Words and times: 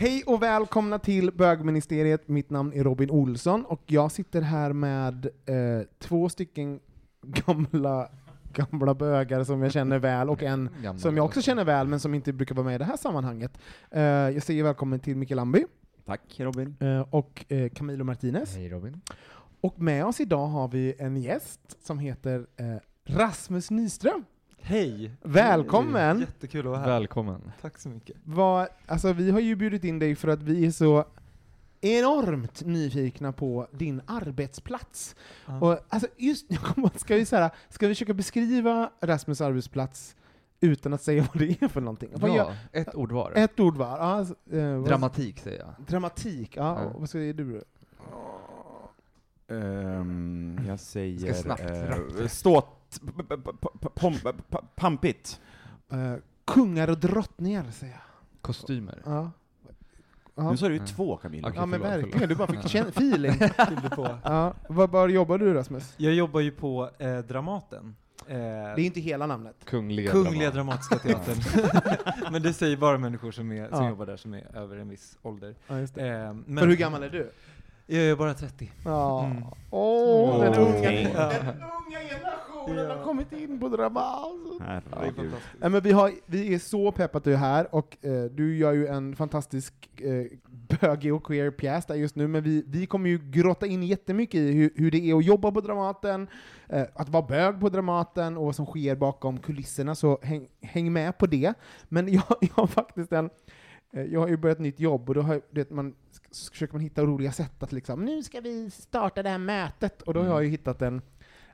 Hej 0.00 0.22
och 0.26 0.42
välkomna 0.42 0.98
till 0.98 1.32
bögministeriet. 1.32 2.28
Mitt 2.28 2.50
namn 2.50 2.72
är 2.72 2.84
Robin 2.84 3.10
Olsson 3.10 3.64
och 3.64 3.82
jag 3.86 4.12
sitter 4.12 4.40
här 4.42 4.72
med 4.72 5.26
eh, 5.26 5.86
två 5.98 6.28
stycken 6.28 6.80
gamla, 7.22 8.08
gamla 8.52 8.94
bögar 8.94 9.44
som 9.44 9.62
jag 9.62 9.72
känner 9.72 9.98
väl 9.98 10.30
och 10.30 10.42
en 10.42 10.68
Gamla 10.82 11.00
som 11.00 11.16
jag 11.16 11.24
också 11.24 11.42
känner 11.42 11.64
väl 11.64 11.88
men 11.88 12.00
som 12.00 12.14
inte 12.14 12.32
brukar 12.32 12.54
vara 12.54 12.66
med 12.66 12.74
i 12.74 12.78
det 12.78 12.84
här 12.84 12.96
sammanhanget. 12.96 13.58
Eh, 13.90 14.02
jag 14.02 14.42
säger 14.42 14.62
välkommen 14.62 15.00
till 15.00 15.16
Mikael 15.16 15.36
Lamby 15.36 15.64
Tack 16.06 16.40
Robin. 16.40 16.76
eh, 16.80 17.00
och 17.10 17.44
eh, 17.48 17.68
Camilo 17.68 18.04
Martinez. 18.04 18.56
Hej 18.56 18.68
Robin. 18.68 19.00
Och 19.60 19.80
med 19.80 20.04
oss 20.04 20.20
idag 20.20 20.46
har 20.46 20.68
vi 20.68 20.94
en 20.98 21.16
gäst 21.16 21.86
som 21.86 21.98
heter 21.98 22.46
eh, 22.56 22.76
Rasmus 23.04 23.70
Nyström. 23.70 24.24
Hej! 24.62 25.10
Välkommen! 25.22 26.20
Jättekul 26.20 26.60
att 26.60 26.66
vara 26.66 26.78
här. 26.78 26.86
Välkommen. 26.86 27.52
Tack 27.60 27.78
så 27.78 27.88
mycket. 27.88 28.16
Vad, 28.24 28.68
alltså 28.86 29.12
vi 29.12 29.30
har 29.30 29.40
ju 29.40 29.56
bjudit 29.56 29.84
in 29.84 29.98
dig 29.98 30.14
för 30.14 30.28
att 30.28 30.42
vi 30.42 30.66
är 30.66 30.70
så 30.70 31.04
enormt 31.80 32.64
nyfikna 32.64 33.32
på 33.32 33.66
din 33.72 34.00
arbetsplats. 34.06 35.16
Ja. 35.46 35.60
Och 35.60 35.78
alltså 35.88 36.08
just, 36.16 36.46
jag 36.76 37.00
ska 37.00 37.14
vi, 37.14 37.24
så 37.24 37.36
här, 37.36 37.50
ska 37.68 37.88
vi 37.88 37.94
försöka 37.94 38.14
beskriva 38.14 38.90
Rasmus 39.00 39.40
arbetsplats 39.40 40.16
utan 40.60 40.94
att 40.94 41.02
säga 41.02 41.28
vad 41.32 41.42
det 41.42 41.62
är 41.62 41.68
för 41.68 41.80
någonting? 41.80 42.10
Ja, 42.20 42.52
ett 42.72 42.94
ord 42.94 43.12
var. 43.12 43.32
Ett 43.34 43.60
ord 43.60 43.76
var. 43.76 43.86
Ja, 43.86 43.94
alltså, 43.96 44.34
eh, 44.50 44.82
Dramatik 44.82 45.38
säger 45.38 45.58
jag. 45.58 45.86
Dramatik, 45.86 46.56
ja. 46.56 46.82
Ja. 46.82 46.84
och 46.84 47.00
Vad 47.00 47.10
säger 47.10 47.34
du? 47.34 47.64
Ehm, 49.50 50.60
jag 50.66 50.80
säger... 50.80 51.32
Ska 51.32 51.42
snabbt, 51.42 51.70
eh, 51.70 51.82
rappt. 51.82 52.32
ståt... 52.32 52.77
Pampigt. 54.74 55.40
Kungar 56.46 56.90
och 56.90 56.98
drottningar, 56.98 57.64
säger 57.70 57.92
jag. 57.92 58.02
Kostymer. 58.40 59.02
Ja. 59.04 59.30
Nu 60.50 60.56
sa 60.56 60.68
du 60.68 60.74
ju 60.74 60.80
Ja. 60.80 60.86
två, 60.86 61.16
Camilla. 61.16 61.48
Okej, 61.48 61.60
ja, 61.60 61.66
men 61.66 61.80
förlåt, 61.80 61.94
verkligen. 61.96 62.12
förlåt. 62.18 62.28
Du 62.28 62.34
bara 62.34 62.62
fick 62.62 62.74
feeling. 62.96 63.38
På. 63.90 64.18
Ja. 64.24 64.54
Var, 64.68 64.88
var 64.88 65.08
jobbar 65.08 65.38
du, 65.38 65.54
Rasmus? 65.54 65.94
Jag 65.96 66.14
jobbar 66.14 66.40
ju 66.40 66.50
på 66.50 66.90
eh, 66.98 67.18
Dramaten. 67.18 67.96
Eh, 68.26 68.34
Det 68.36 68.40
är 68.42 68.78
inte 68.78 69.00
hela 69.00 69.26
namnet. 69.26 69.56
Kungliga 69.64 70.10
Kungliga 70.12 70.50
drama. 70.50 70.72
Dramatiska 70.72 70.98
Teatern. 71.24 71.36
men 72.32 72.42
det 72.42 72.52
säger 72.52 72.76
bara 72.76 72.98
människor 72.98 73.30
som, 73.32 73.52
är, 73.52 73.68
som 73.68 73.82
Ja. 73.84 73.88
jobbar 73.88 74.06
där 74.06 74.16
som 74.16 74.34
är 74.34 74.56
över 74.56 74.76
en 74.76 74.88
viss 74.88 75.18
ålder. 75.22 75.54
Ja, 75.66 75.78
just 75.80 75.94
det. 75.94 76.08
Eh, 76.08 76.32
men 76.46 76.58
För 76.58 76.66
hur 76.66 76.76
gammal 76.76 77.02
är 77.02 77.10
du? 77.10 77.32
Jag 77.90 78.02
är 78.02 78.16
bara 78.16 78.34
30. 78.34 78.70
Ja. 78.84 79.24
Mm. 79.24 79.44
Åh, 79.70 80.40
den, 80.40 80.54
unga, 80.54 80.90
den 80.90 81.46
unga 81.46 81.98
generationen 82.10 82.88
Ja. 82.88 82.96
har 82.96 83.04
kommit 83.04 83.32
in 83.32 83.60
på 83.60 83.68
Dramas. 83.68 84.24
Det 84.58 84.64
är 84.64 84.82
Herregud. 84.92 85.14
fantastiskt. 85.16 85.56
Nej, 85.60 85.70
men 85.70 85.82
vi, 85.82 85.92
har, 85.92 86.12
vi 86.26 86.54
är 86.54 86.58
så 86.58 86.92
peppade 86.92 87.18
att 87.18 87.24
du 87.24 87.32
är 87.32 87.36
här, 87.36 87.74
och 87.74 87.96
eh, 88.04 88.24
du 88.24 88.56
gör 88.56 88.72
ju 88.72 88.86
en 88.86 89.16
fantastisk 89.16 89.74
eh, 90.00 90.26
bögig 90.80 91.14
och 91.14 91.24
queer 91.26 91.50
pjäs 91.50 91.86
där 91.86 91.94
just 91.94 92.16
nu, 92.16 92.28
men 92.28 92.42
vi, 92.42 92.64
vi 92.66 92.86
kommer 92.86 93.10
ju 93.10 93.18
grotta 93.30 93.66
in 93.66 93.82
jättemycket 93.82 94.34
i 94.40 94.52
hur, 94.52 94.70
hur 94.76 94.90
det 94.90 95.10
är 95.10 95.14
att 95.14 95.24
jobba 95.24 95.50
på 95.52 95.60
Dramaten, 95.60 96.28
eh, 96.68 96.82
att 96.94 97.08
vara 97.08 97.22
bög 97.26 97.60
på 97.60 97.68
Dramaten 97.68 98.36
och 98.36 98.44
vad 98.44 98.54
som 98.56 98.66
sker 98.66 98.94
bakom 98.96 99.38
kulisserna, 99.38 99.94
så 99.94 100.18
häng, 100.22 100.48
häng 100.62 100.92
med 100.92 101.18
på 101.18 101.26
det. 101.26 101.54
Men 101.88 102.08
jag, 102.12 102.24
jag 102.40 102.54
har 102.54 102.66
faktiskt 102.66 103.12
en 103.12 103.30
eh, 103.92 104.02
jag 104.02 104.20
har 104.20 104.28
ju 104.28 104.36
börjat 104.36 104.56
ett 104.58 104.62
nytt 104.62 104.80
jobb 104.80 105.08
och 105.08 105.14
då 105.14 105.22
har, 105.22 105.40
vet, 105.50 105.70
man, 105.70 105.94
så 106.30 106.50
försöker 106.52 106.74
man 106.74 106.80
hitta 106.82 107.02
roliga 107.02 107.32
sätt 107.32 107.62
att 107.62 107.72
liksom, 107.72 108.04
nu 108.04 108.22
ska 108.22 108.40
vi 108.40 108.70
starta 108.70 109.22
det 109.22 109.28
här 109.30 109.38
mötet, 109.38 110.02
och 110.02 110.14
då 110.14 110.20
har 110.20 110.26
jag 110.28 110.44
ju 110.44 110.50
hittat 110.50 110.82
en, 110.82 111.02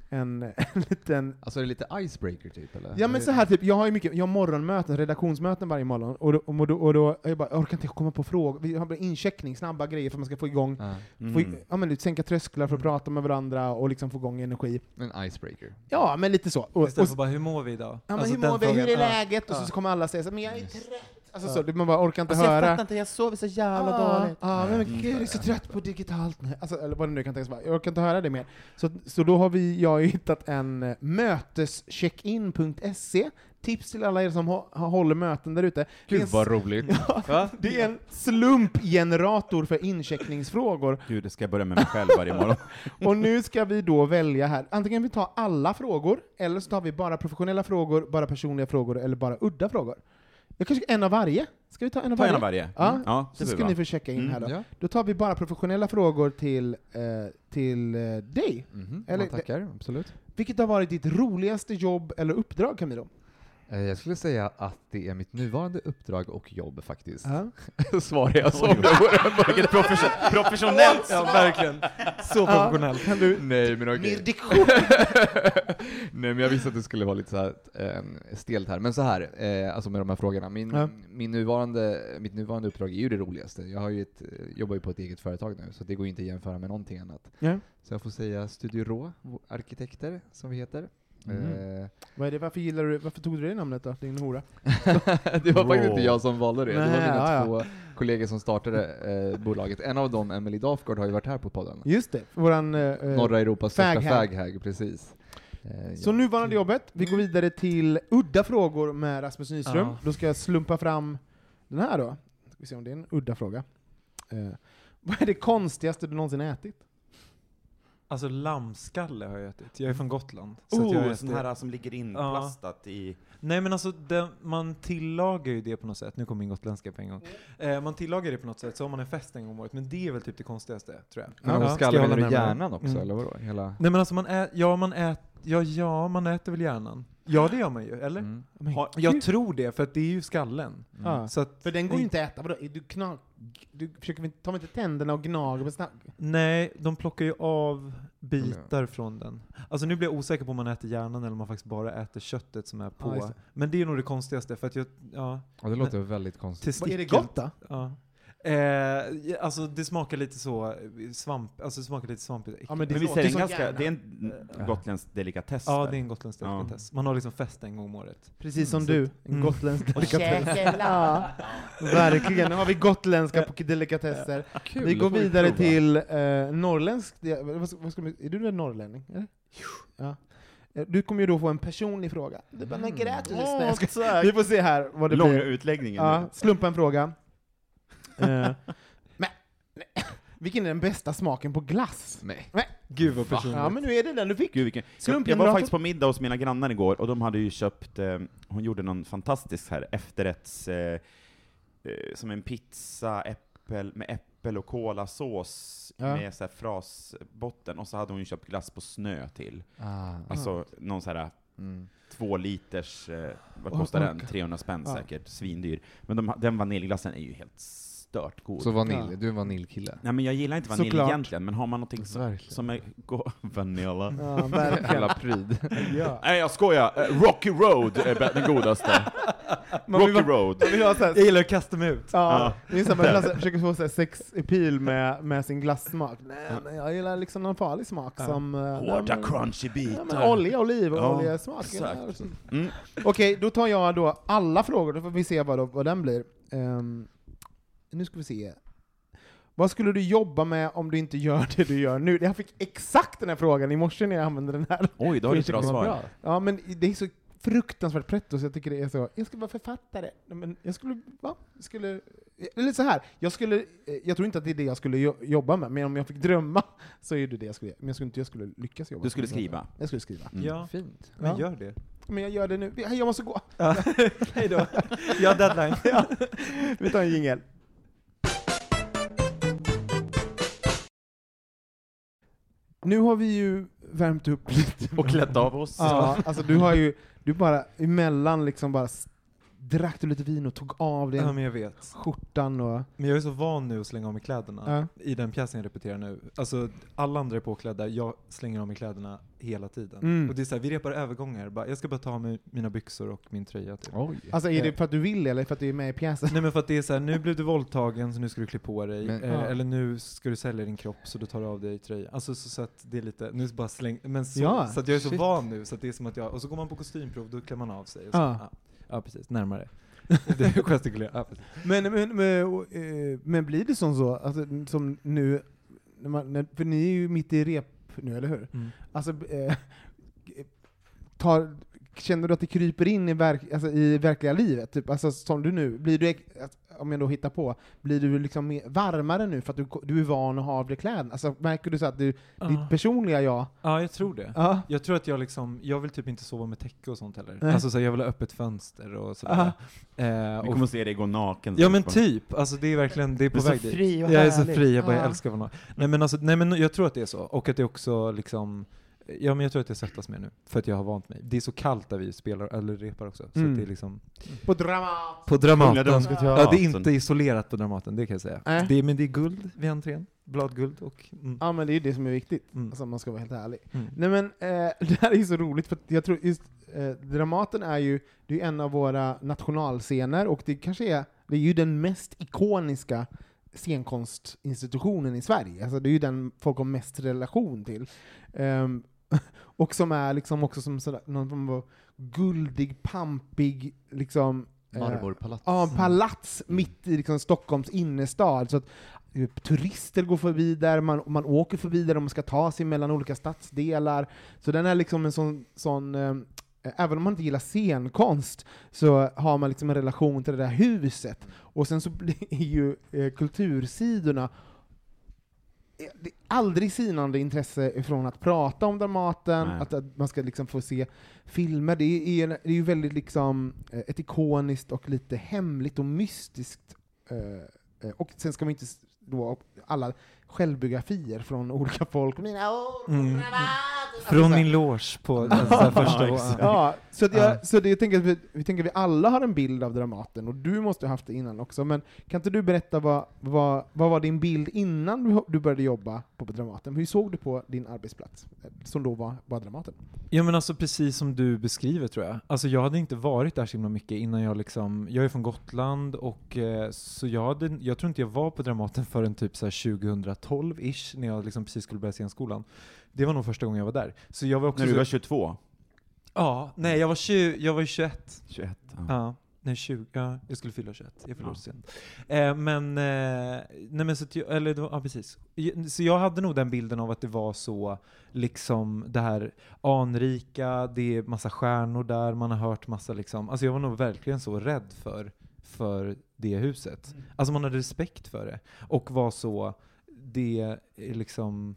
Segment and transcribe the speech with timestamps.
[0.09, 2.95] en, en liten Alltså är det lite icebreaker typ eller?
[2.97, 6.17] Ja men så här typ, jag har ju mycket, jag har morgonmöten, redaktionsmöten varje morgon,
[6.17, 8.75] och då, och då, och då jag bara, jag orkar inte komma på frågor, vi
[8.75, 11.57] har bara incheckning, snabba grejer för att man ska få igång, Ja, få, Mm.
[11.69, 12.93] ja men sänka trösklar för att Mm.
[12.93, 14.81] prata med varandra och liksom få igång energi.
[15.01, 15.75] en icebreaker.
[15.89, 16.61] Ja, men lite så.
[16.61, 17.93] Och, och, Istället för bara, hur mår vi idag?
[17.95, 19.01] ja, men Alltså hur mår vi, hur är frågan.
[19.01, 19.09] Ja.
[19.09, 19.51] läget?
[19.51, 19.61] Och Ja.
[19.67, 20.73] så kommer alla säga så, men jag är Yes.
[20.73, 20.85] trött.
[21.35, 21.65] Alltså Ja.
[21.67, 22.67] så, man bara orkar inte Alltså, jag höra.
[22.67, 24.37] fattar inte, jag sover så jävla Ah, dåligt.
[24.41, 26.49] ah, men gud, jag är så trött på digitalt nu.
[26.61, 27.63] Alltså, eller vad det nu kan tänkas vara.
[27.63, 28.47] Jag orkar inte höra det mer.
[28.77, 33.31] Så, så då har vi, jag har hittat en eh, mötescheckin.se.
[33.63, 35.87] Tips till alla er som håller möten där ute.
[36.09, 36.87] Gud en vad roligt.
[37.29, 40.99] Ja, det är en slumpgenerator för incheckningsfrågor.
[41.09, 42.57] Gud, det ska jag börja med mig själv varje morgon.
[43.05, 46.81] Och nu ska vi då välja här, antingen vi tar alla frågor, eller så tar
[46.81, 49.95] vi bara professionella frågor, bara personliga frågor, eller bara udda frågor.
[50.57, 51.47] Jag kanske en av varje?
[51.71, 52.33] Ska vi ta en av Ta varje?
[52.33, 52.69] gärna varje.
[52.77, 53.03] Ja, Mm.
[53.07, 54.31] ja Så ska ni få checka in Mm.
[54.33, 54.51] här då.
[54.51, 54.63] Ja.
[54.81, 57.01] Då tar vi bara professionella frågor till, eh,
[57.51, 58.67] till eh, dig.
[58.73, 60.15] Mhm, Eller- ja, tackar, absolut.
[60.37, 63.09] Vilket har varit ditt roligaste jobb eller uppdrag, Camilo?
[63.69, 67.27] Eh, Jag skulle säga att det är mitt nuvarande uppdrag och jobb faktiskt.
[67.27, 67.51] Ja.
[68.01, 68.77] Svarar jag som Oj.
[68.83, 71.81] det vore Vilket profession- professionellt Ja, verkligen.
[72.35, 73.05] Så professionellt.
[73.05, 74.17] Kan du Nej men okej.
[74.17, 74.67] mer diktion?
[76.13, 78.03] Nej men jag visste att det skulle vara lite så här, eh,
[78.37, 78.79] stelt här.
[78.79, 80.49] Men så här, eh, alltså med de här frågorna.
[80.51, 80.89] Min, Ja.
[81.11, 83.63] min nuvarande, mitt nuvarande uppdrag är ju det roligaste.
[83.63, 86.07] Jag har ju ett, eh, jobbar ju på ett eget företag nu, så det går
[86.07, 87.31] ju inte att jämföra med någonting annat.
[87.39, 87.59] Ja.
[87.83, 89.13] Så jag får säga Studio Rå,
[89.49, 90.89] arkitekter, som vi heter.
[91.29, 91.83] Mm.
[91.83, 94.43] Eh, Vad är det, varför, gillar du, varför tog du det namnet då, din hora?
[95.45, 97.45] det var faktiskt inte jag som valde det, det var mina ja, ja.
[97.45, 97.63] två
[97.95, 98.95] kollegor som startade
[99.33, 99.81] eh, bolaget.
[99.81, 101.83] En av dem, Emily Dafgård, har ju varit här på podden.
[101.85, 102.75] Just det, våran...
[102.75, 104.61] eh, Norra Europas största Faghag.
[104.63, 105.15] precis.
[105.63, 106.13] Eh, Så ja.
[106.13, 109.87] nuvarande jobbet, vi går vidare till udda frågor med Rasmus Nyström.
[109.87, 109.99] Ja.
[110.03, 111.19] Då ska jag slumpa fram
[111.69, 112.17] den här då.
[112.51, 113.65] Ska vi se om det är en udda fråga.
[114.33, 114.39] Eh,
[115.01, 116.77] vad är det konstigaste du någonsin ätit?
[118.15, 119.81] Alltså lammskalle har jag ätit.
[119.81, 120.57] Jag är från Gotland.
[120.69, 123.17] Så jag Oh, ätit sån här som ligger inplastat i...
[123.41, 126.17] Nej men alltså, det, man tillagar ju det på något sätt.
[126.17, 127.21] Nu kommer min gotländska på en gång.
[127.59, 129.61] Eh, man tillagar det på något sätt, så har man en fest en gång om
[129.61, 129.73] året.
[129.73, 131.33] Men det är väl typ det konstigaste, tror jag.
[131.43, 133.03] Men Ja, ja, ska jag skalle menar du hjärnan också, Mm.
[133.03, 133.37] eller vadå?
[133.41, 133.63] Hela...
[133.79, 137.05] Nej men alltså man ä- ja, man ät, ja, ja, man äter väl hjärnan.
[137.25, 138.21] Ja det gör man ju, eller?
[138.21, 138.45] Mm.
[138.75, 140.85] Har, Jag tror det, för att det är ju skallen.
[140.99, 141.13] Mm.
[141.13, 141.29] Ja.
[141.29, 142.57] Så att, För den går ju inte att äta, vadå?
[142.61, 142.83] Du,
[143.73, 145.91] du försöker tar väl inte tänderna och gnager med snack?
[146.17, 149.43] Nej, de plockar ju av bitar från den.
[149.69, 151.93] Alltså nu blir jag osäker på om man äter hjärnan eller om man faktiskt bara
[151.93, 153.15] äter köttet som är Ja, på.
[153.15, 153.35] det.
[153.53, 156.81] Men det är nog det konstigaste, för att jag, ja, Ja, det låter väldigt konstigt.
[156.81, 157.51] Vad är det gott då?
[157.69, 157.93] Ja.
[158.47, 159.03] Eh,
[159.41, 160.75] alltså det smakar lite så, eh,
[161.13, 162.57] svamp, alltså det smakar lite svampigt.
[162.69, 163.59] Ja, men det men en som ganska...
[163.59, 163.79] hjärna.
[163.79, 166.93] Det är en gotländsk delikatess Ja, det är en gotländsk delikatess.
[166.93, 168.31] Man har liksom fest en gång om året.
[168.39, 169.41] Precis som Så- du, en Mm.
[169.41, 170.59] gotländsk delikatess.
[170.79, 171.29] Ja,
[171.81, 174.45] verkligen, nu har vi gotländska på delikatesser.
[174.65, 176.03] Kul, Vi går vi vidare till eh,
[176.53, 179.05] norrländsk, vad, ska- vad ska, vi- är du en norrlänning?
[179.09, 179.27] Eller?
[179.97, 180.17] Ja.
[180.75, 182.41] Eh, Du kommer ju då få en personlig fråga.
[182.51, 182.93] Du bara, men!
[182.95, 183.17] Nej,
[183.61, 185.43] jag ska- Vi får se här vad det Långa blir.
[185.43, 186.05] utläggningen.
[186.05, 187.13] Ja, slumpa en fråga.
[188.19, 188.27] Eh,
[189.17, 189.29] men,
[189.75, 190.05] nej,
[190.39, 192.21] vilken är den bästa smaken på glass?
[192.23, 192.51] Nej.
[192.89, 193.59] Gud vad personligt.
[193.59, 194.53] Ja, men nu är det den du fick.
[194.55, 194.83] Gud, vilken...
[195.07, 197.99] Jag, jag var faktiskt på middag hos mina grannar igår, och de hade ju köpt,
[197.99, 198.19] eh,
[198.49, 201.01] hon gjorde någon fantastisk här efterrätts, eh,
[201.83, 206.17] eh, som en pizza äppel, med äppel och kolasås Ja.
[206.17, 209.63] med så här frasbotten, och så hade hon ju köpt glass på snö till.
[209.79, 210.15] Ah.
[210.29, 211.89] Alltså någon så här Mm.
[212.13, 213.31] två liters, eh,
[213.63, 214.27] vad kostar och- den?
[214.27, 214.95] 300 spänn Ja.
[214.97, 215.81] säkert, svindyr.
[216.03, 217.61] Men de, den vaniljglassen är ju helt
[218.21, 218.63] stört god.
[218.63, 219.17] Så vanilj, Ja.
[219.17, 219.99] du är vaniljkille?
[220.03, 221.09] Nej men jag gillar inte vanilj Såklart.
[221.09, 222.55] egentligen, men har man någonting som, Verkligen.
[222.55, 224.15] som är go- vanilla.
[224.19, 224.49] Ja.
[224.93, 225.57] Jävla pryd.
[225.99, 226.21] Ja.
[226.23, 228.91] Nej jag skojar, Eh, Rocky Road är den godaste.
[229.87, 230.57] Man vill Rocky vara- Road.
[230.61, 232.09] man vill ha så här- Jag gillar att kasta mig ut.
[232.13, 232.33] Ja,
[232.71, 236.19] att man försöker få så här sex appeal med, med sin glassmak.
[236.27, 238.55] Nej, men jag gillar liksom någon farlig smak som...
[238.55, 240.29] eh, Hårda crunchy Ja, bitar.
[240.29, 240.51] olja,
[241.33, 241.65] Ja, smak.
[241.65, 241.99] exakt.
[242.07, 242.67] Ja, så- Mm.
[243.05, 246.03] Okej, då tar jag då alla frågor, då får vi se vad, då, vad den
[246.03, 246.25] blir.
[246.51, 247.07] Ehm,
[247.95, 248.53] nu ska vi se.
[249.55, 252.19] Vad skulle du jobba med om du inte gör det du gör nu?
[252.23, 254.89] Jag fick exakt den här frågan i morse när jag använde den här.
[254.97, 255.85] Oj, då har du ett Det bra var svar.
[255.85, 256.01] bra.
[256.23, 257.07] Ja, men det är så
[257.39, 260.11] fruktansvärt pretto så jag tycker det är så, jag ska vara författare.
[260.27, 261.35] Nej, Men jag skulle, va?
[261.55, 262.01] Jag skulle,
[262.57, 263.63] eller så här, jag skulle, eh,
[264.05, 266.07] jag tror inte att det är det jag skulle jo- jobba med, men om jag
[266.07, 266.63] fick drömma
[267.01, 267.73] så är det det jag skulle.
[267.79, 269.67] Men jag skulle inte jag skulle lyckas jobba Du skulle skriva?
[269.79, 270.29] Jag skulle skriva.
[270.33, 270.45] Mm.
[270.45, 271.13] Ja, Fint.
[271.19, 271.41] men Ja.
[271.41, 271.75] gör det.
[272.07, 272.73] Men jag gör det nu.
[272.77, 273.41] Jag måste gå.
[273.57, 273.77] Ja.
[274.35, 274.57] Hej då.
[275.21, 275.75] Jag har deadline.
[275.85, 276.05] Ja.
[276.79, 277.41] Vi tar en jingel.
[282.85, 284.97] Nu har vi ju värmt upp lite.
[284.97, 285.77] Och klätt av oss.
[285.79, 286.95] Ja, alltså du har ju,
[287.25, 288.89] du bara emellan liksom bara
[289.69, 291.75] drack du lite vin och tog av dig Ja men jag vet.
[291.95, 292.81] skjortan och...
[292.97, 294.63] Men jag är så van nu att slänga av mig kläderna
[294.97, 295.03] Ja.
[295.05, 296.21] i den pjäsen jag repeterar nu.
[296.37, 299.99] Alltså alla andra är påklädda, jag slänger av mig kläderna hela tiden.
[300.03, 300.29] Mm.
[300.29, 302.39] Och det är så här, vi repar övergångar, bara, jag ska bara ta av mig
[302.45, 303.95] mina byxor och min tröja typ.
[303.97, 304.21] Oj.
[304.33, 306.29] Alltså är det för att du vill eller för att du är med i pjäsen?
[306.33, 308.41] Nej men för att det är så här, nu blev du våldtagen så nu ska
[308.41, 309.41] du klä på dig, Men- eh, Ja.
[309.47, 312.09] eller nu ska du sälja din kropp så du tar av dig tröjan.
[312.15, 314.89] Alltså så, så att det är lite, nu bara släng, men så, Ja, så att
[314.89, 315.19] jag är så shit.
[315.21, 317.31] van nu så att det är som att jag, och så går man på kostymprov,
[317.31, 318.07] då klär man av sig.
[318.09, 318.37] Och så, Ja.
[318.41, 318.51] ja.
[318.89, 319.54] ja precis, närmare.
[320.39, 321.27] det är gestikulerar, ja.
[321.65, 325.43] Men, men, men, och, eh, men blir det som så, alltså, som nu,
[326.01, 328.49] när man, när, för ni är ju mitt i rep nu, eller hur?
[328.53, 328.71] Mm.
[328.93, 329.55] Alltså, eh,
[331.17, 331.57] tar,
[332.01, 334.71] känner du att det kryper in i, verk, alltså, i verkliga livet?
[334.73, 336.15] Typ, alltså, som du nu, blir du,
[336.79, 340.01] om jag då hittar på, blir du liksom mer, varmare nu för att du, du
[340.01, 341.13] är van att ha av dig kläderna?
[341.13, 342.47] Alltså, märker du så att du, Ja.
[342.49, 344.33] ditt personliga jag, Ja, jag tror det.
[344.37, 347.17] ja, Jag tror att jag liksom, jag vill typ inte sova med täcke och sånt
[347.17, 347.45] heller.
[347.53, 349.33] Alltså så här, jag vill ha öppet fönster och sådär.
[349.35, 349.53] Aha.
[349.97, 350.07] Eh,
[350.43, 351.55] Vi och, kommer att se dig gå naken.
[351.59, 353.61] ja men på- typ, alltså det är verkligen, det är på Du är så väg
[353.63, 353.75] dit.
[353.75, 355.03] fri och Jag är så fri, jag bara Ja.
[355.03, 355.59] älskar att vara naken.
[355.77, 357.19] Nej men alltså, nej men jag tror att det är så.
[357.21, 358.65] Och att det också liksom,
[359.21, 360.31] ja men jag tror att jag svettas mer nu.
[360.47, 361.21] För att jag har vant mig.
[361.23, 363.29] Det är så kallt där vi spelar, eller repar också.
[363.33, 363.53] Så Mm.
[363.53, 364.01] att det är liksom,
[364.45, 365.27] på Dramat!
[365.27, 366.03] på Dramaten.
[366.23, 368.41] Ja, det är inte isolerat på Dramaten, det kan jag säga.
[368.47, 368.67] Nej.
[368.69, 370.07] Det är, men det är guld vid entrén.
[370.25, 371.09] Bladguld och...
[371.23, 371.39] Mm.
[371.41, 372.67] Ja men det är ju det som är viktigt, Mm.
[372.69, 373.59] alltså, om man ska vara helt ärlig.
[373.73, 373.87] Mm.
[373.97, 376.43] Nej men, eh, det här är ju så roligt, för jag tror just
[376.75, 381.37] eh, Dramaten är ju, det är en av våra nationalscener, och det kanske är, det
[381.37, 383.07] är ju den mest ikoniska
[383.55, 385.65] scenkonstinstitutionen i Sverige.
[385.65, 387.87] Alltså det är ju den folk har mest relation till.
[388.33, 388.83] Ehm,
[389.37, 391.65] och som är liksom också som sådär, någon form av
[391.97, 395.43] guldig, pampig, liksom eh, Marmorpalats.
[395.47, 398.51] Ja, palats mitt i liksom Stockholms innerstad.
[398.51, 398.65] Så att
[399.13, 402.67] eh, turister går förbi där, man, man åker förbi där, och man ska ta sig
[402.67, 404.09] mellan olika stadsdelar.
[404.41, 406.15] Så den är liksom en sån, sån eh,
[406.77, 410.51] Även om man inte gillar scenkonst, så har man liksom en relation till det där
[410.51, 411.27] huset.
[411.33, 414.29] Och sen så blir ju eh, kultursidorna
[415.77, 420.47] det är aldrig sinande intresse från att prata om Dramaten, att, att man ska liksom
[420.47, 420.87] få se
[421.25, 421.77] filmer.
[421.77, 426.77] Det är, det är ju väldigt liksom eh, ett ikoniskt och lite hemligt och mystiskt.
[427.09, 427.19] eh,
[427.89, 428.67] eh, Och sen ska man inte
[429.01, 429.93] då alla
[430.35, 432.19] självbiografier från olika folk.
[432.19, 433.21] Mina år Mm.
[434.03, 436.37] Från Alltså, min loge på alltså, första Ja.
[436.39, 437.39] Ja, så, att jag, Ja.
[437.43, 439.75] så det, jag tänker att vi, vi tänker att vi alla har en bild av
[439.75, 443.05] Dramaten, och du måste ha haft det innan också, men kan inte du berätta vad,
[443.21, 446.77] vad, vad var din bild innan du, du började jobba på Dramaten?
[446.77, 449.75] Hur såg du på din arbetsplats, eh, som då var, var Dramaten?
[450.11, 452.19] Ja men alltså precis som du beskriver tror jag.
[452.27, 455.23] Alltså jag hade inte varit där så himla mycket innan jag liksom, jag är från
[455.23, 459.37] Gotland och eh, så jag hade, jag tror inte jag var på Dramaten förrän typ
[459.37, 459.51] så här
[460.29, 462.45] 2012-ish, när jag liksom precis skulle börja scenskolan.
[462.93, 463.95] Det var nog första gången jag var där.
[464.11, 465.37] Så jag var också När du var 22?
[466.15, 468.23] Ja, nej jag var, 20, jag var ju 21.
[468.27, 468.59] 21?
[468.77, 468.85] Ja.
[468.89, 470.93] Ja, nej 20, ja, jag skulle fylla 21.
[471.07, 471.35] Jag fyllde Ja.
[471.35, 471.71] sent.
[472.09, 473.41] Eh, men, eh,
[473.71, 475.19] nej men så att jag, eller ja precis.
[475.71, 477.79] Så jag hade nog den bilden av att det var så,
[478.13, 483.47] liksom det här anrika, det är massa stjärnor där, man har hört massa liksom, alltså
[483.47, 485.13] jag var nog verkligen så rädd för,
[485.43, 486.95] för det huset.
[487.17, 488.41] Alltså man hade respekt för det.
[488.69, 489.55] Och var så,
[490.05, 490.41] det
[490.77, 491.57] är liksom,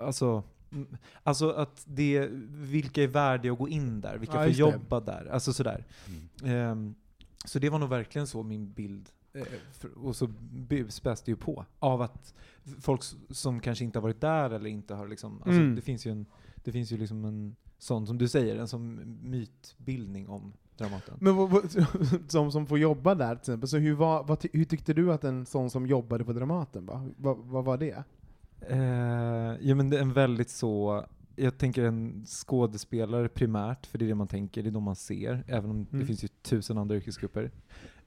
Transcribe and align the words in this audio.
alltså, 0.00 0.42
mm, 0.72 0.96
Alltså 1.22 1.50
att 1.50 1.84
det, 1.88 2.28
vilka 2.50 3.02
är 3.02 3.08
värdiga 3.08 3.52
att 3.52 3.58
gå 3.58 3.68
in 3.68 4.00
där? 4.00 4.18
Vilka 4.18 4.34
Ja, 4.34 4.40
får 4.40 4.46
just 4.48 4.58
det. 4.58 4.70
jobba 4.70 5.00
där? 5.00 5.26
Alltså 5.32 5.52
sådär. 5.52 5.84
Ehm, 6.44 6.94
så 7.44 7.58
det 7.58 7.70
var 7.70 7.78
nog 7.78 7.88
verkligen 7.88 8.26
så 8.26 8.42
min 8.42 8.72
bild. 8.72 9.10
Eh, 9.32 9.42
och 9.96 10.16
så 10.16 10.28
späs 10.88 11.22
det 11.22 11.30
ju 11.32 11.36
på 11.36 11.64
av 11.78 12.02
att 12.02 12.34
folk 12.80 13.02
som 13.30 13.60
kanske 13.60 13.84
inte 13.84 13.98
har 13.98 14.02
varit 14.02 14.20
där 14.20 14.50
eller 14.50 14.70
inte 14.70 14.94
har 14.94 15.08
liksom, 15.08 15.36
alltså 15.36 15.60
Mm. 15.60 15.74
det 15.74 15.82
finns 15.82 16.06
ju 16.06 16.10
en, 16.10 16.26
det 16.64 16.72
finns 16.72 16.92
ju 16.92 16.96
liksom 16.96 17.24
en 17.24 17.56
sån, 17.78 18.06
som 18.06 18.18
du 18.18 18.28
säger, 18.28 18.56
en 18.56 18.68
sån 18.68 19.18
mytbildning 19.22 20.28
om 20.28 20.52
Dramaten. 20.78 21.14
Men 21.20 21.36
vad, 21.36 21.50
vad, 21.50 21.86
som, 22.28 22.52
som 22.52 22.66
får 22.66 22.78
jobba 22.78 23.14
där 23.14 23.34
till 23.34 23.40
exempel, 23.40 23.68
så 23.68 23.76
hur, 23.76 23.94
var, 23.94 24.24
vad, 24.24 24.46
hur 24.52 24.64
tyckte 24.64 24.92
du 24.94 25.12
att 25.12 25.24
en 25.24 25.46
sån 25.46 25.70
som 25.70 25.86
jobbade 25.86 26.24
på 26.24 26.32
Dramaten 26.32 26.86
var? 26.86 27.10
Vad, 27.16 27.36
vad 27.38 27.64
var 27.64 27.76
det? 27.78 28.04
Eh, 28.60 29.68
ja 29.68 29.74
men 29.74 29.90
det 29.90 29.96
är 29.96 30.02
en 30.02 30.12
väldigt 30.12 30.50
så, 30.50 31.04
jag 31.36 31.58
tänker 31.58 31.84
en 31.84 32.24
skådespelare 32.26 33.28
primärt, 33.28 33.86
för 33.86 33.98
det 33.98 34.04
är 34.04 34.08
det 34.08 34.14
man 34.14 34.28
tänker, 34.28 34.62
det 34.62 34.68
är 34.68 34.72
de 34.72 34.82
man 34.82 34.96
ser, 34.96 35.44
även 35.46 35.70
om 35.70 35.84
det 35.84 35.94
Mm. 35.96 36.06
finns 36.06 36.24
ju 36.24 36.28
tusen 36.28 36.78
andra 36.78 36.96
yrkesgrupper 36.96 37.50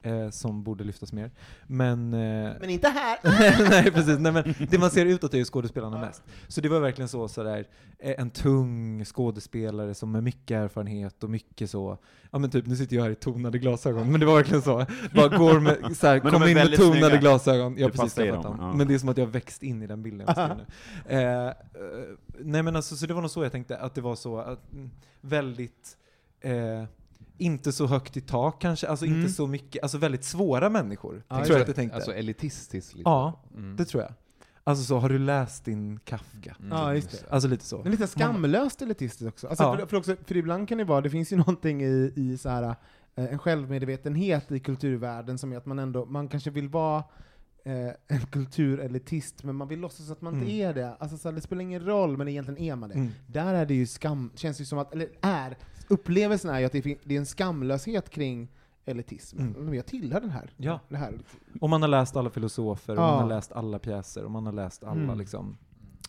eh, 0.02 0.30
som 0.30 0.62
borde 0.62 0.84
lyftas 0.84 1.12
mer. 1.12 1.30
Men, 1.66 2.14
eh, 2.14 2.52
Men 2.60 2.70
inte 2.70 2.88
här! 2.88 3.18
Nej 3.70 3.90
precis, 3.90 4.18
nej, 4.18 4.32
men 4.32 4.54
det 4.70 4.78
man 4.78 4.90
ser 4.90 5.06
utåt 5.06 5.34
är 5.34 5.38
ju 5.38 5.44
skådespelarna 5.44 6.00
mest. 6.00 6.22
Så 6.48 6.60
det 6.60 6.68
var 6.68 6.80
verkligen 6.80 7.08
så 7.08 7.28
sådär, 7.28 7.66
eh, 7.98 8.14
en 8.18 8.30
tung 8.30 9.04
skådespelare 9.04 9.94
som 9.94 10.12
med 10.12 10.22
mycket 10.22 10.54
erfarenhet 10.56 11.24
och 11.24 11.30
mycket 11.30 11.70
så, 11.70 11.98
ja 12.30 12.38
men 12.38 12.50
typ 12.50 12.66
nu 12.66 12.76
sitter 12.76 12.96
jag 12.96 13.02
här 13.02 13.10
i 13.10 13.14
tonade 13.14 13.58
glasögon, 13.58 14.10
men 14.10 14.20
det 14.20 14.26
var 14.26 14.34
verkligen 14.34 14.62
så. 14.62 14.86
Bara 15.14 15.38
går 15.38 15.60
med, 15.60 15.76
såhär, 15.96 16.20
Men 16.22 16.32
de 16.32 16.40
kom 16.40 16.48
in 16.48 16.54
med 16.54 16.76
tonade 16.76 17.00
snygga. 17.00 17.16
glasögon. 17.16 17.74
Ja 17.78 17.86
Det 17.86 17.92
precis, 17.92 18.18
jag 18.18 18.42
dem, 18.42 18.56
ja. 18.60 18.72
Men 18.72 18.88
det 18.88 18.94
är 18.94 18.98
som 18.98 19.08
att 19.08 19.16
jag 19.18 19.26
har 19.26 19.32
växt 19.32 19.62
in 19.62 19.82
i 19.82 19.86
den 19.86 20.02
bilden 20.02 20.26
nu. 20.36 20.64
Eh, 21.16 21.46
eh, 21.46 21.52
nej 22.38 22.62
men 22.62 22.76
alltså, 22.76 22.96
så 22.96 23.06
det 23.06 23.14
var 23.14 23.20
nog 23.20 23.30
så 23.30 23.42
jag 23.42 23.52
tänkte, 23.52 23.76
att 23.78 23.94
det 23.94 24.00
var 24.00 24.14
så, 24.14 24.38
att, 24.38 24.72
mm, 24.72 24.90
väldigt, 25.20 25.96
eh, 26.40 26.84
inte 27.38 27.72
så 27.72 27.86
högt 27.86 28.16
i 28.16 28.20
tak 28.20 28.60
kanske, 28.60 28.88
alltså 28.88 29.06
Mm. 29.06 29.20
inte 29.20 29.32
så 29.32 29.46
mycket, 29.46 29.82
alltså 29.82 29.98
väldigt 29.98 30.24
svåra 30.24 30.68
människor, 30.70 31.22
Ja, 31.28 31.36
tror 31.44 31.56
jag 31.56 31.60
att 31.62 31.66
jag 31.68 31.76
tänkte. 31.76 31.96
Alltså 31.96 32.14
elitistiskt 32.14 32.94
lite. 32.94 33.10
Ja, 33.10 33.40
Mm. 33.56 33.76
det 33.76 33.84
tror 33.84 34.02
jag. 34.02 34.12
Alltså 34.64 34.84
så, 34.84 34.98
har 34.98 35.08
du 35.08 35.18
läst 35.18 35.64
din 35.64 36.00
Kafka? 36.04 36.56
Mm. 36.60 36.72
Ja, 36.78 36.94
just 36.94 37.10
det. 37.10 37.18
Alltså 37.30 37.48
lite 37.48 37.64
så. 37.64 37.78
Men 37.82 37.90
lite 37.92 38.06
skamlöst 38.06 38.82
elitistiskt 38.82 39.28
också. 39.28 39.48
Alltså 39.48 39.64
Ja. 39.64 39.76
för, 39.78 39.86
för, 39.86 39.96
också. 39.96 40.16
för 40.26 40.36
ibland 40.36 40.68
kan 40.68 40.78
det 40.78 40.84
vara, 40.84 41.00
det 41.00 41.10
finns 41.10 41.32
ju 41.32 41.36
någonting 41.46 41.82
i, 41.82 42.12
i 42.16 42.38
så 42.38 42.48
här, 42.48 42.62
eh, 42.62 43.24
en 43.32 43.38
självmedvetenhet 43.38 44.52
i 44.52 44.60
kulturvärlden 44.60 45.38
som 45.38 45.52
är 45.52 45.56
att 45.56 45.66
man 45.66 45.78
ändå, 45.78 46.04
man 46.04 46.28
kanske 46.28 46.50
vill 46.50 46.68
vara 46.68 47.04
eh, 47.68 47.92
en 48.08 48.20
kulturelitist, 48.30 49.44
men 49.44 49.56
man 49.56 49.68
vill 49.68 49.80
låtsas 49.80 50.10
att 50.10 50.20
man 50.20 50.34
inte 50.34 50.46
Mm. 50.46 50.68
är 50.70 50.74
det. 50.74 50.94
Alltså 50.98 51.16
så 51.16 51.28
här, 51.28 51.34
det 51.34 51.40
spelar 51.40 51.62
ingen 51.62 51.84
roll, 51.84 52.16
men 52.16 52.28
egentligen 52.28 52.58
är 52.60 52.76
man 52.76 52.88
det. 52.88 52.94
Mm. 52.94 53.08
Där 53.26 53.54
är 53.54 53.66
det 53.66 53.74
ju 53.74 53.86
skam, 53.86 54.30
känns 54.34 54.56
det 54.56 54.60
ju 54.60 54.66
som 54.66 54.78
att, 54.78 54.92
eller 54.92 55.08
är, 55.20 55.56
upplevelsen 55.88 56.50
är 56.54 56.58
ju 56.58 56.64
att 56.66 56.72
det, 56.72 56.80
det 57.04 57.14
är 57.14 57.18
en 57.18 57.26
skamlöshet 57.26 58.10
kring 58.10 58.48
elitism. 58.84 59.38
Mm. 59.38 59.74
Jag 59.74 59.86
tillhör 59.86 60.20
den 60.20 60.30
här. 60.30 60.50
Ja. 60.56 60.80
Det 60.88 60.96
här. 60.96 61.18
Och 61.60 61.70
man 61.70 61.82
har 61.82 61.88
läst 61.88 62.16
alla 62.16 62.30
filosofer, 62.30 62.92
och 62.96 63.02
Ja. 63.02 63.06
man 63.10 63.22
har 63.22 63.28
läst 63.28 63.52
alla 63.52 63.78
pjäser, 63.78 64.24
och 64.24 64.30
man 64.30 64.46
har 64.46 64.52
läst 64.52 64.84
alla 64.84 65.02
Mm. 65.02 65.18
liksom, 65.18 65.56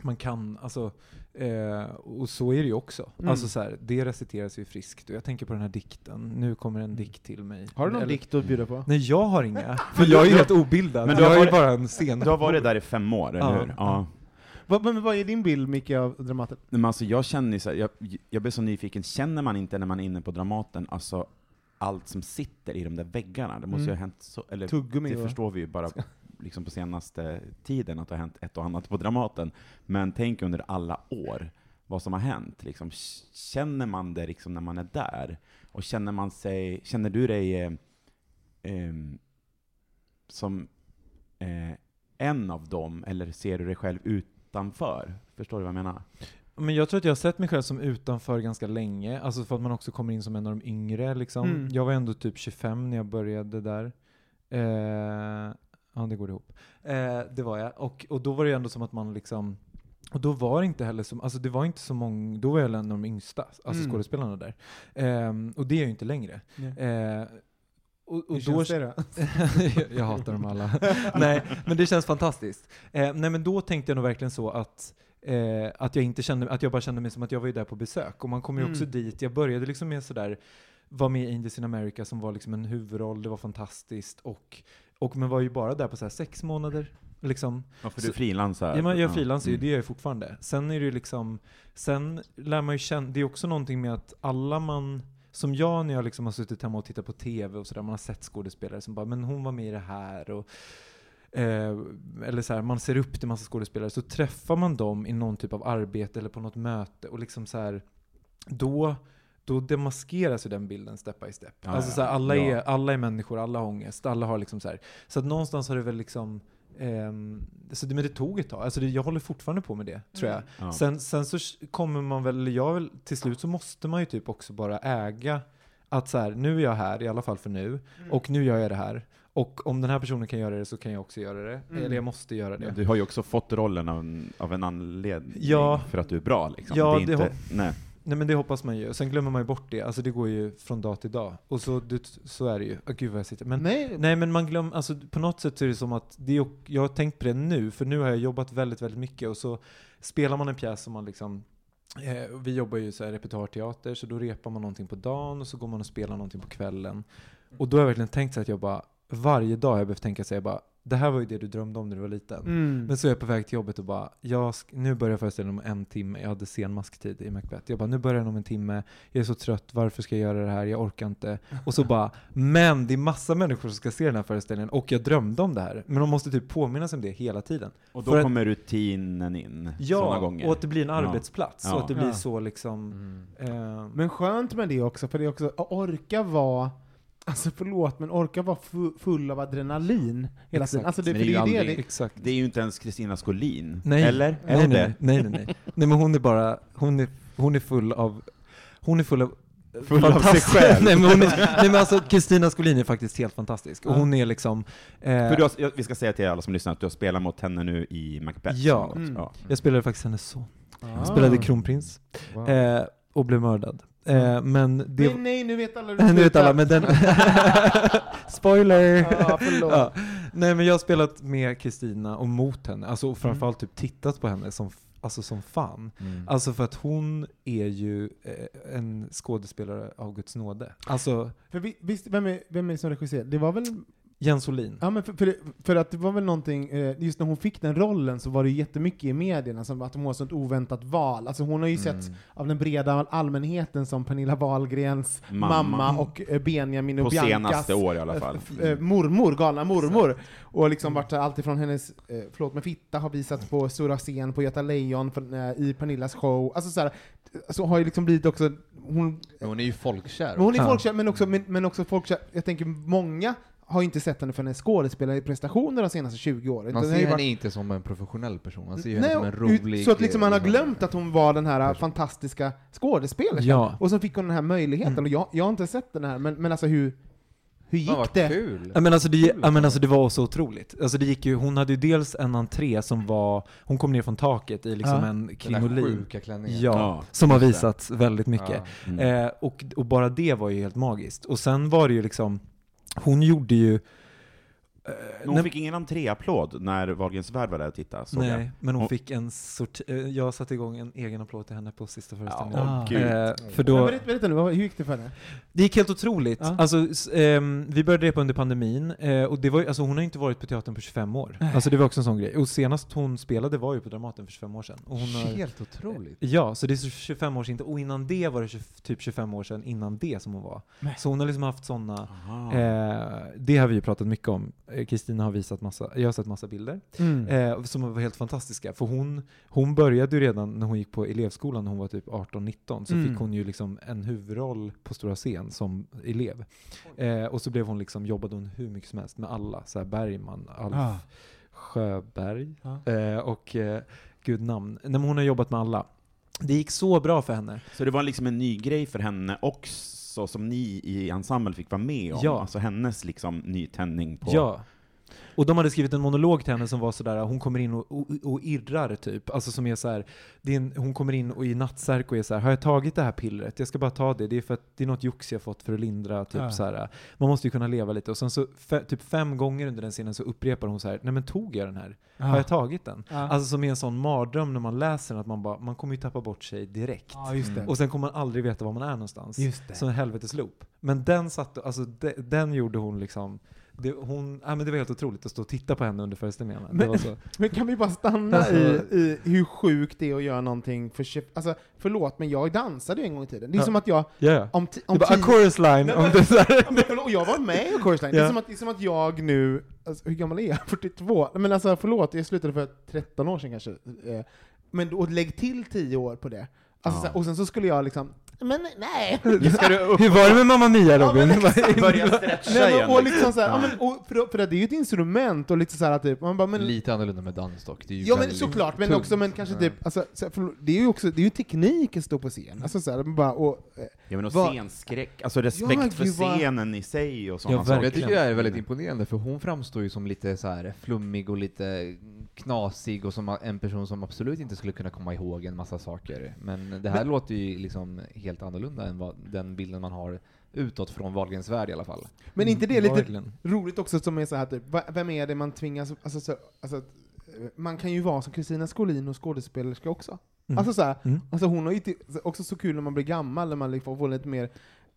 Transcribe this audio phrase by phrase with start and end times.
[0.02, 0.92] man kan, alltså,
[1.34, 3.10] eh, och så är det ju också.
[3.20, 3.32] Mm.
[3.32, 6.56] Alltså så här, det reciteras ju friskt, och jag tänker på den här dikten, nu
[6.56, 7.68] kommer en dikt till mig.
[7.74, 8.84] Har du någon Eller- dikt att bjuda på?
[8.88, 11.08] Nej, jag har inga, för jag är ju helt obildad.
[11.08, 12.20] Men du jag har är ju varit- bara en scen.
[12.20, 13.60] Du har varit där i fem år, eller Ja.
[13.60, 13.74] hur?
[13.78, 14.08] Ja.
[14.68, 16.58] Vad, men vad är din bild, Micke, av Dramaten?
[16.70, 17.90] Men alltså jag känner ju så här, jag,
[18.30, 21.26] jag blir så nyfiken, känner man inte när man är inne på Dramaten, alltså
[21.78, 23.60] allt som sitter i de där väggarna?
[23.60, 23.96] Det måste ju Mm.
[23.98, 25.24] ha hänt så, eller Tuggummi, det va?
[25.28, 25.90] förstår vi ju bara
[26.40, 29.52] liksom på senaste tiden, att det har hänt ett och annat på Dramaten.
[29.86, 31.52] Men tänk under alla år,
[31.88, 32.64] vad som har hänt.
[32.64, 32.92] Liksom,
[33.34, 35.38] känner man det liksom när man är där?
[35.72, 37.72] Och känner man sig, känner du dig eh,
[38.64, 39.20] ehm,
[40.28, 40.68] som
[41.40, 41.72] eh,
[42.18, 45.14] en av dem, eller ser du dig själv utanför?
[45.36, 46.02] Förstår du vad jag menar?
[46.56, 49.56] Men jag tror att jag har sett mig själv som utanför ganska länge, alltså för
[49.56, 51.50] att man också kommer in som en av de yngre liksom.
[51.50, 51.68] Mm.
[51.72, 53.92] Jag var ändå typ 25 när jag började där.
[54.50, 55.54] Eh,
[55.94, 56.54] ja, det går ihop.
[56.84, 57.74] Eh, det var jag.
[57.78, 59.58] Och, och då var det ju ändå som att man liksom,
[60.12, 62.60] och då var det inte heller som, alltså det var inte så många, då var
[62.60, 63.92] jag en av de yngsta, alltså Mm.
[63.92, 64.56] skådespelarna där.
[64.94, 66.42] Eh, och det är jag ju inte längre.
[66.78, 67.28] Eh,
[68.06, 68.94] och, och Hur då känns det då?
[69.76, 70.72] jag, jag hatar dem alla.
[71.16, 72.68] nej, men det känns fantastiskt.
[72.92, 76.50] Eh, nej, men då tänkte jag nog verkligen så att Eh, att jag inte kände,
[76.50, 78.24] att jag bara kände mig som att jag var ju där på besök.
[78.24, 78.92] Och man kom ju också Mm.
[78.92, 80.40] dit, jag började liksom med sådär,
[80.90, 84.20] var med i Indies in America som var liksom en huvudroll, det var fantastiskt.
[84.22, 84.64] Och,
[85.00, 87.64] och men var ju bara där på så här sex månader, Liksom.
[87.84, 88.76] Ja, för du frilansar.
[88.76, 89.14] Ja, man gör Ja.
[89.14, 89.62] frilansar ju, Mm.
[89.62, 90.38] det gör jag fortfarande.
[90.42, 91.40] Sen är det ju liksom,
[91.74, 95.02] sen lär man ju känna, det är också någonting med att alla man,
[95.32, 97.90] som jag när jag liksom har suttit hemma och tittat på TV och sådär, man
[97.90, 100.48] har sett skådespelare som bara, men hon var med i det här och
[101.32, 101.78] Eh,
[102.26, 105.38] eller så här, man ser upp till massa skådespelare, så träffar man dem i någon
[105.38, 107.82] typ av arbete eller på något möte och liksom så här,
[108.48, 108.96] då,
[109.54, 111.54] då demaskeras ju den bilden step by step.
[111.62, 111.96] Ja, alltså ja.
[111.96, 112.44] så här, alla, Ja.
[112.44, 114.80] är, alla är människor, alla har ångest, alla har liksom så här.
[115.08, 116.42] Så att någonstans har det väl liksom
[116.80, 117.42] ehm,
[117.72, 118.62] så det, men det tog ett tag.
[118.64, 120.42] Alltså det, jag håller fortfarande på med det, tror jag.
[120.60, 120.72] Ja.
[120.74, 121.38] Sen, sen så
[121.72, 124.78] kommer man väl, eller jag väl, till slut så måste man ju typ också bara
[124.78, 125.42] äga
[125.90, 127.80] att så här, nu är jag här, i alla fall för nu,
[128.12, 129.06] och nu gör jag det här.
[129.34, 131.62] Och om den här personen kan göra det så kan jag också göra det.
[131.70, 131.84] Mm.
[131.84, 132.66] Eller jag måste göra det.
[132.66, 135.82] Ja, Du har ju också fått rollen av en, av en anledning Ja.
[135.90, 136.78] för att du är bra liksom.
[136.78, 137.74] Ja, det är det inte, har- nej.
[138.10, 138.94] Nej men det hoppas man ju.
[138.94, 139.82] Sen glömmer man ju bort det.
[139.82, 141.38] Alltså det går ju från dag till dag.
[141.48, 142.78] Och så, det, så är det ju.
[142.88, 143.46] Åh, gud vad jag sitter.
[143.46, 146.16] Men, Nej, nej men man glömmer, alltså på något sätt så är det som att,
[146.20, 149.00] det är, jag har tänkt på det nu, för nu har jag jobbat väldigt, väldigt
[149.00, 149.58] mycket och så
[150.00, 151.44] spelar man en pjäs som man liksom
[151.98, 155.48] Eh, vi jobbar ju så här repertoarteater, så då repar man någonting på dagen och
[155.48, 157.04] så går man och spelar någonting på kvällen.
[157.58, 160.02] Och då har jag verkligen tänkt så att jag bara, varje dag har jag behövt
[160.02, 162.10] tänka sig, jag bara, det här var ju det du drömde om när du var
[162.10, 162.40] liten.
[162.40, 162.86] Mm.
[162.86, 165.72] Men så är jag på väg till jobbet och bara, jag nu börjar föreställningen om
[165.72, 167.64] en timme, jag hade sen masktid i Macbeth.
[167.66, 170.22] Jag bara, nu börjar den om en timme, jag är så trött, varför ska jag
[170.36, 171.40] göra det här, jag orkar inte.
[171.66, 174.92] Och så bara, men det är massa människor som ska se den här föreställningen och
[174.92, 175.84] jag drömde om det här.
[175.88, 177.72] Men de måste typ påminna sig om det hela tiden.
[177.92, 180.46] Och då För att- kommer rutinen in sådana Ja, gånger.
[180.46, 181.66] och att det blir en arbetsplats.
[181.66, 181.76] Ja.
[181.76, 182.14] Och att det blir Ja.
[182.14, 182.92] så liksom...
[182.92, 183.28] Mm.
[183.78, 186.72] Eh, Men skönt med det också, för det är också att orka vara
[187.30, 190.86] Alltså förlåt, men orka vara fu- full av adrenalin hela tiden.
[190.86, 192.16] Alltså det, det är ju det, aldrig- det, exakt.
[192.24, 193.82] Det är ju inte ens Kristina Skolin.
[193.86, 194.04] Nej.
[194.04, 194.38] Eller?
[194.46, 195.56] Nej, hon nej, nej, nej, nej.
[195.76, 198.22] nej, men hon är bara, hon är, hon är full av,
[198.82, 199.34] hon är full av
[199.86, 200.76] Full av sig själv.
[200.84, 203.86] nej, men hon är, nej men alltså Kristina Skolin är faktiskt helt fantastisk.
[203.86, 204.64] Och hon är liksom,
[205.02, 206.92] eh, För du har, jag- vi ska säga till alla som lyssnar att du har
[206.92, 208.58] spelat mot henne nu i Macbeth.
[208.60, 208.94] Ja.
[208.96, 209.14] Mm.
[209.18, 209.32] ja.
[209.48, 210.44] jag spelade faktiskt hennes son.
[210.82, 211.06] Ah.
[211.06, 212.00] Spelade kronprins.
[212.34, 212.50] Wow.
[212.50, 212.82] Eh,
[213.14, 213.84] och blev mördad.
[214.10, 215.10] Eh, men det...
[215.14, 216.84] Men nej, nu vet alla hur det nu vet alla, men den...
[218.30, 219.08] Spoiler!
[219.20, 219.72] Ja, förlåt.
[219.72, 219.94] Ja.
[220.34, 224.22] Nej men jag har spelat med Kristina och mot henne, alltså och framförallt typ tittat
[224.22, 224.70] på henne som,
[225.02, 225.92] alltså som fan.
[226.00, 226.28] Mm.
[226.28, 230.74] Alltså för att hon är ju eh, en skådespelare av Guds nåde.
[230.88, 233.24] Alltså För vi, visst, vem är, vem är det som regisserar?
[233.24, 233.66] Det var väl
[234.22, 234.78] Jens Olin.
[234.82, 237.62] Ja, men för, för, för att det var väl någonting, eh, just när hon fick
[237.62, 240.34] den rollen så var det ju jättemycket i medierna, som att hon var ett sånt
[240.34, 241.28] oväntat val.
[241.28, 242.02] Alltså hon har ju Mm.
[242.02, 245.64] sett av den breda allmänheten som Pernilla Wahlgrens Mamma.
[245.64, 248.38] mamma, och eh, Benjamin och På Biancas senaste år i alla fall.
[248.62, 250.22] eh, mormor, galna mormor.
[250.42, 251.92] Och liksom varit allt ifrån hennes,
[252.32, 255.12] förlåt men fitta har visats på stora scen på Göta Lejon
[255.58, 256.52] i Pernillas show.
[256.56, 256.92] Alltså så, här,
[257.50, 258.52] så har ju liksom blivit också,
[258.88, 260.38] hon, hon är ju folkkär.
[260.38, 263.34] hon är folkkär, men också, men, men också folkkär, jag tänker många
[263.70, 266.74] har ju inte sett henne för hennes skådespelarprestationer de senaste 20 åren.
[266.74, 269.32] Man ser henne varit- inte som en professionell person, man ser Nej, henne som en
[269.32, 269.86] rolig...
[269.86, 271.76] Så att liksom man har glömt att hon var den här person.
[271.80, 272.52] fantastiska
[272.82, 273.46] skådespelerskan.
[273.48, 273.76] Ja.
[273.80, 275.06] Och så fick hon den här möjligheten, Mm.
[275.06, 276.98] och jag, jag har inte sett den här, men, men alltså hur,
[277.70, 278.28] hur gick det?
[278.28, 278.72] kul!
[278.76, 280.76] Ja men, alltså det, ja men alltså det var så otroligt.
[280.82, 284.02] Alltså det gick ju, hon hade ju dels en entré som var, hon kom ner
[284.02, 285.06] från taket i liksom Ja.
[285.08, 286.06] en krinolin.
[286.12, 288.62] Ja, Ja, som har visats väldigt mycket.
[288.86, 288.92] Ja.
[288.92, 289.26] Mm.
[289.26, 291.26] Eh, och, och bara det var ju helt magiskt.
[291.26, 292.40] Och sen var det ju liksom,
[292.96, 293.80] hon gjorde ju...
[294.90, 298.38] Eh, Hon nej, fick ingen entréapplåd när Wahlgrens värld var där och tittade, såg jag.
[298.38, 299.80] nej, men hon Och- fick en sort...
[299.88, 302.66] Eh, jag satte igång en egen applåd till henne på sista föreställningen.
[302.68, 303.02] Ja, gud.
[303.02, 305.12] Eh, för då, berätta, berätta nu, hur gick det för henne?
[305.54, 306.40] det gick helt otroligt.
[306.42, 306.56] Ja.
[306.60, 310.06] Alltså, ehm, vi började repa under pandemin, eh, och det var, alltså, hon har ju
[310.06, 311.38] inte varit på teatern på 25 år.
[311.54, 312.36] Alltså det var också en sån grej.
[312.38, 314.80] Och senast hon spelade var ju på Dramaten för 25 år sedan.
[314.86, 316.18] Och hon har, Helt otroligt.
[316.20, 318.60] Ja, så det är så 25 år sedan, inte- och innan det var det 20,
[318.84, 320.62] typ 25 år sedan innan det som hon var.
[320.80, 320.96] Nej.
[320.98, 321.94] Så hon har liksom haft sådana,
[322.28, 322.54] Aha.
[322.54, 324.52] eh, det har vi ju pratat mycket om.
[324.86, 327.28] Kristina har visat massa, jag har sett massa bilder, Mm.
[327.28, 328.74] eh, som var helt fantastiska.
[328.74, 332.08] För hon, hon började ju redan när hon gick på elevskolan, när hon var typ
[332.08, 333.08] 18-19, så Mm.
[333.10, 336.46] fick hon ju liksom en huvudroll på stora scen som elev.
[336.98, 339.80] Eh, och så blev hon liksom, jobbade hon hur mycket som helst med alla, så
[339.80, 340.96] här Bergman, Alf Ah.
[341.52, 342.92] Sjöberg Ja.
[342.94, 343.82] eh, och eh,
[344.24, 344.80] gud namn.
[344.84, 345.86] Nej, men hon har jobbat med alla.
[346.40, 347.62] Det gick så bra för henne.
[347.78, 349.38] Så det var liksom en ny grej för henne
[350.10, 352.20] också, som ni i ensemble fick vara med om?
[352.24, 352.42] Ja.
[352.42, 354.32] Alltså hennes liksom nytändning på...
[354.34, 354.62] Ja.
[355.40, 357.92] Och de hade skrivit en monolog till henne som var sådär, hon kommer in och,
[357.92, 359.30] och, och irrar typ.
[359.30, 360.06] Alltså som är så här,
[360.42, 362.62] det är en, hon kommer in och i nattsärk och är så här, har jag
[362.62, 363.60] tagit det här pillret?
[363.60, 365.64] Jag ska bara ta det, det är för att det är något jox jag fått
[365.64, 366.52] för att lindra, typ Ja.
[366.52, 366.90] så här.
[367.18, 368.12] Man måste ju kunna leva lite.
[368.12, 371.00] Och sen så, fe, typ fem gånger under den scenen så upprepar hon så här,
[371.04, 371.98] nej men tog jag den här?
[372.18, 373.04] Har jag tagit den?
[373.10, 373.18] Ja.
[373.18, 375.94] Alltså som är en sån mardröm när man läser den, att man bara, man kommer
[375.96, 377.14] ju tappa bort sig direkt.
[377.14, 377.34] Ja.
[377.68, 379.40] Och sen kommer man aldrig veta var man är någonstans.
[379.40, 379.76] Just det.
[379.76, 380.66] Som en helvetesloop.
[380.80, 383.40] Men den satt, alltså de, den gjorde hon liksom,
[383.82, 386.18] det, hon, ja, men det var helt otroligt att stå och titta på henne under
[386.18, 386.68] föreställningarna.
[386.68, 390.12] Det Men- var så, Men kan vi bara stanna Alltså- i, i hur sjukt det
[390.12, 393.52] är att göra någonting för Alltså, förlåt, men jag dansade ju en gång i tiden.
[393.52, 393.66] Det är Ja.
[393.66, 394.50] som att jag ja, ja.
[394.54, 397.38] om, ti- Det om var a chorus line Nej, om det men och jag var
[397.38, 398.12] med i Chorus Line.
[398.12, 400.58] Det, är som att, det är som att jag nu, alltså, hur gammal är jag?
[400.68, 401.30] 42?
[401.34, 403.72] Men alltså förlåt, jag slutade för 13 år sedan kanske.
[403.72, 404.26] Eh,
[404.72, 406.48] Men då, lägg till 10 år på det.
[406.82, 407.12] Alltså, Ja.
[407.14, 409.20] och sen så skulle jag liksom, men nej!
[409.54, 411.28] Ska du upp Hur var det med Mamma Mia Ja, Robin?
[411.82, 412.88] börja stretcha Nej, igen?
[412.88, 413.62] men, och liksom så här, Ja.
[413.64, 413.68] ja.
[413.70, 416.22] men, och för, för att det är ju ett instrument, och lite så här, typ,
[416.22, 417.88] man bara, men, Lite annorlunda med dans dock.
[417.88, 419.00] Det är ju Ja men såklart, men tungt.
[419.00, 419.60] också men kanske Ja.
[419.60, 422.60] typ, alltså, förlåt, det är ju också, det är ju teknik att stå på scen.
[422.64, 425.90] Alltså så här, man bara, och, eh, Ja men och Vad- scenskräck, alltså respekt Ja,
[425.92, 427.84] för scenen i sig och Ja, sådana Men saker.
[427.84, 428.26] jag tycker Verkligen.
[428.26, 431.96] det är väldigt imponerande, för hon framstår ju som lite så här flummig och lite
[432.36, 436.36] knasig och som en person som absolut inte skulle kunna komma ihåg en massa saker.
[436.42, 440.20] Men det här låter ju liksom helt annorlunda än vad den bilden man har
[440.54, 442.08] utåt från Wahlgrens värld i alla fall.
[442.34, 443.32] men inte det är lite Verkligen.
[443.44, 446.78] roligt också som är så här typ, vem är det man tvingas, alltså, så, alltså
[446.78, 446.82] eh,
[447.56, 450.18] man kan ju vara som Kristina Skolin och skådespelerska också.
[450.48, 450.58] Mm.
[450.58, 451.20] Alltså så här, Mm.
[451.32, 451.82] alltså hon har ju
[452.24, 454.50] också så kul när man blir gammal, när man liksom får lite mer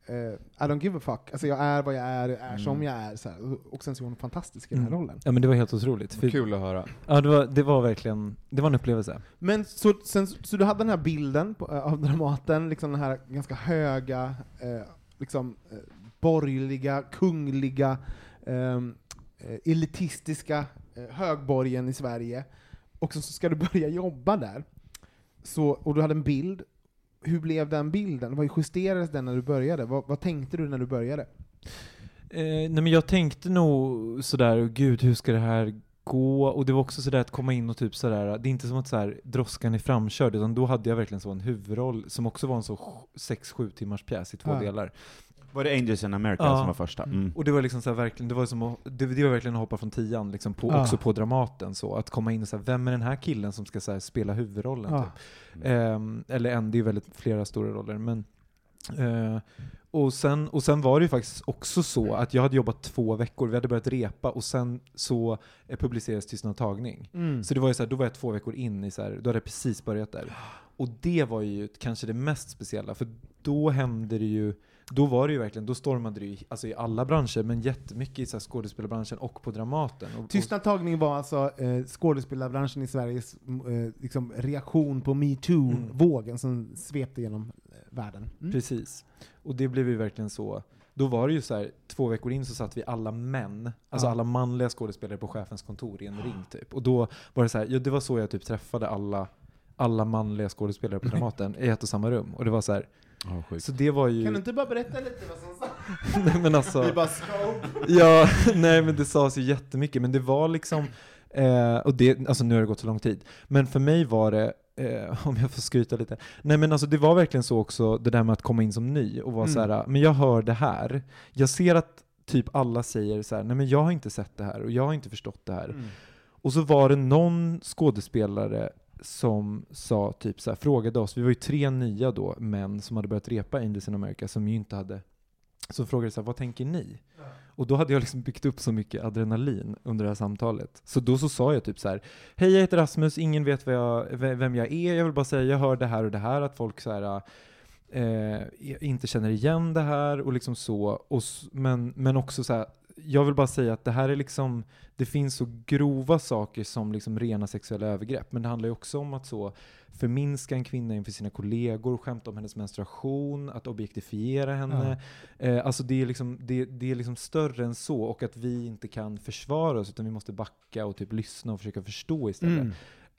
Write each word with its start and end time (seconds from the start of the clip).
eh, 0.06 0.14
I 0.14 0.38
don't 0.70 0.82
give 0.82 0.96
a 0.96 1.00
fuck, 1.00 1.32
alltså 1.32 1.46
jag 1.46 1.58
är 1.60 1.82
vad 1.82 1.94
jag 1.94 2.04
är, 2.04 2.28
jag 2.28 2.38
är 2.40 2.56
som 2.56 2.82
jag 2.82 2.94
är, 2.94 3.16
så 3.16 3.28
här. 3.28 3.38
Och- 3.74 3.84
sen 3.84 3.94
så 3.94 4.04
är 4.04 4.08
hon 4.08 4.16
fantastisk 4.16 4.72
i 4.72 4.74
den 4.74 4.84
här 4.84 4.88
Mm. 4.90 5.00
rollen. 5.00 5.20
Ja 5.24 5.32
men 5.32 5.42
det 5.42 5.48
var 5.48 5.54
helt 5.54 5.74
otroligt. 5.74 6.14
För, 6.14 6.30
Kul 6.30 6.54
att 6.54 6.60
höra. 6.60 6.86
ja, 7.06 7.20
det, 7.20 7.28
var, 7.28 7.46
det 7.46 7.62
var 7.62 7.82
verkligen, 7.82 8.36
det 8.50 8.62
var 8.62 8.68
en 8.68 8.74
upplevelse. 8.74 9.22
Men 9.38 9.64
så, 9.64 9.92
sen, 10.04 10.26
så 10.26 10.56
du 10.56 10.64
hade 10.64 10.78
den 10.78 10.88
här 10.90 10.96
bilden 10.96 11.54
på, 11.54 11.66
av 11.66 12.00
Dramaten, 12.02 12.68
liksom 12.68 12.90
den 12.92 13.00
här 13.00 13.20
ganska 13.28 13.54
höga, 13.54 14.34
eh, 14.60 14.82
liksom 15.18 15.56
eh, 15.70 15.78
borgerliga, 16.20 17.02
kungliga, 17.02 17.98
ehm, 18.46 18.94
eh, 19.38 19.58
elitistiska 19.72 20.64
eh, 20.94 21.04
högborgen 21.10 21.88
i 21.88 21.92
Sverige. 21.92 22.44
Och 22.98 23.12
så, 23.14 23.22
så 23.22 23.32
ska 23.32 23.48
du 23.48 23.56
börja 23.56 23.88
jobba 23.88 24.36
där. 24.36 24.64
Så, 25.42 25.68
och 25.68 25.94
du 25.94 26.00
hade 26.02 26.14
en 26.14 26.22
bild. 26.22 26.62
Hur 27.24 27.40
blev 27.40 27.68
den 27.68 27.90
bilden? 27.90 28.36
Vad 28.36 28.48
justerades 28.56 29.10
den 29.10 29.24
när 29.24 29.34
du 29.36 29.42
började? 29.42 29.84
Vad, 29.84 30.04
vad 30.06 30.20
tänkte 30.20 30.56
du 30.56 30.68
när 30.68 30.78
du 30.78 30.86
började? 30.86 31.22
Eh, 32.30 32.42
nej 32.44 32.68
men 32.70 32.86
jag 32.86 33.06
tänkte 33.06 33.50
nog 33.50 34.24
sådär, 34.24 34.66
gud 34.72 35.02
hur 35.02 35.14
ska 35.14 35.32
det 35.32 35.38
här 35.38 35.80
gå? 36.04 36.46
Och 36.46 36.66
det 36.66 36.72
var 36.72 36.80
också 36.80 37.02
sådär 37.02 37.18
att 37.18 37.30
komma 37.30 37.52
in 37.52 37.70
och 37.70 37.76
typ 37.76 37.94
sådär, 37.96 38.38
det 38.38 38.48
är 38.48 38.50
inte 38.50 38.66
som 38.68 38.76
att 38.76 38.88
sådär, 38.88 39.20
droskan 39.24 39.74
är 39.74 39.78
framkörd, 39.78 40.34
utan 40.34 40.54
då 40.54 40.66
hade 40.66 40.88
jag 40.88 40.96
verkligen 40.96 41.20
så 41.20 41.30
en 41.30 41.40
huvudroll 41.40 42.04
som 42.10 42.26
också 42.26 42.46
var 42.46 42.56
en 42.56 42.62
så 42.62 42.78
6-7 43.14 43.70
timmars 43.70 44.02
pjäs 44.04 44.34
i 44.34 44.36
två 44.36 44.50
Ja. 44.50 44.60
delar. 44.60 44.92
Var 45.52 45.64
det 45.64 45.72
Angels 45.74 46.04
in 46.04 46.14
America 46.14 46.44
Ja. 46.44 46.56
som 46.56 46.66
var 46.66 46.74
första? 46.74 47.02
Mm. 47.02 47.32
Och 47.34 47.44
det 47.44 47.52
var 47.52 47.62
liksom 47.62 47.82
så 47.82 47.90
här, 47.90 47.96
verkligen, 47.96 48.28
det 48.28 48.34
var 48.34 48.46
som 48.46 48.62
att, 48.62 48.78
det, 48.84 49.06
det 49.06 49.24
var 49.24 49.30
verkligen 49.30 49.54
att 49.54 49.60
hoppa 49.60 49.76
från 49.76 49.90
tian, 49.90 50.30
liksom 50.32 50.54
på, 50.54 50.68
Ja. 50.68 50.80
också 50.82 50.96
på 50.96 51.12
Dramaten 51.12 51.74
så, 51.74 51.94
att 51.96 52.10
komma 52.10 52.32
in 52.32 52.42
och 52.42 52.48
säga 52.48 52.62
vem 52.62 52.88
är 52.88 52.92
den 52.92 53.02
här 53.02 53.16
killen 53.16 53.52
som 53.52 53.66
ska 53.66 53.80
så 53.80 53.92
här, 53.92 53.98
spela 53.98 54.32
huvudrollen? 54.32 54.92
Ja. 54.92 55.12
Typ. 55.54 55.62
Ehm, 55.64 56.24
eller 56.28 56.50
en, 56.50 56.70
det 56.70 56.78
är 56.78 56.82
väldigt 56.82 57.16
flera 57.16 57.44
stora 57.44 57.70
roller, 57.70 57.98
men 57.98 58.24
eh, 58.98 59.40
och, 59.90 60.14
sen, 60.14 60.48
och 60.48 60.62
sen 60.62 60.80
var 60.80 61.00
det 61.00 61.04
ju 61.04 61.08
faktiskt 61.08 61.42
också 61.46 61.82
så 61.82 62.14
att 62.14 62.34
jag 62.34 62.42
hade 62.42 62.56
jobbat 62.56 62.82
två 62.82 63.16
veckor, 63.16 63.48
vi 63.48 63.54
hade 63.54 63.68
börjat 63.68 63.86
repa 63.86 64.30
och 64.30 64.44
sen 64.44 64.80
så 64.94 65.38
eh, 65.68 65.76
publicerades 65.76 66.26
Tystnad 66.26 66.56
tagning. 66.56 67.10
Mm. 67.14 67.44
Så 67.44 67.54
det 67.54 67.60
var 67.60 67.68
ju 67.68 67.74
så 67.74 67.82
här, 67.82 67.90
då 67.90 67.96
var 67.96 68.04
jag 68.04 68.14
två 68.14 68.30
veckor 68.30 68.54
in 68.54 68.84
i 68.84 68.90
så 68.90 69.02
här, 69.02 69.10
då 69.22 69.30
hade 69.30 69.36
jag 69.36 69.44
precis 69.44 69.84
börjat 69.84 70.12
där. 70.12 70.32
Och 70.76 70.88
det 71.00 71.24
var 71.24 71.40
ju 71.40 71.68
kanske 71.78 72.06
det 72.06 72.12
mest 72.14 72.50
speciella, 72.50 72.94
för 72.94 73.06
då 73.42 73.70
hände 73.70 74.18
det 74.18 74.24
ju, 74.24 74.54
då 74.94 75.06
var 75.06 75.28
det 75.28 75.32
ju 75.32 75.38
verkligen, 75.38 75.66
då 75.66 75.74
stormade 75.74 76.20
det 76.20 76.26
ju 76.26 76.36
alltså 76.48 76.68
i 76.68 76.74
alla 76.74 77.04
branscher, 77.04 77.42
men 77.42 77.60
jättemycket 77.60 78.18
i 78.18 78.26
så 78.26 78.40
skådespelarbranschen 78.40 79.18
och 79.18 79.42
på 79.42 79.50
Dramaten. 79.50 80.08
Och, 80.18 80.30
Tystnad 80.30 80.62
tagning 80.64 80.98
var 80.98 81.16
alltså 81.16 81.50
eh, 81.56 81.84
skådespelarbranschen 81.84 82.82
i 82.82 82.86
Sveriges 82.86 83.34
eh, 83.34 84.02
liksom 84.02 84.32
reaktion 84.36 85.00
på 85.00 85.14
metoo-vågen 85.14 86.38
som 86.38 86.70
svepte 86.76 87.22
genom 87.22 87.52
eh, 87.64 87.74
världen. 87.90 88.30
Mm. 88.40 88.52
Precis. 88.52 89.04
Och 89.42 89.54
det 89.56 89.68
blev 89.68 89.88
ju 89.88 89.96
verkligen 89.96 90.30
så. 90.30 90.62
Då 90.94 91.06
var 91.06 91.28
det 91.28 91.34
ju 91.34 91.40
så 91.40 91.54
här, 91.54 91.70
två 91.86 92.08
veckor 92.08 92.32
in 92.32 92.46
så 92.46 92.54
satt 92.54 92.76
vi 92.76 92.82
alla 92.86 93.10
män, 93.12 93.70
alltså 93.90 94.06
Ja. 94.06 94.10
alla 94.10 94.24
manliga 94.24 94.68
skådespelare 94.68 95.18
på 95.18 95.28
chefens 95.28 95.62
kontor 95.62 96.02
i 96.02 96.06
en 96.06 96.22
ring 96.22 96.44
typ. 96.50 96.74
Och 96.74 96.82
då 96.82 97.08
var 97.34 97.42
det 97.42 97.48
så 97.48 97.58
här, 97.58 97.66
ja 97.70 97.78
det 97.78 97.90
var 97.90 98.00
så 98.00 98.18
jag 98.18 98.30
typ 98.30 98.44
träffade 98.44 98.88
alla, 98.88 99.26
alla 99.82 100.04
manliga 100.04 100.48
skådespelare 100.48 101.00
på 101.00 101.08
Dramaten 101.12 101.56
i 101.58 101.68
ett 101.68 101.82
och 101.82 101.88
samma 101.88 102.10
rum. 102.10 102.34
Och 102.34 102.44
det 102.44 102.50
var 102.50 102.60
så 102.60 102.72
här, 102.72 102.86
sjukt. 103.48 103.64
så 103.64 103.72
det 103.72 103.90
var 103.90 104.08
ju... 104.08 104.24
Kan 104.24 104.32
du 104.32 104.38
inte 104.38 104.52
bara 104.52 104.66
berätta 104.66 104.98
lite 105.00 105.20
vad 105.28 105.38
som 105.38 105.48
sades? 105.58 106.26
Nej, 106.34 106.42
men 106.42 106.54
alltså, 106.54 106.82
Vi 106.82 106.92
bara 106.92 107.08
ja, 107.88 108.28
nej 108.54 108.82
men 108.82 108.96
det 108.96 109.04
sades 109.04 109.38
ju 109.38 109.42
jättemycket, 109.42 110.02
men 110.02 110.12
det 110.12 110.18
var 110.20 110.48
liksom, 110.48 110.84
eh, 111.30 111.76
och 111.76 111.94
det, 111.94 112.28
alltså 112.28 112.44
nu 112.44 112.54
har 112.54 112.60
det 112.60 112.66
gått 112.66 112.80
så 112.80 112.86
lång 112.86 112.98
tid, 112.98 113.24
men 113.48 113.66
för 113.66 113.80
mig 113.80 114.04
var 114.04 114.30
det, 114.30 114.52
eh, 114.76 115.26
om 115.28 115.36
jag 115.36 115.50
får 115.50 115.62
skryta 115.62 115.96
lite, 115.96 116.16
nej 116.42 116.56
men 116.56 116.72
alltså 116.72 116.86
det 116.86 116.96
var 116.98 117.14
verkligen 117.14 117.42
så 117.42 117.58
också, 117.58 117.98
det 117.98 118.10
där 118.10 118.22
med 118.22 118.32
att 118.32 118.42
komma 118.42 118.62
in 118.62 118.72
som 118.72 118.94
ny 118.94 119.20
och 119.20 119.32
vara 119.32 119.44
Mm. 119.44 119.54
så 119.54 119.60
här, 119.60 119.84
men 119.86 120.00
jag 120.00 120.12
hör 120.12 120.42
det 120.42 120.52
här, 120.52 121.02
jag 121.32 121.48
ser 121.48 121.74
att 121.74 121.88
typ 122.26 122.56
alla 122.56 122.82
säger 122.82 123.22
så 123.22 123.36
här, 123.36 123.42
nej 123.42 123.56
men 123.56 123.68
jag 123.68 123.82
har 123.82 123.90
inte 123.90 124.10
sett 124.10 124.36
det 124.36 124.44
här 124.44 124.62
och 124.62 124.70
jag 124.70 124.86
har 124.86 124.92
inte 124.92 125.10
förstått 125.10 125.40
det 125.44 125.52
här. 125.52 125.64
Mm. 125.68 125.84
Och 126.44 126.52
så 126.52 126.60
var 126.62 126.88
det 126.88 126.96
någon 126.96 127.60
skådespelare 127.62 128.70
som 129.02 129.66
sa 129.70 130.12
typ 130.12 130.40
så 130.40 130.50
här, 130.50 130.56
frågade 130.56 130.98
oss, 130.98 131.16
vi 131.16 131.22
var 131.22 131.28
ju 131.28 131.34
tre 131.34 131.70
nya 131.70 132.10
då, 132.10 132.34
män 132.38 132.80
som 132.80 132.96
hade 132.96 133.08
börjat 133.08 133.28
repa 133.28 133.58
Angels 133.58 133.88
in 133.88 133.94
America 133.94 134.28
som 134.28 134.48
ju 134.48 134.54
inte 134.54 134.76
hade, 134.76 135.00
som 135.70 135.86
frågade 135.86 136.10
så 136.10 136.20
här, 136.20 136.26
vad 136.26 136.36
tänker 136.36 136.64
ni? 136.64 137.00
Och 137.54 137.66
då 137.66 137.76
hade 137.76 137.92
jag 137.92 138.00
liksom 138.00 138.22
byggt 138.22 138.44
upp 138.44 138.60
så 138.60 138.72
mycket 138.72 139.04
adrenalin 139.04 139.76
under 139.82 140.04
det 140.04 140.10
här 140.10 140.14
samtalet. 140.14 140.82
Så 140.84 141.00
då 141.00 141.18
så 141.18 141.28
sa 141.28 141.52
jag 141.52 141.64
typ 141.64 141.78
så 141.78 141.88
här, 141.88 142.02
hej 142.36 142.52
jag 142.52 142.60
heter 142.60 142.76
Rasmus, 142.76 143.18
ingen 143.18 143.44
vet 143.44 143.66
jag, 143.66 144.04
ve- 144.10 144.34
vem 144.34 144.54
jag 144.54 144.72
är, 144.72 144.94
jag 144.94 145.04
vill 145.04 145.12
bara 145.12 145.24
säga, 145.24 145.42
jag 145.42 145.58
hör 145.58 145.76
det 145.76 145.86
här 145.86 146.04
och 146.04 146.10
det 146.10 146.18
här, 146.18 146.42
att 146.42 146.56
folk 146.56 146.80
så 146.80 146.92
här 146.92 147.22
eh, 147.88 148.40
inte 148.80 149.06
känner 149.06 149.30
igen 149.30 149.74
det 149.74 149.80
här 149.80 150.20
och 150.20 150.32
liksom 150.32 150.54
så, 150.54 150.84
och, 151.08 151.22
men, 151.52 151.92
men 151.96 152.16
också 152.16 152.44
så 152.44 152.52
här, 152.52 152.66
jag 152.96 153.24
vill 153.24 153.34
bara 153.34 153.46
säga 153.46 153.72
att 153.72 153.84
det 153.84 153.90
här 153.90 154.08
är 154.08 154.16
liksom, 154.16 154.64
det 154.96 155.06
finns 155.06 155.36
så 155.36 155.46
grova 155.66 156.18
saker 156.18 156.64
som 156.64 156.92
liksom 156.92 157.18
rena 157.18 157.46
sexuella 157.46 157.86
övergrepp, 157.86 158.32
men 158.32 158.42
det 158.42 158.48
handlar 158.48 158.66
ju 158.66 158.72
också 158.72 158.98
om 158.98 159.14
att 159.14 159.26
så 159.26 159.52
förminska 159.94 160.54
en 160.54 160.64
kvinna 160.64 160.94
inför 160.94 161.12
sina 161.12 161.30
kollegor, 161.30 161.96
skämta 161.96 162.30
om 162.30 162.36
hennes 162.36 162.56
menstruation, 162.56 163.50
att 163.50 163.66
objektifiera 163.66 164.54
henne. 164.54 165.00
Eh, 165.38 165.66
alltså 165.66 165.82
det 165.82 166.02
är, 166.02 166.06
liksom, 166.06 166.38
det, 166.40 166.64
det 166.64 166.90
är 166.90 166.94
liksom 166.94 167.16
större 167.16 167.64
än 167.64 167.74
så, 167.74 168.02
och 168.02 168.22
att 168.22 168.36
vi 168.36 168.66
inte 168.66 168.88
kan 168.88 169.18
försvara 169.18 169.80
oss, 169.80 169.90
utan 169.90 170.04
vi 170.04 170.10
måste 170.10 170.32
backa 170.32 170.86
och 170.86 170.96
typ 170.96 171.12
lyssna 171.12 171.52
och 171.52 171.60
försöka 171.60 171.82
förstå 171.82 172.30
istället. 172.30 172.60
Mm. 172.60 172.72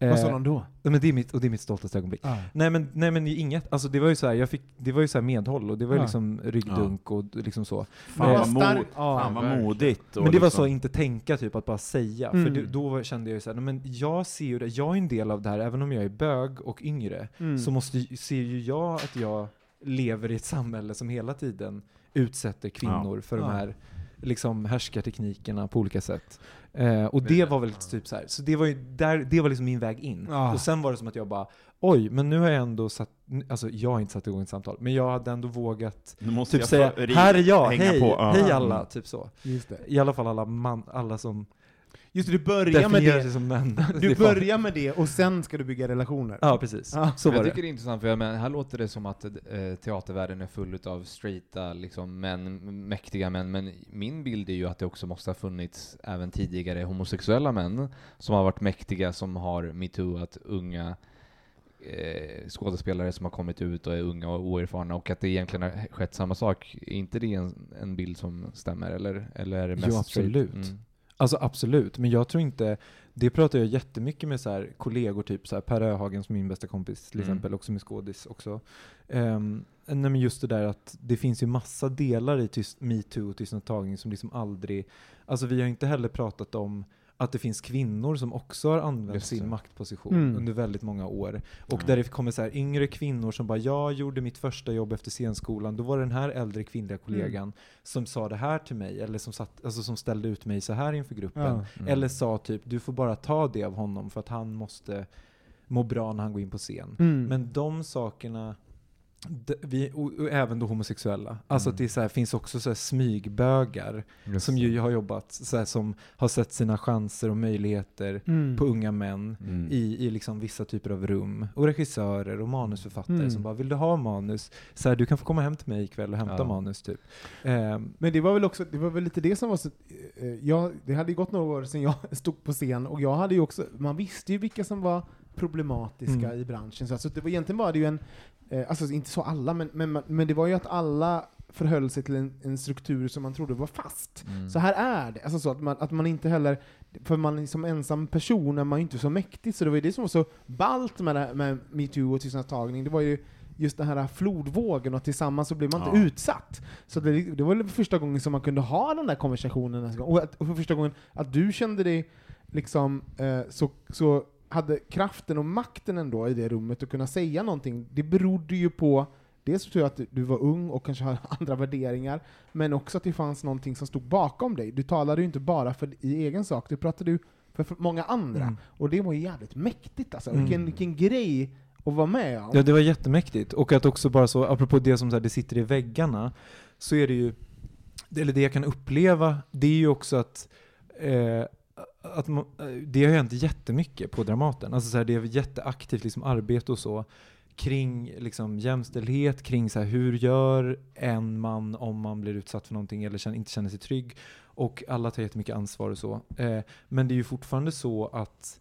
Vad 0.10 0.20
sa 0.20 0.28
Eh, 0.28 0.32
de 0.34 0.44
då? 0.44 0.66
Men 0.82 1.00
det 1.02 1.10
är 1.10 1.14
mitt, 1.14 1.34
och 1.34 1.42
det 1.42 1.48
är 1.48 1.50
mitt 1.50 1.62
stoltaste 1.62 1.98
ögonblick. 1.98 2.26
Ah. 2.26 2.36
Nej 2.54 2.70
men, 2.70 2.90
nej 2.94 3.12
men 3.12 3.28
inget, 3.28 3.74
alltså 3.74 3.88
det 3.88 4.00
var 4.00 4.10
ju 4.10 4.16
så 4.16 4.28
här, 4.28 4.34
jag 4.34 4.50
fick, 4.50 4.62
det 4.78 4.92
var 4.92 5.02
ju 5.02 5.08
så 5.08 5.18
här 5.18 5.24
medhåll 5.24 5.72
och 5.72 5.78
det 5.78 5.86
var 5.86 5.96
Ja. 5.96 6.02
liksom 6.02 6.42
ryggdunk 6.44 7.12
och 7.12 7.24
liksom 7.34 7.66
så. 7.66 7.86
Fan, 8.08 8.32
Eh, 8.32 8.38
vad 8.40 8.50
mod, 8.50 8.86
ja, 8.96 9.20
fan 9.20 9.34
vad 9.34 9.58
modigt. 9.60 10.18
och 10.18 10.24
Men 10.24 10.32
det 10.32 10.40
var 10.40 10.48
liksom- 10.48 10.64
så, 10.64 10.68
inte 10.68 10.90
tänka 10.90 11.38
typ, 11.38 11.56
att 11.56 11.66
bara 11.66 11.78
säga. 11.78 12.32
För 12.32 12.38
Mm. 12.38 12.54
det, 12.54 12.62
då 12.66 13.04
kände 13.04 13.30
jag 13.30 13.36
ju 13.36 13.42
såhär, 13.42 13.62
men 13.62 13.82
jag 13.86 14.26
ser 14.26 14.46
ju 14.46 14.60
det, 14.60 14.68
jag 14.68 14.94
är 14.94 14.98
en 14.98 15.08
del 15.08 15.32
av 15.32 15.42
det 15.42 15.50
här, 15.50 15.60
även 15.60 15.82
om 15.82 15.92
jag 15.92 16.04
är 16.04 16.10
bög 16.10 16.62
och 16.62 16.82
yngre, 16.84 17.28
Mm. 17.38 17.58
så 17.60 17.72
måste, 17.72 17.98
ju- 18.00 18.18
ser 18.18 18.36
ju 18.36 18.60
jag 18.62 18.96
att 18.96 19.16
jag 19.16 19.48
lever 19.86 20.32
i 20.32 20.36
ett 20.36 20.46
samhälle 20.46 20.94
som 20.94 21.10
hela 21.10 21.34
tiden 21.34 21.82
utsätter 22.14 22.70
kvinnor 22.70 23.22
för 23.22 23.38
de 23.38 23.52
här 23.52 23.76
liksom 24.24 24.66
härskarteknikerna 24.66 25.68
på 25.68 25.80
olika 25.80 26.02
sätt. 26.02 26.40
Eh, 26.74 27.06
och 27.06 27.24
det 27.24 27.46
var 27.46 27.60
väl 27.60 27.74
typ 27.74 28.08
så 28.08 28.16
här. 28.16 28.24
så 28.28 28.42
det 28.42 28.56
var 28.56 28.66
ju 28.66 28.74
där, 28.74 29.18
det 29.18 29.42
var 29.42 29.50
liksom 29.50 29.66
min 29.66 29.80
väg 29.80 30.00
in. 30.00 30.28
Ja. 30.30 30.54
Och 30.54 30.60
sen 30.60 30.82
var 30.82 30.92
det 30.92 30.98
som 30.98 31.08
att 31.08 31.16
jag 31.16 31.28
bara, 31.28 31.48
oj, 31.80 32.10
men 32.10 32.30
nu 32.30 32.40
har 32.40 32.50
jag 32.50 32.62
ändå 32.62 32.90
satt, 32.90 33.10
alltså 33.50 33.70
jag 33.70 33.92
har 33.92 34.00
inte 34.00 34.14
satt 34.14 34.28
igång 34.28 34.42
ett 34.42 34.50
samtal, 34.50 34.78
men 34.80 34.94
jag 34.94 35.12
hade 35.12 35.32
ändå 35.32 35.48
vågat 35.48 36.16
Nu 36.20 36.32
måste 36.32 36.52
typ 36.52 36.62
jag 36.62 36.70
säga, 36.70 37.16
här 37.16 37.34
är 37.34 37.40
jag, 37.40 37.66
hänga 37.66 37.84
hej, 37.84 38.00
på. 38.00 38.06
Ja. 38.06 38.32
hej 38.32 38.42
Mm. 38.42 38.56
alla, 38.56 38.86
typ 38.86 39.08
så. 39.08 39.30
Just 39.42 39.70
det. 39.70 39.80
I 39.88 40.00
alla 40.00 40.14
fall 40.14 40.28
alla, 40.28 40.46
man, 40.46 40.84
alla 40.88 41.18
som 41.18 41.46
Just 42.16 42.30
det, 42.32 42.38
du 42.38 42.44
börjar 42.44 42.90
med 42.90 42.92
definierar 42.92 43.18
det. 43.18 43.24
sig 43.24 43.32
som 43.32 43.48
män. 43.48 43.76
Det 43.94 44.00
Du 44.00 44.12
är 44.12 44.16
fan- 44.16 44.24
börjar 44.36 44.58
med 44.58 44.74
det 44.74 44.92
och 44.92 45.10
sen 45.10 45.44
ska 45.44 45.58
du 45.58 45.64
bygga 45.64 45.88
relationer. 45.88 46.40
Ja, 46.42 46.58
precis. 46.58 46.92
Ja. 46.96 47.12
Så 47.18 47.30
var 47.30 47.36
jag 47.36 47.46
det. 47.46 47.50
tycker 47.50 47.62
det 47.62 47.68
är 47.68 47.70
intressant, 47.70 48.02
för 48.02 48.08
jag 48.08 48.18
menar, 48.20 48.38
här 48.38 48.50
låter 48.50 48.78
det 48.78 48.88
som 48.88 49.06
att 49.06 49.26
eh, 49.26 49.32
teatervärlden 49.84 50.42
är 50.42 50.48
full 50.48 50.80
av 50.86 51.04
straighta 51.04 51.74
liksom, 51.74 52.20
män, 52.20 52.56
mäktiga 52.88 53.30
män, 53.30 53.52
men 53.52 53.72
min 53.90 54.24
bild 54.24 54.50
är 54.50 54.54
ju 54.54 54.68
att 54.68 54.80
det 54.80 54.86
också 54.86 55.08
måste 55.08 55.30
ha 55.30 55.36
funnits 55.36 55.98
även 56.04 56.32
tidigare 56.32 56.84
homosexuella 56.84 57.52
män 57.52 57.88
som 58.18 58.36
har 58.36 58.44
varit 58.44 58.62
mäktiga, 58.62 59.14
som 59.14 59.36
har 59.36 59.64
metooat 59.64 60.38
unga 60.46 60.96
eh, 61.80 62.48
skådespelare 62.50 63.12
som 63.12 63.26
har 63.26 63.32
kommit 63.32 63.62
ut 63.62 63.88
och 63.88 63.94
är 63.94 64.02
unga 64.02 64.30
och 64.30 64.40
oerfarna, 64.42 64.96
och 64.96 65.10
att 65.10 65.20
det 65.20 65.28
egentligen 65.30 65.62
har 65.64 65.88
skett 65.92 66.14
samma 66.14 66.36
sak. 66.36 66.78
Är 66.82 66.94
inte 66.94 67.20
det 67.20 67.34
en, 67.34 67.56
en 67.82 67.96
bild 67.96 68.18
som 68.18 68.46
stämmer, 68.54 68.92
eller, 68.92 69.28
eller 69.36 69.58
är 69.58 69.68
det 69.68 69.82
Jo, 69.88 69.96
mest 69.96 70.10
straight? 70.10 70.28
absolut. 70.36 70.54
Mm. 70.68 70.80
Alltså 71.24 71.38
absolut, 71.42 71.98
men 71.98 72.10
jag 72.10 72.28
tror 72.28 72.42
inte, 72.42 72.78
det 73.14 73.30
pratar 73.30 73.60
jag 73.60 73.68
jättemycket 73.68 74.30
med 74.30 74.40
så 74.40 74.50
här, 74.50 74.74
kollegor, 74.78 75.24
typ 75.24 75.48
så 75.48 75.56
här, 75.56 75.62
Per 75.62 75.82
Öhagen 75.82 76.24
som 76.24 76.36
min 76.36 76.48
bästa 76.48 76.68
kompis 76.68 77.10
till 77.10 77.20
Mm. 77.20 77.32
exempel, 77.32 77.54
också 77.54 77.72
med 77.72 77.82
skådis 77.82 78.26
också. 78.26 78.60
Um, 79.08 79.66
nej 79.86 79.96
men 80.12 80.16
just 80.16 80.42
det 80.42 80.48
där 80.48 80.64
att 80.64 80.98
det 81.02 81.18
finns 81.18 81.44
ju 81.44 81.48
massa 81.48 81.90
delar 81.90 82.40
i 82.40 82.48
tyst, 82.48 82.82
metoo 82.82 83.30
och 83.30 83.38
tystnadtagning 83.38 83.98
som 83.98 84.12
liksom 84.12 84.34
aldrig, 84.34 84.88
alltså 85.26 85.46
vi 85.46 85.62
har 85.62 85.68
inte 85.68 85.88
heller 85.88 86.10
pratat 86.10 86.56
om 86.56 86.86
att 87.24 87.32
det 87.32 87.40
finns 87.40 87.62
kvinnor 87.62 88.16
som 88.16 88.34
också 88.34 88.70
har 88.70 88.78
använt 88.80 89.26
sin 89.26 89.50
maktposition 89.50 90.14
Mm. 90.14 90.36
under 90.38 90.54
väldigt 90.54 90.82
många 90.82 91.08
år. 91.08 91.42
Och 91.62 91.82
Ja. 91.82 91.88
där 91.88 91.98
det 91.98 92.04
kommer 92.04 92.32
så 92.32 92.42
här 92.42 92.56
yngre 92.58 92.88
kvinnor 92.88 93.32
som 93.32 93.48
bara, 93.48 93.58
jag 93.58 93.94
gjorde 93.94 94.22
mitt 94.22 94.38
första 94.38 94.72
jobb 94.72 94.94
efter 94.94 95.12
scenskolan, 95.12 95.76
då 95.76 95.84
var 95.84 95.98
det 95.98 96.04
den 96.04 96.12
här 96.12 96.30
äldre 96.30 96.64
kvinnliga 96.64 96.98
kollegan 96.98 97.54
som 97.84 98.06
sa 98.06 98.30
det 98.30 98.36
här 98.36 98.60
till 98.60 98.76
mig, 98.76 99.02
eller 99.02 99.20
som, 99.20 99.34
satt, 99.34 99.66
alltså 99.66 99.84
som 99.84 99.98
ställde 99.98 100.28
ut 100.30 100.46
mig 100.46 100.62
så 100.62 100.74
här 100.74 100.94
inför 100.94 101.16
gruppen. 101.16 101.44
Ja. 101.44 101.66
Mm. 101.76 101.88
Eller 101.88 102.08
sa 102.08 102.38
typ, 102.38 102.62
du 102.66 102.80
får 102.80 102.94
bara 102.94 103.16
ta 103.16 103.48
det 103.48 103.64
av 103.64 103.74
honom 103.76 104.10
för 104.10 104.20
att 104.20 104.30
han 104.30 104.54
måste 104.54 105.06
må 105.68 105.84
bra 105.84 106.14
när 106.14 106.24
han 106.24 106.34
går 106.34 106.42
in 106.42 106.50
på 106.50 106.58
scen. 106.58 106.96
Mm. 107.00 107.24
Men 107.26 107.50
de 107.54 107.84
sakerna, 107.84 108.56
vi, 109.62 109.92
och, 109.94 110.14
och 110.20 110.30
även 110.32 110.60
då 110.60 110.66
homosexuella, 110.66 111.38
alltså 111.48 111.70
Mm. 111.70 111.78
det 111.78 111.90
så 111.90 112.02
här, 112.02 112.08
finns 112.08 112.34
också 112.34 112.60
så 112.60 112.70
här 112.70 112.76
smygbögar 112.76 114.04
Just 114.26 114.46
som 114.46 114.58
ju 114.58 114.80
har 114.80 114.90
jobbat, 114.90 115.32
så 115.32 115.58
här, 115.58 115.66
som 115.66 115.94
har 116.18 116.28
sett 116.28 116.52
sina 116.54 116.78
chanser 116.78 117.30
och 117.30 117.38
möjligheter 117.38 118.22
Mm. 118.28 118.58
på 118.58 118.66
unga 118.66 118.92
män 118.92 119.38
Mm. 119.42 119.68
i, 119.72 119.98
i 120.06 120.10
liksom 120.10 120.40
vissa 120.40 120.66
typer 120.66 120.90
av 120.90 121.08
rum. 121.08 121.48
Och 121.56 121.66
regissörer 121.66 122.42
och 122.42 122.50
manusförfattare 122.50 123.16
Mm. 123.18 123.32
som 123.32 123.44
bara, 123.44 123.54
vill 123.54 123.70
du 123.70 123.76
ha 123.76 123.96
manus? 123.98 124.52
Så 124.74 124.90
här, 124.90 124.96
du 124.96 125.06
kan 125.06 125.18
få 125.18 125.26
komma 125.26 125.42
hem 125.42 125.56
till 125.56 125.70
mig 125.70 125.84
ikväll 125.84 126.12
och 126.12 126.18
hämta 126.18 126.36
Ja. 126.38 126.44
manus 126.44 126.82
typ. 126.82 127.00
Ehm, 127.44 127.94
Men 127.98 128.14
det 128.14 128.22
var 128.22 128.34
väl 128.34 128.46
också, 128.46 128.66
det 128.72 128.78
var 128.78 128.90
väl 128.90 129.04
lite 129.04 129.22
det 129.22 129.36
som 129.36 129.50
var 129.50 129.58
så, 129.58 129.70
eh, 130.16 130.28
jag, 130.42 130.72
det 130.86 130.94
hade 130.94 131.12
ju 131.12 131.16
gått 131.16 131.32
några 131.32 131.46
år 131.46 131.64
sedan 131.64 131.82
jag 131.82 131.94
stod 132.12 132.44
på 132.44 132.54
scen 132.54 132.88
och 132.88 133.02
jag 133.02 133.16
hade 133.16 133.36
ju 133.36 133.42
också, 133.42 133.66
man 133.78 133.96
visste 133.96 134.32
ju 134.32 134.38
vilka 134.38 134.64
som 134.64 134.82
var 134.82 135.04
problematiska 135.36 136.14
Mm. 136.28 136.40
i 136.40 136.46
branschen. 136.46 136.88
Så 136.88 136.94
alltså, 136.94 137.10
det 137.10 137.22
var, 137.22 137.30
egentligen 137.30 137.58
var 137.58 137.74
det 137.74 137.80
ju 137.80 137.86
en, 137.86 138.00
alltså 138.68 138.92
inte 138.92 139.10
så 139.10 139.22
alla, 139.22 139.54
men, 139.54 139.70
men, 139.74 140.00
men 140.08 140.28
det 140.28 140.34
var 140.34 140.48
ju 140.48 140.54
att 140.54 140.66
alla 140.66 141.26
förhöll 141.50 141.90
sig 141.90 142.04
till 142.04 142.16
en, 142.16 142.34
en 142.44 142.58
struktur 142.58 143.08
som 143.08 143.24
man 143.24 143.34
trodde 143.34 143.54
var 143.54 143.68
fast. 143.68 144.26
Mm. 144.28 144.50
Så 144.50 144.60
här 144.60 144.74
är 144.74 145.12
det. 145.12 145.22
Alltså 145.24 145.40
så 145.40 145.52
att 145.52 145.62
man, 145.62 145.76
att 145.80 145.92
man 145.92 146.06
inte 146.08 146.30
heller, 146.30 146.62
för 147.04 147.18
man 147.18 147.48
som 147.48 147.66
ensam 147.66 148.08
person 148.08 148.58
är 148.58 148.64
man 148.64 148.80
ju 148.80 148.82
inte 148.82 148.98
så 149.00 149.10
mäktig, 149.10 149.56
så 149.56 149.64
det 149.64 149.70
var 149.70 149.76
ju 149.76 149.82
det 149.82 149.92
som 149.92 150.02
var 150.02 150.10
så 150.10 150.26
ballt 150.46 151.00
med, 151.00 151.16
det 151.16 151.34
med 151.34 151.58
metoo 151.72 152.14
och 152.14 152.22
tystnadstagning, 152.22 152.84
det 152.84 152.90
var 152.90 153.02
ju 153.02 153.18
just 153.58 153.78
den 153.78 153.88
här 153.88 154.08
flodvågen 154.08 154.94
och 154.94 155.04
tillsammans 155.04 155.48
så 155.48 155.56
blev 155.56 155.72
man 155.72 155.82
inte 155.88 155.98
Ja. 155.98 156.04
utsatt. 156.06 156.62
Så 156.88 157.00
det, 157.00 157.22
det 157.22 157.44
var 157.44 157.64
första 157.64 157.98
gången 157.98 158.22
som 158.22 158.32
man 158.32 158.42
kunde 158.42 158.62
ha 158.62 158.94
den 158.94 159.08
där 159.08 159.16
konversationen, 159.16 160.02
och, 160.02 160.24
att, 160.24 160.36
och 160.36 160.48
för 160.48 160.54
första 160.54 160.76
gången 160.76 160.92
att 161.14 161.34
du 161.34 161.54
kände 161.54 161.84
dig 161.84 162.10
liksom 162.48 163.02
eh, 163.18 163.40
så, 163.50 163.72
så 163.90 164.24
hade 164.54 164.80
kraften 164.80 165.38
och 165.38 165.46
makten 165.46 165.98
ändå 165.98 166.28
i 166.28 166.34
det 166.34 166.50
rummet 166.50 166.84
att 166.84 166.90
kunna 166.90 167.08
säga 167.08 167.44
någonting, 167.44 167.88
det 167.92 168.04
berodde 168.04 168.56
ju 168.56 168.70
på 168.70 169.08
Dels 169.44 169.66
tror 169.66 169.82
jag 169.82 169.88
att 169.88 170.00
du 170.10 170.24
var 170.24 170.42
ung 170.42 170.70
och 170.70 170.86
kanske 170.86 171.04
hade 171.04 171.18
andra 171.40 171.56
värderingar, 171.56 172.20
men 172.52 172.74
också 172.74 172.98
att 172.98 173.04
det 173.04 173.14
fanns 173.14 173.44
någonting 173.44 173.76
som 173.76 173.88
stod 173.88 174.02
bakom 174.02 174.56
dig. 174.56 174.72
Du 174.72 174.84
talade 174.84 175.22
ju 175.22 175.26
inte 175.26 175.40
bara 175.40 175.74
för 175.74 175.94
i 176.00 176.26
egen 176.26 176.46
sak, 176.46 176.70
du 176.70 176.78
pratade 176.78 177.12
ju 177.12 177.20
för, 177.54 177.64
för 177.64 177.76
många 177.80 178.04
andra. 178.04 178.44
Mm. 178.44 178.58
Och 178.66 178.90
det 178.90 179.02
var 179.02 179.14
ju 179.14 179.20
jävligt 179.20 179.56
mäktigt 179.56 180.16
alltså. 180.16 180.30
Mm. 180.30 180.44
Vilken, 180.44 180.66
vilken 180.66 180.96
grej 180.96 181.56
att 181.86 181.94
vara 181.94 182.08
med 182.08 182.42
om. 182.42 182.52
Ja, 182.54 182.64
det 182.64 182.72
var 182.72 182.80
jättemäktigt. 182.80 183.54
Och 183.54 183.72
att 183.72 183.86
också 183.86 184.10
bara 184.10 184.28
så, 184.28 184.46
apropå 184.46 184.80
det 184.80 184.98
som 184.98 185.10
så 185.10 185.16
här, 185.16 185.22
det 185.22 185.30
sitter 185.30 185.58
i 185.58 185.62
väggarna, 185.62 186.34
så 186.78 186.96
är 186.96 187.08
det 187.08 187.14
ju, 187.14 187.34
eller 188.18 188.34
det 188.34 188.42
jag 188.42 188.54
kan 188.54 188.64
uppleva, 188.64 189.38
det 189.52 189.68
är 189.68 189.78
ju 189.78 189.88
också 189.88 190.16
att, 190.16 190.48
eh, 191.00 191.44
att 192.02 192.28
man, 192.28 192.46
eh, 192.60 192.66
det 192.66 193.06
har 193.06 193.14
hänt 193.14 193.34
jättemycket 193.34 194.12
på 194.12 194.24
Dramaten. 194.24 194.74
Alltså 194.74 194.90
så 194.90 194.98
här, 194.98 195.06
det 195.06 195.14
är 195.16 195.22
jätteaktivt 195.24 196.04
liksom, 196.04 196.24
arbete 196.24 196.72
och 196.72 196.80
så 196.80 197.06
kring 197.56 198.14
liksom, 198.18 198.60
jämställdhet, 198.60 199.44
kring 199.44 199.70
så 199.70 199.80
här, 199.80 199.86
hur 199.86 200.14
gör 200.14 200.80
en 200.96 201.40
man 201.40 201.76
om 201.76 202.00
man 202.00 202.22
blir 202.22 202.34
utsatt 202.34 202.68
för 202.68 202.74
någonting 202.74 203.04
eller 203.04 203.18
känner, 203.18 203.38
inte 203.38 203.52
känner 203.52 203.70
sig 203.70 203.80
trygg. 203.80 204.18
Och 204.56 204.84
alla 204.88 205.12
tar 205.12 205.24
jättemycket 205.24 205.56
ansvar 205.56 205.90
och 205.90 205.98
så. 205.98 206.22
Eh, 206.38 206.60
men 206.90 207.08
det 207.08 207.14
är 207.14 207.16
ju 207.16 207.24
fortfarande 207.24 207.72
så 207.72 208.08
att 208.08 208.60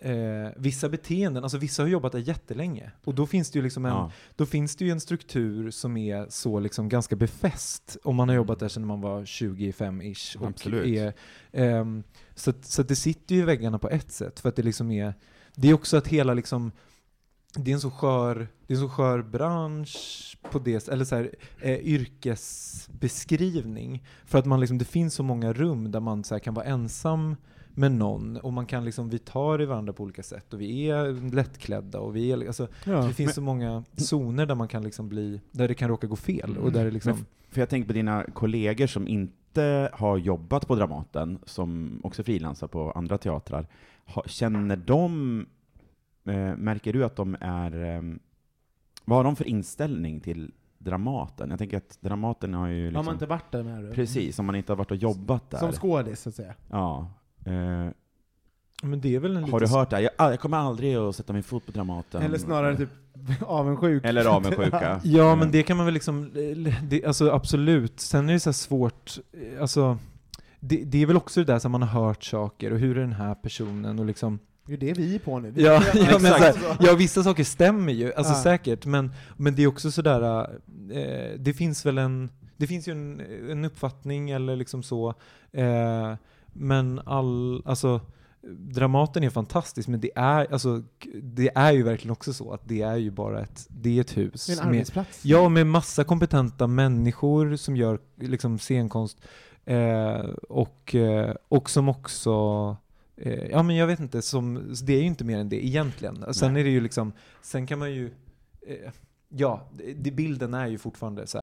eh, 0.00 0.12
vissa 0.56 0.88
beteenden, 0.88 1.42
alltså 1.42 1.58
vissa 1.58 1.82
har 1.82 1.88
jobbat 1.88 2.12
där 2.12 2.18
jättelänge. 2.18 2.90
Och 3.04 3.14
då 3.14 3.26
finns 3.26 3.50
det 3.50 3.58
ju 3.58 3.62
liksom 3.62 3.84
en, 3.84 3.92
Ja. 3.92 4.12
då 4.36 4.46
finns 4.46 4.76
det 4.76 4.84
ju 4.84 4.90
en 4.90 5.00
struktur 5.00 5.70
som 5.70 5.96
är 5.96 6.26
så 6.28 6.60
liksom 6.60 6.88
ganska 6.88 7.16
befäst 7.16 7.96
om 8.04 8.16
man 8.16 8.28
har 8.28 8.36
jobbat 8.36 8.58
där 8.58 8.68
sedan 8.68 8.86
man 8.86 9.00
var 9.00 9.22
25-ish. 9.24 10.36
och 10.36 10.46
Absolut. 10.48 10.86
Är, 10.86 11.12
ehm, 11.52 12.02
så 12.40 12.52
så 12.62 12.82
det 12.82 12.96
sitter 12.96 13.34
ju 13.34 13.40
i 13.40 13.44
väggarna 13.44 13.78
på 13.78 13.88
ett 13.88 14.12
sätt, 14.12 14.40
för 14.40 14.48
att 14.48 14.56
det 14.56 14.62
liksom 14.62 14.90
är, 14.90 15.14
det 15.54 15.68
är 15.70 15.74
också 15.74 15.96
att 15.96 16.06
hela 16.06 16.34
liksom, 16.34 16.72
det 17.54 17.70
är 17.70 17.74
en 17.74 17.80
så 17.80 17.90
skör, 17.90 18.48
det 18.66 18.72
är 18.72 18.76
en 18.76 18.82
så 18.82 18.88
skör 18.88 19.22
bransch 19.22 20.36
på 20.50 20.58
det, 20.58 20.88
eller 20.88 21.04
så 21.04 21.16
här, 21.16 21.34
eh, 21.60 21.78
yrkesbeskrivning. 21.78 24.04
För 24.24 24.38
att 24.38 24.46
man 24.46 24.60
liksom, 24.60 24.78
det 24.78 24.84
finns 24.84 25.14
så 25.14 25.22
många 25.22 25.52
rum 25.52 25.90
där 25.92 26.00
man 26.00 26.24
så 26.24 26.38
kan 26.40 26.54
vara 26.54 26.66
ensam 26.66 27.36
med 27.74 27.92
någon 27.92 28.36
och 28.36 28.52
man 28.52 28.66
kan 28.66 28.84
liksom, 28.84 29.08
vi 29.08 29.18
tar 29.18 29.62
i 29.62 29.66
varandra 29.66 29.92
på 29.92 30.02
olika 30.02 30.22
sätt 30.22 30.54
och 30.54 30.60
vi 30.60 30.90
är 30.90 31.30
lättklädda 31.34 31.98
och 32.00 32.16
vi 32.16 32.32
är, 32.32 32.46
alltså, 32.46 32.68
Ja. 32.84 33.02
det 33.06 33.14
finns 33.14 33.28
Men- 33.28 33.34
så 33.34 33.40
många 33.40 33.84
zoner 33.96 34.46
där 34.46 34.54
man 34.54 34.68
kan 34.68 34.82
liksom 34.82 35.08
bli, 35.08 35.40
där 35.50 35.68
det 35.68 35.74
kan 35.74 35.88
råka 35.88 36.06
gå 36.06 36.16
fel 36.16 36.58
och 36.58 36.72
där 36.72 36.84
det 36.84 36.90
liksom, 36.90 37.24
För 37.50 37.60
jag 37.60 37.68
tänker 37.68 37.86
på 37.86 37.92
dina 37.92 38.24
kollegor 38.34 38.86
som 38.86 39.08
inte 39.08 39.32
har 39.92 40.16
jobbat 40.16 40.66
på 40.68 40.74
Dramaten, 40.74 41.38
som 41.44 42.00
också 42.04 42.22
frilansar 42.22 42.66
på 42.68 42.90
andra 42.90 43.18
teatrar. 43.18 43.66
Känner 44.26 44.76
de, 44.76 45.46
eh, 46.24 46.56
märker 46.56 46.92
du 46.92 47.04
att 47.04 47.16
de 47.16 47.36
är, 47.40 47.84
eh, 47.84 48.02
vad 49.04 49.18
har 49.18 49.24
de 49.24 49.36
för 49.36 49.48
inställning 49.48 50.20
till 50.20 50.52
Dramaten? 50.78 51.50
Jag 51.50 51.58
tänker 51.58 51.76
att 51.76 51.98
Dramaten 52.00 52.54
har 52.54 52.68
ju 52.68 52.84
Har 52.84 52.90
liksom, 52.90 53.04
man 53.04 53.14
inte 53.14 53.26
varit 53.26 53.52
där 53.52 53.62
med 53.62 53.84
du? 53.84 53.92
precis, 53.92 54.38
om 54.38 54.46
man 54.46 54.54
inte 54.54 54.72
har 54.72 54.76
varit 54.76 54.90
och 54.90 54.96
jobbat 54.96 55.50
där. 55.50 55.58
Som 55.58 55.72
skådis, 55.72 56.20
så 56.20 56.28
att 56.28 56.34
säga. 56.34 56.54
ja. 56.70 57.10
Eh, 58.82 58.88
men 58.88 59.00
det 59.00 59.14
är 59.14 59.18
väl 59.20 59.36
en 59.36 59.44
har 59.44 59.60
du 59.60 59.66
lite 59.66 59.78
hört 59.78 59.90
det? 59.90 60.00
Jag, 60.00 60.10
ah, 60.16 60.30
jag 60.30 60.40
kommer 60.40 60.56
aldrig 60.56 60.96
att 60.96 61.16
sätta 61.16 61.32
min 61.32 61.42
fot 61.42 61.66
på 61.66 61.72
Dramaten. 61.72 62.22
Eller 62.22 62.38
snarare 62.38 62.76
typ 62.76 62.88
avundsjuk. 63.46 64.04
Eller 64.04 64.24
avundsjuka. 64.24 65.00
Ja, 65.04 65.36
men 65.36 65.50
det 65.50 65.62
kan 65.62 65.76
man 65.76 65.86
väl 65.86 65.94
liksom, 65.94 66.30
det, 66.82 67.04
alltså 67.04 67.30
absolut. 67.30 68.00
Sen 68.00 68.28
är 68.28 68.32
det 68.32 68.40
så 68.40 68.48
här 68.50 68.52
svårt, 68.52 69.18
eh, 69.32 69.60
alltså, 69.62 69.98
det, 70.60 70.76
det 70.84 71.02
är 71.02 71.06
väl 71.06 71.16
också 71.16 71.40
det 71.40 71.52
där 71.52 71.58
som 71.58 71.72
man 71.72 71.82
har 71.82 72.04
hört 72.04 72.24
saker 72.24 72.72
och 72.72 72.78
hur 72.78 72.96
är 72.96 73.00
den 73.00 73.12
här 73.12 73.34
personen 73.34 73.98
och 73.98 74.06
liksom 74.06 74.38
Det 74.66 74.72
är 74.72 74.76
det 74.78 74.92
vi 74.92 75.14
är 75.14 75.18
på 75.18 75.38
nu. 75.38 75.50
Vi 75.50 75.64
Ja, 75.64 75.72
ja, 75.94 76.04
men 76.10 76.20
så 76.20 76.26
Exakt. 76.26 76.56
här, 76.58 76.76
ja, 76.80 76.94
vissa 76.94 77.22
saker 77.22 77.44
stämmer 77.44 77.92
ju, 77.92 78.12
alltså 78.14 78.32
Ja. 78.32 78.42
säkert, 78.42 78.86
men, 78.86 79.12
men 79.36 79.54
det 79.54 79.62
är 79.62 79.66
också 79.66 79.90
sådär, 79.90 80.50
eh, 80.92 81.38
det 81.38 81.54
finns 81.54 81.86
väl 81.86 81.98
en, 81.98 82.30
det 82.56 82.66
finns 82.66 82.88
ju 82.88 82.92
en, 82.92 83.20
en 83.50 83.64
uppfattning 83.64 84.30
eller 84.30 84.56
liksom 84.56 84.82
så, 84.82 85.14
eh, 85.52 86.14
men 86.52 87.00
all, 87.06 87.62
alltså 87.66 88.00
Dramaten 88.48 89.24
är 89.24 89.30
fantastisk, 89.30 89.88
men 89.88 90.00
det 90.00 90.10
är, 90.14 90.52
alltså, 90.52 90.82
det 91.22 91.50
är 91.54 91.72
ju 91.72 91.82
verkligen 91.82 92.12
också 92.12 92.32
så 92.32 92.52
att 92.52 92.68
det 92.68 92.82
är 92.82 92.96
ju 92.96 93.10
bara 93.10 93.40
ett, 93.40 93.66
det 93.68 93.96
är 93.96 94.00
ett 94.00 94.16
hus. 94.16 94.48
En 94.48 94.56
med, 94.56 94.66
arbetsplats. 94.66 95.24
Ja, 95.24 95.48
med 95.48 95.66
massa 95.66 96.04
kompetenta 96.04 96.66
människor 96.66 97.56
som 97.56 97.76
gör 97.76 97.98
liksom 98.16 98.58
scenkonst 98.58 99.18
eh, 99.64 100.20
och, 100.48 100.94
eh, 100.94 101.34
och 101.48 101.70
som 101.70 101.88
också 101.88 102.76
eh, 103.16 103.46
Ja 103.50 103.62
men 103.62 103.76
jag 103.76 103.86
vet 103.86 104.00
inte, 104.00 104.22
som, 104.22 104.74
det 104.82 104.92
är 104.92 105.00
ju 105.00 105.06
inte 105.06 105.24
mer 105.24 105.38
än 105.38 105.48
det 105.48 105.66
egentligen. 105.66 106.34
Sen 106.34 106.52
Nej. 106.52 106.60
är 106.60 106.64
det 106.64 106.70
ju 106.70 106.80
liksom, 106.80 107.12
sen 107.42 107.66
kan 107.66 107.78
man 107.78 107.92
ju 107.92 108.10
eh, 108.66 108.90
Ja, 109.32 109.68
det, 109.96 110.10
bilden 110.10 110.54
är 110.54 110.66
ju 110.66 110.78
fortfarande 110.78 111.26
så 111.26 111.36
här. 111.36 111.42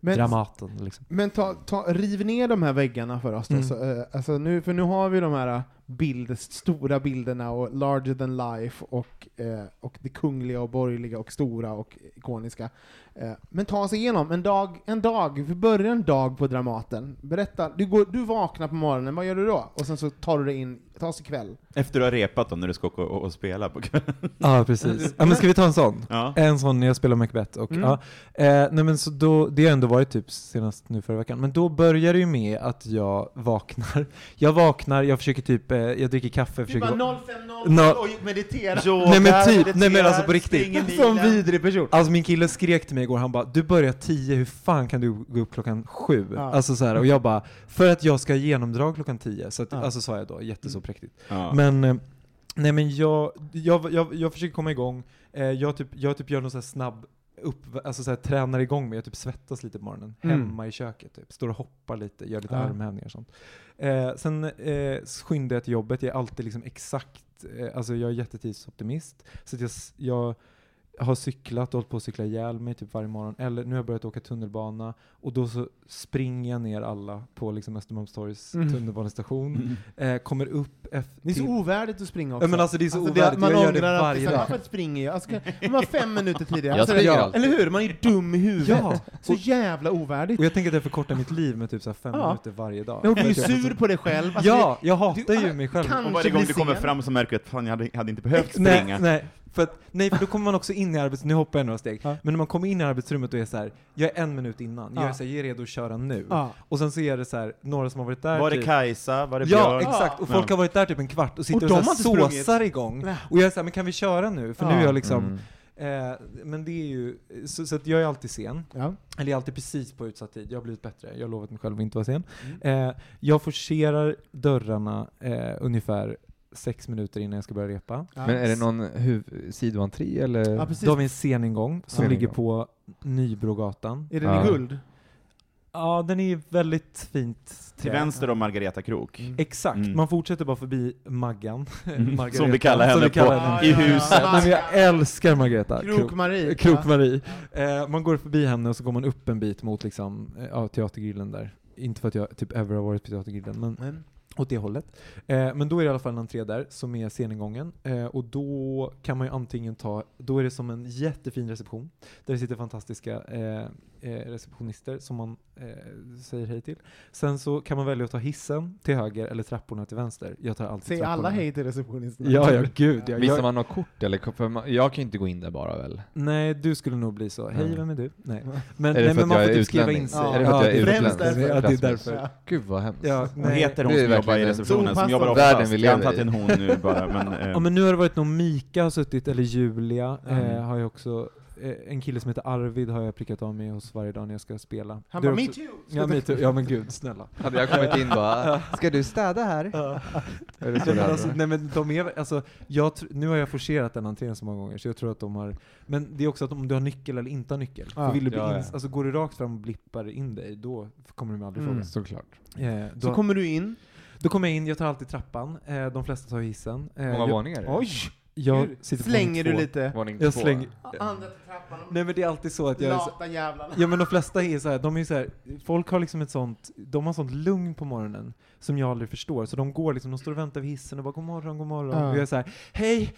Men, 0.00 0.16
Dramaten 0.16 0.76
liksom. 0.76 1.04
men 1.08 1.30
ta, 1.30 1.54
ta, 1.54 1.84
riv 1.88 2.26
ner 2.26 2.48
de 2.48 2.62
här 2.62 2.72
väggarna 2.72 3.20
för 3.20 3.32
oss 3.32 3.48
då. 3.48 3.54
Mm. 3.54 3.68
Så, 3.68 3.84
eh, 3.84 4.04
alltså 4.12 4.38
nu, 4.38 4.62
för 4.62 4.72
nu 4.72 4.82
har 4.82 5.08
vi 5.08 5.20
de 5.20 5.32
här 5.32 5.56
eh, 5.56 5.60
bild, 5.86 6.38
stora 6.38 7.00
bilderna 7.00 7.50
och 7.50 7.74
larger 7.74 8.14
than 8.14 8.36
life 8.36 8.84
och, 8.88 9.28
eh, 9.36 9.64
och 9.80 9.98
det 10.00 10.08
kungliga 10.08 10.60
och 10.60 10.70
borgerliga 10.70 11.18
och 11.18 11.32
stora 11.32 11.72
och 11.72 11.98
ikoniska. 12.14 12.70
Eh, 13.20 13.30
men 13.48 13.64
ta 13.66 13.78
oss 13.80 13.92
igenom 13.92 14.30
en 14.32 14.42
dag, 14.42 14.76
en 14.86 15.00
dag, 15.00 15.44
vi 15.48 15.54
börjar 15.54 15.92
en 15.92 16.02
dag 16.02 16.38
på 16.38 16.46
Dramaten. 16.46 17.16
Berätta, 17.20 17.70
du, 17.76 17.86
går, 17.86 18.06
du 18.12 18.24
vaknar 18.24 18.68
på 18.68 18.74
morgonen, 18.74 19.14
vad 19.14 19.26
gör 19.26 19.34
du 19.34 19.46
då? 19.46 19.70
Och 19.74 19.86
sen 19.86 19.96
så 19.96 20.10
tar 20.10 20.38
du 20.38 20.44
dig 20.44 20.56
in, 20.56 20.78
ta 21.00 21.06
oss 21.08 21.20
ikväll. 21.20 21.56
Efter 21.74 21.98
du 21.98 22.04
har 22.04 22.12
repat 22.12 22.50
då, 22.50 22.56
när 22.56 22.68
du 22.68 22.74
ska 22.74 22.86
åka 22.86 23.02
och, 23.02 23.22
och 23.22 23.32
spela 23.32 23.68
på 23.68 23.80
kvällen. 23.80 24.14
Ja, 24.38 24.64
precis. 24.66 25.14
Ja, 25.18 25.24
men 25.24 25.36
ska 25.36 25.46
vi 25.46 25.54
ta 25.54 25.64
en 25.64 25.72
sån? 25.72 26.06
Ja. 26.08 26.32
En 26.36 26.58
sån 26.58 26.80
när 26.80 26.86
jag 26.86 26.96
spelar 26.96 27.16
Macbeth. 27.16 27.58
Och, 27.58 27.72
Mm. 27.72 27.82
ja. 27.90 27.92
eh, 28.44 28.68
nej, 28.72 28.84
men 28.84 28.98
så 28.98 29.10
då, 29.10 29.46
det 29.48 29.64
har 29.64 29.72
ändå 29.72 29.86
varit 29.86 30.10
typ 30.10 30.30
senast 30.30 30.88
nu 30.88 31.02
förra 31.02 31.16
veckan. 31.16 31.40
Men 31.40 31.52
då 31.52 31.68
börjar 31.68 32.12
det 32.12 32.18
ju 32.18 32.26
med 32.26 32.58
att 32.58 32.86
jag 32.86 33.28
vaknar. 33.34 34.06
Jag 34.36 34.52
vaknar, 34.52 35.02
jag 35.02 35.18
försöker 35.18 35.42
typ, 35.42 35.72
eh, 35.72 35.78
jag 35.78 36.10
dricker 36.10 36.28
kaffe, 36.28 36.66
försöker... 36.66 36.86
va- 36.96 37.16
05.00 37.26 37.68
Nå- 37.68 37.90
och 37.90 38.24
meditera. 38.24 38.80
Nej 39.10 39.20
men 39.20 39.46
typ, 39.46 39.74
nej 39.74 39.90
men 39.90 40.06
alltså 40.06 40.22
på 40.22 40.32
riktigt. 40.32 40.96
Som 40.96 41.16
vidrig 41.16 41.62
person. 41.62 41.88
Alltså 41.90 42.12
min 42.12 42.22
kille 42.24 42.48
skrek 42.48 42.86
till 42.86 42.94
mig 42.94 43.06
igår, 43.08 43.18
han 43.18 43.32
bara 43.32 43.44
'Du 43.44 43.62
börjar 43.62 43.92
10, 43.92 44.34
hur 44.36 44.44
fan 44.44 44.88
kan 44.88 45.00
du 45.00 45.12
gå 45.12 45.40
upp 45.40 45.50
klockan 45.52 45.84
7?' 45.84 46.26
Ja. 46.34 46.40
Alltså 46.52 46.76
så 46.76 46.84
här, 46.84 46.96
och 46.98 47.06
jag 47.06 47.22
bara 47.22 47.42
'För 47.66 47.88
att 47.92 48.04
jag 48.04 48.20
ska 48.20 48.32
ha 48.32 48.38
genomdrag 48.38 48.94
klockan 48.94 49.18
10' 49.18 49.50
så 49.50 49.62
att, 49.62 49.72
Ja. 49.72 49.78
alltså 49.78 50.00
sa 50.00 50.16
jag 50.16 50.26
då, 50.26 50.42
jätteså 50.42 50.80
präktigt. 50.80 51.14
Ja. 51.28 51.52
Men, 51.54 51.84
eh, 51.84 51.94
nej 52.54 52.72
men 52.72 52.96
jag, 52.96 53.32
jag, 53.52 53.92
jag, 53.92 54.14
jag 54.14 54.32
försöker 54.32 54.54
komma 54.54 54.70
igång, 54.70 55.02
eh, 55.32 55.44
jag, 55.50 55.76
typ, 55.76 55.88
jag 55.94 56.16
typ 56.16 56.30
gör 56.30 56.40
någon 56.40 56.50
här 56.54 56.60
snabb 56.60 57.06
upp, 57.42 57.86
alltså 57.86 58.02
så 58.04 58.10
här, 58.10 58.16
tränar 58.16 58.58
igång 58.58 58.88
mig, 58.88 58.96
jag 58.96 59.04
typ 59.04 59.16
svettas 59.16 59.62
lite 59.62 59.78
på 59.78 59.84
morgonen, 59.84 60.14
Mm. 60.20 60.40
hemma 60.40 60.66
i 60.66 60.70
köket 60.72 61.14
typ, 61.14 61.32
står 61.32 61.48
och 61.48 61.56
hoppar 61.56 61.96
lite, 61.96 62.30
gör 62.30 62.40
lite 62.40 62.54
Ja. 62.54 62.60
armhävningar 62.60 63.04
och 63.04 63.10
sånt. 63.12 63.32
Eh, 63.76 64.14
sen 64.16 64.44
eh, 64.44 64.98
skyndar 65.24 65.56
jag 65.56 65.64
till 65.64 65.72
jobbet, 65.72 66.02
jag 66.02 66.14
är 66.14 66.18
alltid 66.18 66.44
liksom 66.44 66.62
exakt, 66.62 67.24
eh, 67.58 67.76
alltså 67.76 67.94
jag 67.94 68.10
är 68.10 68.14
jättetidsoptimist, 68.14 69.24
så 69.44 69.56
att 69.56 69.60
jag, 69.62 69.70
jag 69.96 70.34
har 71.00 71.14
cyklat 71.14 71.68
och 71.68 71.72
hållit 71.78 71.88
på 71.88 71.96
att 71.96 72.02
cykla 72.02 72.24
ihjäl 72.24 72.60
mig 72.60 72.74
typ 72.74 72.94
varje 72.94 73.08
morgon, 73.08 73.34
eller 73.38 73.64
nu 73.64 73.70
har 73.70 73.76
jag 73.76 73.86
börjat 73.86 74.04
åka 74.04 74.20
tunnelbana, 74.20 74.94
och 75.20 75.32
då 75.32 75.48
så 75.48 75.68
springer 75.88 76.50
jag 76.50 76.60
ner 76.60 76.82
alla 76.82 77.22
på 77.34 77.50
liksom 77.52 77.76
Östermalmstorgs 77.76 78.54
Mm. 78.54 78.72
tunnelbanestation, 78.72 79.76
eh, 79.96 80.16
kommer 80.18 80.46
upp 80.46 80.86
efter... 80.92 81.12
Det 81.22 81.30
är 81.30 81.34
så 81.34 81.46
ovärdigt 81.48 82.00
att 82.02 82.08
springa 82.08 82.36
också. 82.36 82.44
Ja, 82.44 82.50
men 82.50 82.60
alltså 82.60 82.78
det 82.78 82.84
är 82.86 82.90
så 82.90 83.04
det- 83.04 83.10
ovärdigt, 83.10 83.40
man 83.40 83.50
jag 83.50 83.62
gör 83.62 83.72
det 83.72 83.80
varje 83.80 84.30
dag. 84.30 84.38
Varför 84.38 84.64
springer 84.64 85.04
jag? 85.04 85.14
Alltså, 85.14 85.30
man 85.62 85.72
var 85.72 85.82
fem 85.82 86.14
minuter 86.14 86.44
tidigare. 86.44 86.76
Jag 86.76 86.80
Alltså, 86.80 86.96
ja, 86.96 87.18
alltid. 87.20 87.44
Eller 87.44 87.58
hur? 87.58 87.70
Man 87.70 87.82
är 87.82 87.86
ju 87.86 87.94
dum 88.02 88.34
i 88.34 88.38
huvudet. 88.38 88.78
Ja. 88.82 89.00
Så 89.22 89.32
jävla 89.34 89.90
ovärdigt. 89.90 90.38
Och 90.38 90.44
jag 90.44 90.54
tänker 90.54 90.70
att 90.70 90.74
jag 90.74 90.82
förkortar 90.82 91.14
mitt 91.14 91.30
liv 91.30 91.56
med 91.56 91.70
typ 91.70 91.82
så 91.82 91.90
här 91.90 91.94
fem 91.94 92.14
Ja. 92.14 92.26
minuter 92.28 92.50
varje 92.50 92.84
dag. 92.84 93.04
Och 93.04 93.14
du 93.14 93.20
är 93.22 93.26
ju 93.28 93.34
sur 93.34 93.74
på 93.74 93.86
dig 93.86 93.96
själv. 93.96 94.36
Alltså, 94.36 94.48
Ja, 94.50 94.78
jag 94.82 94.96
hatar 94.96 95.22
du- 95.26 95.34
ju 95.46 95.52
mig 95.52 95.68
själv. 95.68 95.86
Och 96.06 96.12
varje 96.12 96.30
gång 96.30 96.44
du 96.46 96.52
kommer 96.52 96.74
fram 96.74 97.02
så 97.02 97.10
märker 97.10 97.30
du 97.30 97.36
att 97.36 97.48
fan, 97.48 97.66
jag 97.66 97.70
hade, 97.76 97.88
hade 97.94 98.10
inte 98.10 98.22
behövt 98.22 98.50
springa. 98.50 98.68
Nej, 98.84 98.98
nej, 99.00 99.24
för 99.52 99.62
att, 99.62 99.78
nej, 99.90 100.10
för 100.10 100.18
då 100.18 100.26
kommer 100.26 100.44
man 100.44 100.54
också 100.54 100.72
in 100.72 100.94
i 100.94 100.98
arbetsrummet, 100.98 101.28
nu 101.28 101.34
hoppar 101.34 101.58
jag 101.58 101.66
några 101.66 101.78
steg, 101.78 102.00
Ja. 102.02 102.16
men 102.22 102.32
när 102.34 102.38
man 102.38 102.46
kommer 102.46 102.68
in 102.68 102.80
i 102.80 102.84
arbetsrummet 102.84 103.34
och 103.34 103.40
är 103.40 103.44
så 103.44 103.56
här, 103.56 103.72
jag 103.94 104.10
är 104.18 104.22
en 104.22 104.34
minut 104.34 104.60
innan, 104.60 104.92
jag 104.94 105.04
Ja. 105.04 105.08
är, 105.08 105.12
så 105.12 105.24
här, 105.24 105.30
jag 105.30 105.38
är 105.38 105.42
redo 105.42 105.62
att 105.62 105.68
köra 105.68 105.96
nu. 105.96 106.26
Ja. 106.30 106.50
Och 106.68 106.78
sen 106.78 106.92
så 106.92 107.00
är 107.00 107.16
det 107.16 107.24
så 107.24 107.36
här, 107.36 107.52
några 107.60 107.90
som 107.90 107.98
har 107.98 108.04
varit 108.06 108.22
där 108.22 108.38
Var 108.40 108.50
det 108.50 108.56
typ, 108.56 108.64
Kajsa? 108.64 109.26
Var 109.26 109.40
det 109.40 109.46
Ja, 109.46 109.58
Björn? 109.80 109.80
exakt. 109.92 110.20
Och 110.20 110.28
Ja. 110.30 110.34
folk 110.34 110.50
har 110.50 110.56
varit 110.56 110.72
där 110.72 110.86
typ 110.86 110.98
en 110.98 111.08
kvart 111.08 111.38
och 111.38 111.46
sitter 111.46 111.56
Och 111.56 111.62
och, 111.72 111.76
de 111.78 111.84
så 111.84 111.90
här 111.90 111.96
sprungit. 112.14 112.38
såsar 112.38 112.60
igång. 112.60 113.04
Och 113.30 113.38
jag 113.38 113.46
är 113.46 113.50
såhär, 113.50 113.64
men 113.64 113.72
kan 113.72 113.86
vi 113.86 113.92
köra 113.92 114.30
nu? 114.30 114.54
För 114.54 114.66
nu 114.66 114.72
Ja. 114.72 114.78
är 114.78 114.84
jag 114.84 114.94
liksom, 114.94 115.38
Mm. 115.76 116.10
eh, 116.10 116.16
men 116.44 116.64
det 116.64 116.70
är 116.72 116.86
ju, 116.86 117.18
så, 117.46 117.66
så 117.66 117.76
att 117.76 117.86
jag 117.86 118.00
är 118.02 118.06
alltid 118.06 118.30
sen. 118.30 118.64
Ja. 118.74 118.94
Eller 119.18 119.24
jag 119.24 119.28
är 119.30 119.36
alltid 119.36 119.54
precis 119.54 119.92
på 119.92 120.06
utsatt 120.06 120.34
tid. 120.34 120.46
Jag 120.52 120.58
har 120.58 120.62
blivit 120.62 120.82
bättre. 120.82 121.08
Jag 121.14 121.24
har 121.24 121.28
lovat 121.30 121.50
mig 121.50 121.58
själv 121.58 121.74
att 121.76 121.82
inte 121.82 121.96
vara 121.98 122.04
sen. 122.04 122.22
Mm. 122.62 122.88
Eh, 122.88 122.94
jag 123.20 123.42
forcerar 123.42 124.16
dörrarna 124.32 125.06
eh, 125.20 125.54
ungefär 125.60 126.16
sex 126.52 126.88
minuter 126.88 127.20
innan 127.20 127.34
jag 127.36 127.44
ska 127.44 127.54
börja 127.54 127.68
repa. 127.76 128.06
Ja. 128.14 128.26
Men 128.26 128.36
är 128.36 128.48
det 128.48 128.56
någon 128.56 128.80
huv- 128.82 129.50
sidoentré 129.50 130.18
eller? 130.20 130.50
Ja, 130.54 130.66
precis. 130.66 130.84
Då 130.84 130.90
har 130.90 130.96
vi 130.96 131.02
en 131.04 131.08
sceningång 131.08 131.82
som 131.86 132.04
Ja. 132.04 132.10
ligger 132.10 132.28
på 132.28 132.66
Nybrogatan. 133.02 134.08
Är 134.10 134.20
den 134.20 134.30
Ja. 134.34 134.44
i 134.44 134.48
guld? 134.48 134.78
Ja, 135.72 136.04
den 136.08 136.20
är 136.20 136.40
väldigt 136.48 137.08
fint 137.12 137.54
Till 137.76 137.90
vänster 137.90 138.30
om 138.30 138.38
Margareta 138.38 138.82
Krok. 138.82 139.20
Mm. 139.20 139.34
Exakt, 139.38 139.76
Mm. 139.76 139.96
man 139.96 140.08
fortsätter 140.08 140.44
bara 140.44 140.56
förbi 140.56 140.92
Maggan. 141.04 141.66
Mm. 141.86 142.04
Margareta, 142.16 142.36
Som 142.36 142.50
vi 142.50 142.58
kallar 142.58 142.86
henne 142.86 143.04
vi 143.04 143.10
kallar 143.10 143.34
på- 143.38 143.44
henne. 143.44 143.66
i 143.66 143.72
huset. 143.72 144.20
Nej, 144.32 144.40
men 144.42 144.50
jag 144.50 144.60
älskar 144.72 145.34
Margareta. 145.36 145.82
Krok-Marie. 145.82 146.54
Krok-Marie. 146.54 147.20
Eh, 147.52 147.88
man 147.88 148.02
går 148.02 148.16
förbi 148.16 148.46
henne 148.46 148.68
och 148.68 148.76
så 148.76 148.84
går 148.84 148.92
man 148.92 149.04
upp 149.04 149.28
en 149.28 149.40
bit 149.40 149.62
mot 149.62 149.84
liksom, 149.84 150.30
eh, 150.38 150.44
ja, 150.50 150.68
Teatergrillen 150.68 151.30
där. 151.30 151.54
Inte 151.76 152.00
för 152.00 152.08
att 152.08 152.14
jag 152.14 152.36
typ 152.36 152.52
ever 152.56 152.74
har 152.74 152.82
varit 152.82 153.02
på 153.04 153.10
Teatergrillen, 153.10 153.60
men 153.60 153.76
Men, 153.80 154.04
åt 154.42 154.48
det 154.48 154.58
hållet. 154.58 154.84
Eh, 155.26 155.54
men 155.54 155.68
då 155.68 155.78
är 155.78 155.84
det 155.84 155.86
i 155.86 155.90
alla 155.90 155.98
fall 155.98 156.12
en 156.12 156.18
entré 156.18 156.44
där, 156.44 156.66
som 156.68 156.94
är 156.94 157.08
sceningången. 157.08 157.72
Eh, 157.82 158.04
och 158.04 158.24
då 158.24 158.92
kan 159.02 159.18
man 159.18 159.26
ju 159.26 159.32
antingen 159.32 159.74
ta, 159.74 160.04
då 160.18 160.38
är 160.38 160.44
det 160.44 160.50
som 160.50 160.70
en 160.70 160.84
jättefin 160.84 161.48
reception, 161.48 161.90
där 162.24 162.34
det 162.34 162.40
sitter 162.40 162.56
fantastiska 162.56 163.22
eh, 163.22 163.66
eh, 164.00 164.10
receptionister 164.10 164.98
som 164.98 165.16
man 165.16 165.36
eh, 165.56 165.64
säger 166.22 166.46
hej 166.46 166.60
till. 166.62 166.76
Sen 167.12 167.38
så 167.38 167.60
kan 167.60 167.76
man 167.76 167.86
välja 167.86 168.04
att 168.04 168.10
ta 168.10 168.18
hissen 168.18 168.78
till 168.82 168.94
höger 168.94 169.26
eller 169.26 169.42
trapporna 169.42 169.86
till 169.86 169.96
vänster. 169.96 170.36
Jag 170.42 170.56
tar 170.56 170.66
alltid 170.66 170.86
säger 170.86 171.00
trapporna. 171.02 171.28
alla 171.28 171.36
hej 171.36 171.52
till 171.52 171.64
receptionisten? 171.64 172.30
Ja, 172.30 172.52
ja, 172.54 172.62
gud. 172.74 173.02
Jag, 173.06 173.16
Visar 173.18 173.34
jag, 173.34 173.42
man 173.42 173.54
något 173.54 173.68
kort 173.68 174.02
eller? 174.02 174.32
För 174.32 174.48
man, 174.48 174.72
jag 174.74 174.92
kan 174.92 175.02
ju 175.02 175.06
inte 175.06 175.18
gå 175.18 175.28
in 175.28 175.40
där 175.40 175.50
bara 175.50 175.76
väl? 175.78 176.02
nej, 176.12 176.54
du 176.54 176.74
skulle 176.74 176.96
nog 176.96 177.14
bli 177.14 177.30
så. 177.30 177.48
Hej, 177.48 177.64
Mm. 177.64 177.76
vem 177.76 177.90
är 177.90 177.94
du? 177.94 178.10
Nej. 178.16 178.44
Men, 178.76 178.96
Är 178.96 179.00
det 179.00 179.06
nej, 179.06 179.08
för 179.08 179.14
men 179.14 179.22
att 179.22 179.28
man 179.28 179.36
jag 179.38 179.46
får 179.46 179.50
är 179.52 179.54
typ 179.56 179.66
skriva 179.66 179.92
in 179.92 180.08
sig. 180.08 180.20
Ja, 180.20 180.34
Är 180.34 180.38
det 180.40 180.46
för 180.46 180.52
att 180.54 180.64
jag 180.64 180.74
är 180.74 180.84
främst 180.84 180.96
utländsk? 181.14 181.18
därför. 181.18 181.40
Ja, 181.54 181.60
det 181.60 181.74
är 181.74 181.90
därför. 181.90 182.14
Ja. 182.14 182.28
Gud 182.46 182.62
vad 182.64 182.82
hemskt. 182.82 183.00
Ja, 183.04 183.28
Vad 183.36 183.46
nej. 183.46 183.58
heter 183.60 183.84
hon 183.84 183.94
som 183.94 184.12
jobbar 184.12 184.36
i 184.36 184.44
receptionen? 184.44 184.94
Som 184.96 185.10
jobbar 185.10 185.28
oftast? 185.28 185.54
Världen 185.54 185.70
vi 185.70 185.84
Jag 185.84 185.94
antar 185.94 186.08
att 186.08 186.14
det 186.16 186.22
är 186.22 186.26
en 186.26 186.32
hon 186.32 186.46
nu 186.58 186.76
bara, 186.82 187.06
men... 187.06 187.28
eh, 187.32 187.48
Ja 187.50 187.58
men 187.58 187.74
nu 187.74 187.82
har 187.82 187.90
det 187.90 187.96
varit 187.96 188.16
någon 188.16 188.36
Mika 188.36 188.82
har 188.82 188.90
suttit, 188.90 189.28
eller 189.28 189.42
Julia, 189.42 190.18
Mm. 190.28 190.44
eh, 190.56 190.62
har 190.62 190.76
jag 190.78 190.86
också, 190.86 191.28
en 191.86 192.00
kille 192.00 192.20
som 192.20 192.28
heter 192.28 192.42
Arvid 192.46 192.88
har 192.90 193.02
jag 193.02 193.14
prickat 193.14 193.42
av 193.42 193.54
mig 193.54 193.68
hos 193.68 193.94
varje 193.94 194.12
dag 194.12 194.26
när 194.26 194.34
jag 194.34 194.40
ska 194.40 194.58
spela. 194.58 195.02
Han 195.08 195.24
är 195.24 195.28
bara, 195.28 195.36
me 195.36 195.46
too! 195.46 195.64
Ja, 195.88 196.06
me 196.06 196.20
too. 196.20 196.36
ja 196.38 196.52
men 196.52 196.64
gud, 196.66 196.92
snälla. 196.92 197.28
Hade 197.36 197.58
jag 197.60 197.70
kommit 197.70 197.96
in 197.96 198.08
bara, 198.08 198.60
ska 198.76 198.90
du 198.90 199.02
städa 199.04 199.44
här? 199.44 199.64
Är 199.64 199.70
det 199.70 200.00
så 200.00 200.12
Nej, 200.58 200.72
men 200.86 200.96
det 200.96 201.04
alltså, 201.04 201.26
hade? 201.26 201.38
nej 201.38 201.46
men 201.46 201.70
de 201.74 201.90
är, 201.90 202.18
alltså, 202.18 202.42
jag, 202.66 202.92
nu 203.10 203.28
har 203.28 203.36
jag 203.36 203.48
forcerat 203.48 203.94
den 203.94 204.06
entrén 204.06 204.36
så 204.36 204.44
många 204.44 204.58
gånger, 204.58 204.78
så 204.78 204.88
jag 204.88 204.96
tror 204.96 205.10
att 205.10 205.20
de 205.20 205.36
har, 205.36 205.56
men 205.86 206.16
det 206.16 206.24
är 206.24 206.28
också 206.28 206.44
att 206.44 206.52
om 206.52 206.68
du 206.68 206.74
har 206.74 206.80
nyckel 206.82 207.18
eller 207.18 207.30
inte 207.30 207.54
har 207.54 207.58
nyckel, 207.58 207.90
för 207.90 208.12
vill 208.12 208.24
du 208.30 208.36
Ja, 208.36 208.52
ja. 208.52 208.58
ins- 208.58 208.72
alltså 208.72 208.88
går 208.88 209.04
du 209.04 209.12
rakt 209.12 209.34
fram 209.36 209.54
och 209.54 209.60
blippar 209.60 210.08
in 210.08 210.34
dig, 210.34 210.56
då 210.56 210.88
kommer 211.14 211.38
du 211.38 211.44
aldrig 211.44 211.62
Mm. 211.64 211.74
fråga. 211.74 211.86
Såklart. 211.86 212.26
Eh, 212.58 212.86
då, 212.94 213.00
Så 213.08 213.14
kommer 213.14 213.34
du 213.34 213.46
in. 213.46 213.76
då 214.18 214.28
kommer 214.28 214.48
jag 214.48 214.56
in, 214.56 214.66
jag 214.66 214.78
tar 214.78 214.86
alltid 214.86 215.08
trappan, 215.08 215.58
eh, 215.66 215.86
de 215.86 216.04
flesta 216.04 216.30
tar 216.30 216.40
hissen. 216.40 216.90
Eh, 216.96 217.06
Många 217.06 217.18
jag, 217.18 217.28
våningar? 217.28 217.58
är 217.60 217.62
det? 217.66 217.72
Oj! 217.72 217.88
Jag 218.40 218.68
sitter 218.80 219.04
på 219.04 219.10
slänger 219.10 219.44
våning 219.44 219.44
du 219.44 219.52
två. 219.52 219.58
lite? 219.60 219.92
Våning 219.94 220.16
Jag 220.20 220.34
två. 220.34 220.40
slänger... 220.40 220.68
Andra 221.00 221.26
till 221.28 221.38
trappan. 221.46 221.78
Nej 221.90 222.04
men 222.04 222.14
det 222.14 222.22
är 222.22 222.28
alltid 222.28 222.52
så 222.52 222.68
att 222.68 222.80
jag 222.80 222.94
är 222.94 222.98
så, 222.98 223.10
Lata 223.10 223.26
jävlarna. 223.26 223.74
Ja 223.76 223.86
men 223.86 223.98
de 223.98 224.06
flesta 224.06 224.42
är 224.44 224.58
så 224.58 224.68
här, 224.68 224.78
de 224.78 224.96
är 224.96 225.04
så 225.04 225.14
här, 225.14 225.30
folk 225.64 225.88
har 225.88 226.00
liksom 226.00 226.22
ett 226.22 226.30
sånt, 226.30 226.70
de 226.76 227.06
har 227.06 227.12
sånt 227.12 227.30
lugn 227.30 227.74
på 227.74 227.84
morgonen 227.84 228.34
som 228.60 228.78
jag 228.78 228.90
aldrig 228.90 229.10
förstår. 229.10 229.46
Så 229.46 229.56
de 229.56 229.72
går 229.72 229.92
liksom, 229.94 230.10
de 230.10 230.18
står 230.18 230.32
och 230.32 230.38
väntar 230.38 230.60
vid 230.60 230.70
hissen 230.70 230.98
och 230.98 231.04
bara 231.04 231.12
god 231.12 231.24
morgon, 231.24 231.58
god 231.58 231.66
morgon. 231.66 231.98
Ja. 232.02 232.08
Och 232.10 232.14
jag 232.16 232.22
är 232.22 232.26
så 232.26 232.36
här, 232.36 232.52
hej! 232.72 233.14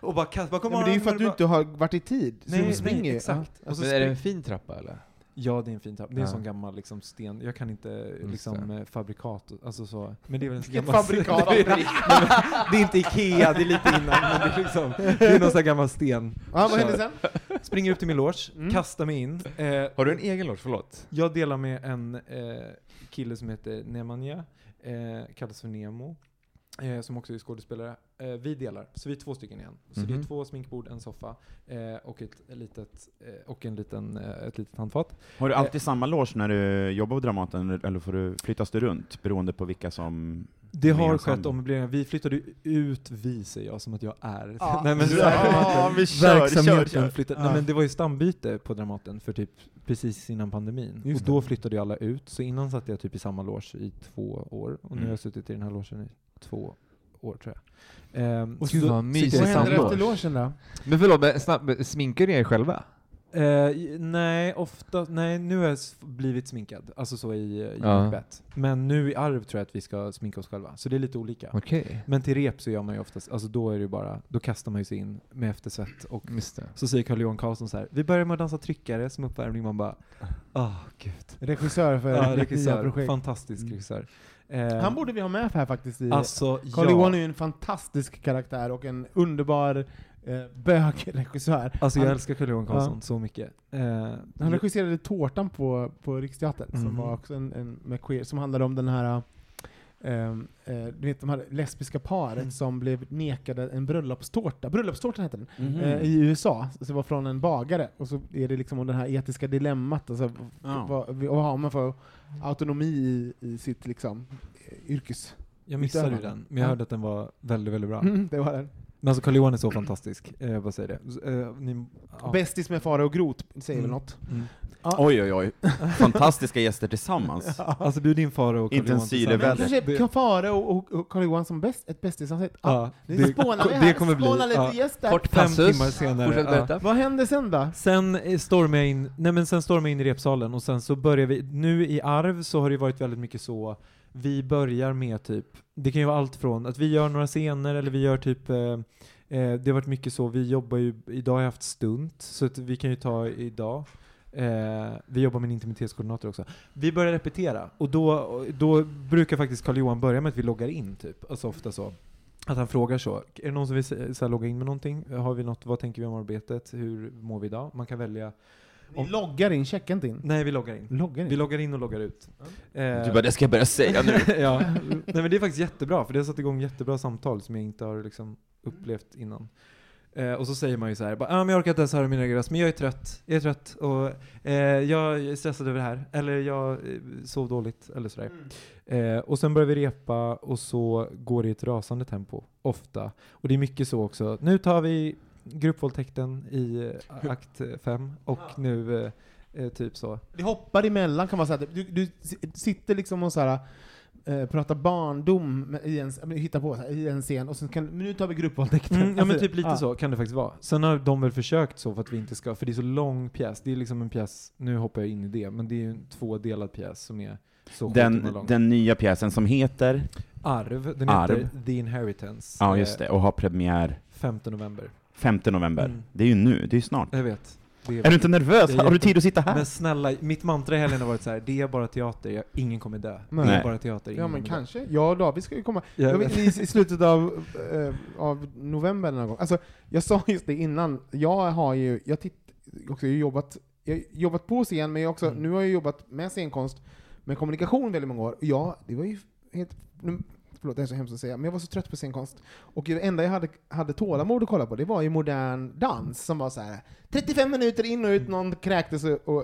Och 0.00 0.14
bara 0.14 0.26
kastar, 0.26 0.50
bara 0.50 0.58
god 0.60 0.72
Ja, 0.72 0.76
men 0.76 0.78
morgon. 0.80 0.84
det 0.84 0.90
är 0.90 0.94
ju 0.94 1.00
för 1.00 1.10
att 1.10 1.18
du 1.18 1.24
bara- 1.24 1.30
inte 1.30 1.44
har 1.44 1.64
varit 1.64 1.94
i 1.94 2.00
tid, 2.00 2.42
så 2.46 2.50
Nej, 2.50 2.62
de 2.68 2.72
springer 2.74 3.00
nej, 3.02 3.10
ju. 3.10 3.16
exakt. 3.16 3.52
Ja. 3.64 3.70
Och 3.70 3.76
så 3.76 3.82
Men 3.82 3.90
är 3.94 4.00
det 4.00 4.06
en 4.06 4.16
fin 4.16 4.42
trappa 4.42 4.78
eller? 4.78 4.96
Ja, 5.34 5.62
det 5.64 5.70
är 5.70 5.74
en 5.74 5.80
fin 5.80 5.96
trappa. 5.96 6.12
Det 6.14 6.18
är 6.18 6.20
en 6.20 6.26
Ja. 6.26 6.32
sån 6.32 6.42
gammal 6.42 6.74
liksom, 6.76 7.02
sten. 7.02 7.40
Jag 7.40 7.56
kan 7.56 7.70
inte 7.70 8.14
liksom 8.24 8.70
eh, 8.70 8.84
fabrikat, 8.84 9.52
alltså 9.64 9.86
så. 9.86 10.14
Men 10.26 10.40
det 10.40 10.46
är 10.46 10.50
väl 10.50 10.58
en 10.58 10.64
gammal 10.72 10.94
fabrikat? 10.94 11.46
det, 11.48 11.60
är, 11.60 11.66
det 12.70 12.76
är 12.76 12.80
inte 12.80 12.98
Ikea, 12.98 13.52
det 13.52 13.60
är 13.60 13.64
lite 13.64 13.88
innan, 13.88 14.04
men 14.04 14.40
det 14.40 14.54
är 14.54 14.58
liksom, 14.58 14.92
det 15.18 15.26
är 15.26 15.40
någon 15.40 15.50
sån 15.50 15.64
gammal 15.64 15.88
sten. 15.88 16.34
Ja, 16.44 16.50
vad 16.52 16.70
Så- 16.70 16.76
hände 16.76 16.96
sen? 16.96 17.10
Springer 17.62 17.92
upp 17.92 17.98
till 17.98 18.08
min 18.08 18.16
loge, 18.16 18.52
Mm. 18.56 18.70
kastar 18.70 19.06
mig 19.06 19.16
in. 19.18 19.40
Eh, 19.56 19.66
Har 19.96 20.04
du 20.04 20.12
en 20.12 20.18
egen 20.18 20.46
loge? 20.46 20.58
Förlåt. 20.62 21.06
Jag 21.10 21.34
delar 21.34 21.56
med 21.56 21.84
en 21.84 22.14
eh, 22.14 22.20
kille 23.10 23.36
som 23.36 23.48
heter 23.48 23.82
Nemanja, 23.86 24.44
eh, 24.82 24.92
kallas 25.34 25.60
för 25.60 25.68
Nemo, 25.68 26.16
eh, 26.82 27.00
som 27.00 27.16
också 27.16 27.34
är 27.34 27.38
skådespelare. 27.38 27.96
Eh, 28.20 28.26
vi 28.28 28.54
delar, 28.54 28.86
så 28.94 29.08
vi 29.08 29.14
är 29.14 29.20
två 29.20 29.34
stycken 29.34 29.58
igen. 29.60 29.72
Så 29.90 30.00
det 30.00 30.12
är 30.12 30.16
Mhm. 30.16 30.24
två 30.24 30.44
sminkbord, 30.44 30.88
en 30.88 31.00
soffa 31.00 31.36
eh, 31.66 31.94
och, 32.04 32.22
ett 32.22 32.30
litet, 32.48 33.08
eh, 33.20 33.50
och 33.50 33.66
en 33.66 33.74
liten, 33.76 34.16
eh, 34.16 34.30
ett 34.48 34.58
litet 34.58 34.76
handfat. 34.76 35.16
Har 35.38 35.48
du 35.48 35.54
alltid 35.54 35.82
samma 35.82 36.06
loge 36.06 36.32
när 36.34 36.48
du 36.48 36.90
jobbar 36.90 37.16
på 37.16 37.20
Dramaten, 37.20 37.80
eller 37.84 37.98
får 38.00 38.12
du, 38.12 38.34
flyttas 38.42 38.70
du 38.70 38.80
runt 38.80 39.22
beroende 39.22 39.52
på 39.52 39.64
vilka 39.64 39.90
som... 39.90 40.46
Det 40.72 40.90
har 40.90 41.18
skett 41.18 41.46
omöbleringar. 41.46 41.86
Vi 41.86 42.04
flyttade 42.04 42.40
ut, 42.62 43.10
vi 43.10 43.44
säger 43.44 43.66
jag, 43.70 43.80
som 43.80 43.94
att 43.94 44.02
jag 44.02 44.14
är. 44.20 44.56
Ja. 44.60 44.80
Nej, 44.84 44.94
men 44.94 45.06
Ja, 45.18 45.92
men 45.96 46.06
kör, 46.06 46.40
Verksamheten 46.40 46.84
kör, 46.88 47.00
kör. 47.00 47.08
flyttade. 47.08 47.40
Ja. 47.40 47.44
Nej 47.44 47.54
men 47.54 47.64
det 47.66 47.72
var 47.72 47.82
ju 47.82 47.88
stambyte 47.88 48.58
på 48.58 48.74
Dramaten 48.74 49.20
för 49.20 49.32
typ 49.32 49.50
precis 49.86 50.30
innan 50.30 50.50
pandemin. 50.50 51.02
Just 51.04 51.20
och 51.20 51.26
då 51.26 51.40
det. 51.40 51.46
flyttade 51.46 51.76
ju 51.76 51.82
alla 51.82 51.96
ut, 51.96 52.28
så 52.28 52.42
innan 52.42 52.70
satt 52.70 52.88
jag 52.88 53.00
typ 53.00 53.14
i 53.14 53.18
samma 53.18 53.42
loge 53.42 53.74
i 53.78 53.90
två 54.14 54.46
år, 54.50 54.78
och 54.82 54.90
nu 54.90 54.96
Mm. 54.96 55.04
har 55.04 55.10
jag 55.12 55.18
suttit 55.18 55.50
i 55.50 55.52
den 55.52 55.62
här 55.62 55.70
logen 55.70 56.02
i 56.02 56.08
två 56.40 56.74
år 57.20 57.36
tror 57.36 57.54
jag. 57.54 57.62
Ehm, 58.22 58.56
Och 58.60 58.68
så 58.68 58.88
vad 58.88 59.04
mysigt. 59.04 59.40
Vad 59.40 59.48
i 59.48 59.52
händer 59.52 59.72
efter 59.72 59.96
loge. 59.96 59.96
logen 60.22 60.34
då? 60.34 60.52
Men 60.84 60.98
förlåt, 60.98 61.20
men 61.20 61.40
snabb, 61.40 61.70
sminkar 61.84 62.26
ni 62.26 62.32
er 62.32 62.44
själva? 62.44 62.82
Eh, 63.32 63.70
nej, 63.98 64.54
ofta, 64.54 65.06
nej, 65.08 65.38
nu 65.38 65.56
har 65.58 65.64
jag 65.64 65.78
blivit 66.00 66.48
sminkad, 66.48 66.90
alltså 66.96 67.16
så 67.16 67.34
i, 67.34 67.60
i 67.60 67.78
Ja. 67.82 68.22
Men 68.54 68.88
nu 68.88 69.10
i 69.10 69.14
Arv 69.16 69.44
tror 69.44 69.58
jag 69.58 69.66
att 69.66 69.74
vi 69.76 69.80
ska 69.80 70.12
sminka 70.12 70.40
oss 70.40 70.46
själva, 70.48 70.76
så 70.76 70.88
det 70.88 70.96
är 70.96 70.98
lite 70.98 71.18
olika. 71.18 71.50
Okej. 71.52 72.02
Men 72.06 72.22
till 72.22 72.34
rep 72.34 72.60
så 72.62 72.70
gör 72.70 72.82
man 72.82 72.94
ju 72.94 73.00
oftast, 73.00 73.32
alltså 73.32 73.48
då 73.48 73.70
är 73.70 73.74
det 73.74 73.80
ju 73.80 73.88
bara, 73.88 74.20
då 74.28 74.40
kastar 74.40 74.70
man 74.72 74.80
ju 74.80 74.84
sig 74.84 74.98
in 74.98 75.20
med 75.32 75.50
eftersvett 75.50 76.04
och 76.04 76.24
så 76.74 76.88
säger 76.88 77.04
Carl 77.04 77.20
Johan 77.20 77.36
Karlsson 77.36 77.68
så 77.68 77.76
här, 77.76 77.88
vi 77.90 78.04
börjar 78.04 78.24
med 78.24 78.32
att 78.34 78.38
dansa 78.38 78.58
tryckare 78.58 79.10
som 79.10 79.24
uppvärmning, 79.24 79.62
man 79.62 79.76
bara, 79.76 79.94
åh 80.52 80.76
gud. 80.98 81.14
Regissör 81.38 81.98
för 81.98 82.10
Ja, 82.10 82.22
nya 82.22 82.36
regissör, 82.36 82.82
projekt. 82.82 83.06
fantastisk 83.06 83.62
Mm. 83.62 83.74
Eh, 84.50 84.76
Han 84.76 84.94
borde 84.94 85.12
vi 85.12 85.20
ha 85.20 85.28
med 85.28 85.50
här 85.54 85.66
faktiskt. 85.66 86.00
I, 86.00 86.10
Alltså, 86.10 86.56
Carl 86.56 86.84
ja. 86.86 86.90
Johan 86.90 87.14
är 87.14 87.18
ju 87.18 87.24
en 87.24 87.34
fantastisk 87.34 88.22
karaktär 88.22 88.70
och 88.72 88.84
en 88.84 89.06
underbar 89.12 89.84
eh, 90.24 90.34
bögregissör. 90.54 91.72
Alltså 91.80 91.98
jag 91.98 92.06
han, 92.06 92.12
älskar 92.14 92.34
Carl 92.34 92.48
Johan 92.48 92.66
Karlsson 92.66 93.02
så 93.02 93.18
mycket. 93.18 93.50
Eh, 93.70 93.80
han 94.40 94.52
regisserade 94.52 94.98
Tårtan 94.98 95.50
på, 95.50 95.92
på 96.02 96.16
Riksteatern, 96.16 96.70
som 96.70 96.84
Mhm. 96.84 96.96
var 96.96 97.12
också 97.14 97.34
en, 97.34 97.52
en 97.52 97.78
med 97.84 98.00
queer, 98.02 98.24
som 98.24 98.38
handlade 98.38 98.64
om 98.64 98.74
den 98.74 98.88
här 98.88 99.22
ehm, 100.04 100.48
eh, 100.64 100.84
du 100.84 101.06
vet 101.06 101.20
de 101.20 101.28
här 101.28 101.44
lesbiska 101.50 101.98
paret 102.00 102.38
Mm. 102.38 102.50
som 102.50 102.80
blev 102.80 103.04
nekade 103.08 103.68
en 103.70 103.86
bröllopstårta, 103.86 104.70
bröllopstårtan 104.70 105.22
hette 105.22 105.36
den, 105.36 105.46
Mhm. 105.58 105.80
eh, 105.80 106.02
i 106.02 106.20
USA. 106.20 106.68
Så 106.78 106.84
det 106.84 106.92
var 106.92 107.02
från 107.02 107.26
en 107.26 107.40
bagare, 107.40 107.88
och 107.96 108.08
så 108.08 108.20
är 108.32 108.48
det 108.48 108.56
liksom 108.56 108.78
om 108.78 108.86
det 108.86 108.92
här 108.92 109.06
etiska 109.08 109.46
dilemmat, 109.48 110.10
alltså, 110.10 110.30
Ja. 110.62 110.86
vad, 110.88 111.14
vad 111.16 111.44
har 111.44 111.56
man 111.56 111.70
för 111.70 111.94
autonomi 112.42 112.86
i, 112.86 113.32
i 113.40 113.58
sitt 113.58 113.86
liksom, 113.86 114.26
yrkes... 114.86 115.36
jag 115.64 115.80
missade 115.80 116.10
ju 116.16 116.22
den, 116.22 116.44
men 116.48 116.58
jag 116.58 116.64
Ja. 116.64 116.68
hörde 116.68 116.82
att 116.82 116.88
den 116.88 117.00
var 117.00 117.30
väldigt, 117.40 117.74
väldigt 117.74 117.90
bra. 117.90 118.00
Mm, 118.00 118.28
det 118.30 118.38
var 118.38 118.52
den. 118.52 118.68
Men 119.00 119.08
alltså 119.08 119.22
Carl 119.22 119.36
Johan 119.36 119.54
är 119.54 119.58
så 119.58 119.70
fantastisk, 119.70 120.32
eh, 120.38 120.60
bara 120.60 120.72
säger 120.72 120.88
det. 120.88 121.30
Eh, 121.30 121.52
ni, 121.58 121.84
ja. 122.22 122.30
Bästis 122.32 122.70
med 122.70 122.82
Fara 122.82 123.04
och 123.04 123.12
Grot, 123.12 123.44
säger 123.60 123.80
väl 123.80 123.90
Mm. 123.90 124.00
något? 124.00 124.16
Mm. 124.30 124.44
Oj, 124.82 125.22
oj, 125.22 125.32
oj. 125.32 125.52
Fantastiska 125.98 126.60
gäster 126.60 126.88
tillsammans. 126.88 127.60
Alltså 127.78 128.00
bjud 128.00 128.18
in 128.18 128.30
Farao 128.30 128.64
och 128.64 128.72
en 128.72 128.86
Johan 128.86 129.08
tillsammans. 129.08 129.60
väl. 129.72 129.82
Det- 129.86 129.96
kan 129.98 130.08
Fara 130.08 130.52
och, 130.52 130.76
och, 130.76 130.92
och 130.92 131.08
Carl 131.08 131.22
Johan 131.22 131.44
som 131.44 131.60
bäst, 131.60 131.90
ett 131.90 132.00
bästisavsnitt. 132.00 132.52
Ja, 132.62 132.90
Ja, 133.06 133.14
det, 133.14 133.32
spånar 133.32 133.64
vi 133.64 133.70
det 133.70 133.76
här, 133.76 133.92
kommer 133.92 134.14
bli. 134.14 134.26
spåna 134.26 134.46
lite 134.46 134.60
ja. 134.60 134.72
gäster. 134.74 135.10
Kort 135.10 135.26
Fem 135.26 135.42
passus. 135.46 135.72
timmar 135.76 135.90
senare. 135.90 136.66
Ja. 136.68 136.78
Vad 136.82 136.96
hände 136.96 137.26
sen 137.26 137.50
då? 137.50 137.68
Sen 137.74 138.38
stormade 138.40 138.76
jag 138.78 138.88
in, 138.88 139.12
nej 139.18 139.32
men 139.32 139.46
sen 139.46 139.62
stormade 139.62 139.88
jag 139.88 139.92
in 139.92 140.00
i 140.00 140.04
repsalen 140.10 140.54
och 140.54 140.62
sen 140.62 140.80
så 140.80 140.96
börjar 140.96 141.26
vi, 141.26 141.42
nu 141.42 141.86
i 141.86 142.00
arv 142.02 142.42
så 142.42 142.60
har 142.60 142.70
det 142.70 142.76
varit 142.76 143.00
väldigt 143.00 143.18
mycket 143.18 143.40
så, 143.40 143.76
vi 144.12 144.42
börjar 144.42 144.92
med 144.92 145.22
typ, 145.22 145.46
det 145.74 145.92
kan 145.92 146.00
ju 146.00 146.06
vara 146.06 146.18
allt 146.18 146.36
från 146.36 146.66
att 146.66 146.78
vi 146.78 146.86
gör 146.86 147.08
några 147.08 147.26
scener 147.26 147.74
eller 147.74 147.90
vi 147.90 148.00
gör 148.00 148.16
typ, 148.16 148.50
eh, 148.50 148.56
eh, 149.28 149.54
det 149.60 149.66
har 149.66 149.72
varit 149.72 149.86
mycket 149.86 150.12
så, 150.12 150.28
vi 150.28 150.48
jobbar 150.48 150.78
ju, 150.78 150.94
idag 151.06 151.32
har 151.32 151.40
jag 151.40 151.46
haft 151.46 151.62
stunt, 151.62 152.22
så 152.22 152.46
att 152.46 152.58
vi 152.58 152.76
kan 152.76 152.90
ju 152.90 152.96
ta 152.96 153.28
idag. 153.28 153.84
Eh, 154.32 154.92
vi 155.06 155.20
jobbar 155.20 155.40
med 155.40 155.48
en 155.48 155.52
intimitetskoordinator 155.52 156.28
också. 156.28 156.44
Vi 156.72 156.92
börjar 156.92 157.12
repetera, 157.12 157.70
och 157.78 157.90
då, 157.90 158.44
då 158.58 158.82
brukar 158.84 159.36
faktiskt 159.36 159.64
Carl 159.64 159.76
Johan 159.76 160.00
börja 160.00 160.20
med 160.20 160.30
att 160.30 160.36
vi 160.36 160.42
loggar 160.42 160.68
in 160.68 160.96
typ, 160.96 161.30
alltså 161.30 161.48
ofta 161.48 161.72
så. 161.72 161.92
Att 162.46 162.56
han 162.56 162.68
frågar 162.68 162.98
så, 162.98 163.16
är 163.16 163.42
det 163.42 163.50
någon 163.50 163.66
som 163.66 163.76
vill 163.76 163.84
så 163.84 163.94
här, 163.94 164.28
logga 164.28 164.48
in 164.48 164.58
med 164.58 164.66
någonting? 164.66 165.04
Har 165.12 165.34
vi 165.34 165.42
något, 165.42 165.66
vad 165.66 165.78
tänker 165.78 166.02
vi 166.02 166.06
om 166.06 166.14
arbetet? 166.14 166.74
Hur 166.74 167.10
mår 167.10 167.40
vi 167.40 167.46
idag? 167.46 167.70
Man 167.74 167.86
kan 167.86 167.98
välja 167.98 168.32
ni 168.96 169.08
loggar 169.08 169.50
in, 169.50 169.64
checkar 169.64 169.94
inte 169.94 170.06
in. 170.08 170.20
Nej, 170.24 170.44
vi 170.44 170.50
loggar 170.50 170.74
in. 170.76 170.86
Loggar 170.90 171.22
in? 171.24 171.28
Vi 171.30 171.36
loggar 171.36 171.58
in 171.58 171.72
och 171.74 171.80
loggar 171.80 172.00
ut. 172.00 172.28
Eh, 172.72 173.04
Du 173.04 173.12
bara, 173.12 173.22
det 173.22 173.32
ska 173.32 173.44
jag 173.44 173.50
börja 173.50 173.66
säga 173.66 174.02
nu. 174.02 174.12
ja. 174.40 174.60
Nej 174.60 175.02
men 175.06 175.30
det 175.30 175.36
är 175.36 175.40
faktiskt 175.40 175.58
jättebra, 175.60 176.04
för 176.04 176.12
det 176.12 176.18
har 176.18 176.24
satt 176.24 176.38
igång 176.38 176.60
jättebra 176.60 176.98
samtal 176.98 177.40
som 177.40 177.54
jag 177.56 177.64
inte 177.64 177.84
har 177.84 178.02
liksom 178.02 178.36
upplevt 178.62 179.14
innan. 179.14 179.48
Eh, 180.12 180.32
och 180.32 180.46
så 180.46 180.54
säger 180.54 180.76
man 180.76 180.88
ju 180.88 180.94
så 180.94 181.04
här, 181.04 181.16
bara, 181.16 181.28
ah, 181.28 181.44
men 181.44 181.48
jag 181.52 181.58
orkar 181.58 181.70
inte 181.70 181.80
ens 181.80 181.92
höra 181.92 182.08
min 182.08 182.20
egen 182.20 182.36
röst, 182.36 182.50
men 182.50 182.60
jag 182.60 182.68
är 182.68 182.72
trött, 182.72 183.22
jag 183.26 183.36
är 183.36 183.40
trött 183.40 183.76
och 183.80 184.10
eh, 184.46 184.54
jag 184.80 185.20
är 185.20 185.36
stressad 185.36 185.68
över 185.68 185.78
det 185.78 185.84
här, 185.84 186.04
eller 186.12 186.38
jag 186.38 186.72
eh, 186.72 186.78
sov 187.24 187.48
dåligt, 187.48 187.90
eller 187.96 188.08
sådär. 188.08 188.30
Eh, 188.86 189.18
och 189.18 189.38
sen 189.38 189.54
börjar 189.54 189.66
vi 189.66 189.74
repa 189.74 190.34
och 190.34 190.58
så 190.58 191.08
går 191.12 191.42
det 191.42 191.48
i 191.48 191.52
ett 191.52 191.64
rasande 191.64 192.04
tempo, 192.04 192.44
ofta. 192.62 193.12
Och 193.30 193.48
det 193.48 193.54
är 193.54 193.58
mycket 193.58 193.88
så 193.88 194.02
också, 194.02 194.38
nu 194.40 194.58
tar 194.58 194.80
vi 194.80 195.16
gruppvåldtäkten 195.52 196.46
i 196.50 196.92
eh, 197.22 197.30
akt 197.30 197.60
5 197.84 198.12
och 198.24 198.38
nu 198.56 199.04
eh, 199.04 199.12
eh, 199.64 199.68
typ 199.68 199.96
så. 199.96 200.18
Det 200.36 200.42
hoppar 200.42 200.86
emellan 200.86 201.28
kan 201.28 201.36
man 201.36 201.46
säga. 201.46 201.60
Du, 201.74 201.82
du 201.82 202.08
sitter 202.54 202.94
liksom 202.94 203.22
och 203.22 203.32
så 203.32 203.40
här, 203.40 203.58
eh, 204.24 204.46
pratar 204.46 204.74
barndom 204.74 205.76
i 205.84 205.98
en, 206.00 206.12
hittar 206.30 206.60
på 206.60 206.74
här, 206.74 206.90
i 206.90 207.08
en 207.08 207.22
scen, 207.22 207.48
och 207.48 207.56
sen 207.56 207.68
kan 207.68 207.84
men 207.84 207.98
nu 207.98 208.14
tar 208.14 208.26
vi 208.26 208.34
gruppvåldtäkten. 208.34 208.96
Mm, 208.96 209.08
ja 209.08 209.14
men 209.24 209.30
Alltså, 209.30 209.46
typ 209.46 209.56
lite 209.56 209.68
ja. 209.68 209.76
så 209.76 209.94
kan 209.94 210.10
det 210.10 210.16
faktiskt 210.16 210.36
vara. 210.36 210.52
Sen 210.60 210.82
har 210.82 210.98
de 210.98 211.20
väl 211.20 211.32
försökt 211.32 211.78
så 211.78 211.94
för 211.94 212.00
att 212.00 212.12
vi 212.12 212.16
inte 212.16 212.34
ska, 212.34 212.54
för 212.54 212.66
det 212.66 212.72
är 212.72 212.74
så 212.74 212.82
lång 212.82 213.28
pjäs. 213.30 213.60
Det 213.60 213.72
är 213.72 213.76
liksom 213.76 214.02
en 214.02 214.10
pjäs, 214.10 214.52
nu 214.56 214.76
hoppar 214.76 215.00
jag 215.00 215.10
in 215.10 215.24
i 215.24 215.28
det, 215.28 215.50
men 215.50 215.68
det 215.68 215.74
är 215.74 215.78
ju 215.80 215.90
en 215.90 216.06
tvådelad 216.06 216.72
pjäs 216.72 217.00
som 217.02 217.20
är 217.20 217.38
så 217.70 217.88
Den, 217.88 218.18
lång. 218.34 218.46
den 218.46 218.68
nya 218.68 218.94
pjäsen 218.94 219.30
som 219.30 219.46
heter, 219.46 220.08
Arv, 220.42 220.98
den 220.98 221.08
Arv. 221.08 221.36
heter 221.38 221.48
The 221.66 221.72
Inheritance. 221.72 222.56
ja 222.60 222.76
just 222.76 222.98
det, 222.98 223.08
och 223.08 223.20
har 223.20 223.32
premiär 223.32 223.98
5 224.10 224.40
november. 224.44 224.90
5 225.20 225.40
november. 225.44 225.84
Mm. 225.84 226.02
Det 226.12 226.24
är 226.24 226.28
ju 226.28 226.34
nu, 226.34 226.66
det 226.66 226.74
är 226.74 226.78
ju 226.78 226.82
snart. 226.82 227.08
Jag 227.12 227.22
vet. 227.22 227.56
Det 227.86 227.98
Är 227.98 228.02
du 228.08 228.14
inte 228.14 228.28
nervös? 228.28 228.70
Är 228.70 228.78
Har 228.78 228.90
du 228.90 228.98
tid 228.98 229.16
att 229.16 229.22
sitta 229.22 229.40
här? 229.40 229.54
Men 229.54 229.66
snälla, 229.66 230.12
mitt 230.20 230.42
mantra 230.42 230.76
i 230.76 230.78
helgen 230.78 231.00
har 231.00 231.08
varit 231.08 231.22
så 231.22 231.30
här: 231.30 231.42
det 231.46 231.60
är 231.60 231.68
bara 231.68 231.86
teater, 231.88 232.30
jag, 232.30 232.44
ingen 232.54 232.80
kommer 232.80 232.98
dö. 232.98 233.12
Det 233.30 233.36
Nej. 233.36 233.48
är 233.54 233.62
bara 233.62 233.78
teater, 233.78 234.10
ingen 234.10 234.22
Ja 234.22 234.28
men 234.28 234.40
kommer 234.42 234.48
dö. 234.50 234.56
kanske. 234.56 234.86
Jag 234.90 235.10
och 235.10 235.16
David 235.16 235.44
ska 235.44 235.54
ju 235.56 235.62
komma. 235.62 235.82
Ja, 235.96 236.08
Jag 236.08 236.18
vet, 236.18 236.38
i, 236.38 236.44
I 236.44 236.66
slutet 236.66 237.00
av, 237.00 237.44
eh, 237.72 237.94
av 238.18 238.46
november 238.56 239.12
någon 239.12 239.28
gång. 239.28 239.36
Alltså, 239.40 239.58
jag 239.88 240.02
sa 240.02 240.22
just 240.26 240.46
det 240.46 240.54
innan, 240.54 241.00
jag 241.10 241.50
har 241.50 241.74
ju, 241.74 242.00
jag 242.04 242.20
titt, 242.20 242.34
också 242.88 243.06
jobbat, 243.06 243.56
jag 243.84 243.94
har 243.94 244.02
jobbat 244.12 244.46
på 244.46 244.64
scen, 244.64 244.92
men 244.92 245.02
jag 245.02 245.10
också, 245.10 245.26
Mm. 245.26 245.42
nu 245.42 245.50
har 245.50 245.60
jag 245.60 245.70
jobbat 245.70 246.10
med 246.10 246.32
scenkonst, 246.32 246.82
med 247.24 247.38
kommunikation 247.38 247.92
väldigt 247.92 248.08
många 248.08 248.22
år. 248.22 248.36
Ja, 248.40 248.76
det 248.86 248.94
var 248.94 249.04
ju 249.04 249.18
helt, 249.52 249.76
nu, 250.02 250.18
förlåt 250.60 250.76
det 250.76 250.82
är 250.82 250.86
så 250.86 250.94
hemskt 250.94 251.14
att 251.14 251.20
säga, 251.20 251.36
men 251.36 251.44
jag 251.44 251.52
var 251.52 251.58
så 251.58 251.66
trött 251.66 251.90
på 251.90 251.96
scenkonst. 251.96 252.36
Och 252.50 252.84
det 252.84 253.00
enda 253.06 253.22
jag 253.22 253.30
hade, 253.30 253.48
hade 253.68 253.92
tålamod 253.92 254.42
att 254.42 254.48
kolla 254.48 254.66
på, 254.66 254.76
det 254.76 254.84
var 254.84 255.02
ju 255.02 255.08
modern 255.08 255.78
dans, 255.78 256.24
som 256.24 256.38
var 256.38 256.50
så 256.50 256.60
här 256.60 256.78
35 257.10 257.50
minuter 257.50 257.86
in 257.86 258.04
och 258.04 258.08
ut, 258.08 258.28
någon 258.28 258.54
kräktes 258.56 259.04
och, 259.04 259.28
och 259.28 259.42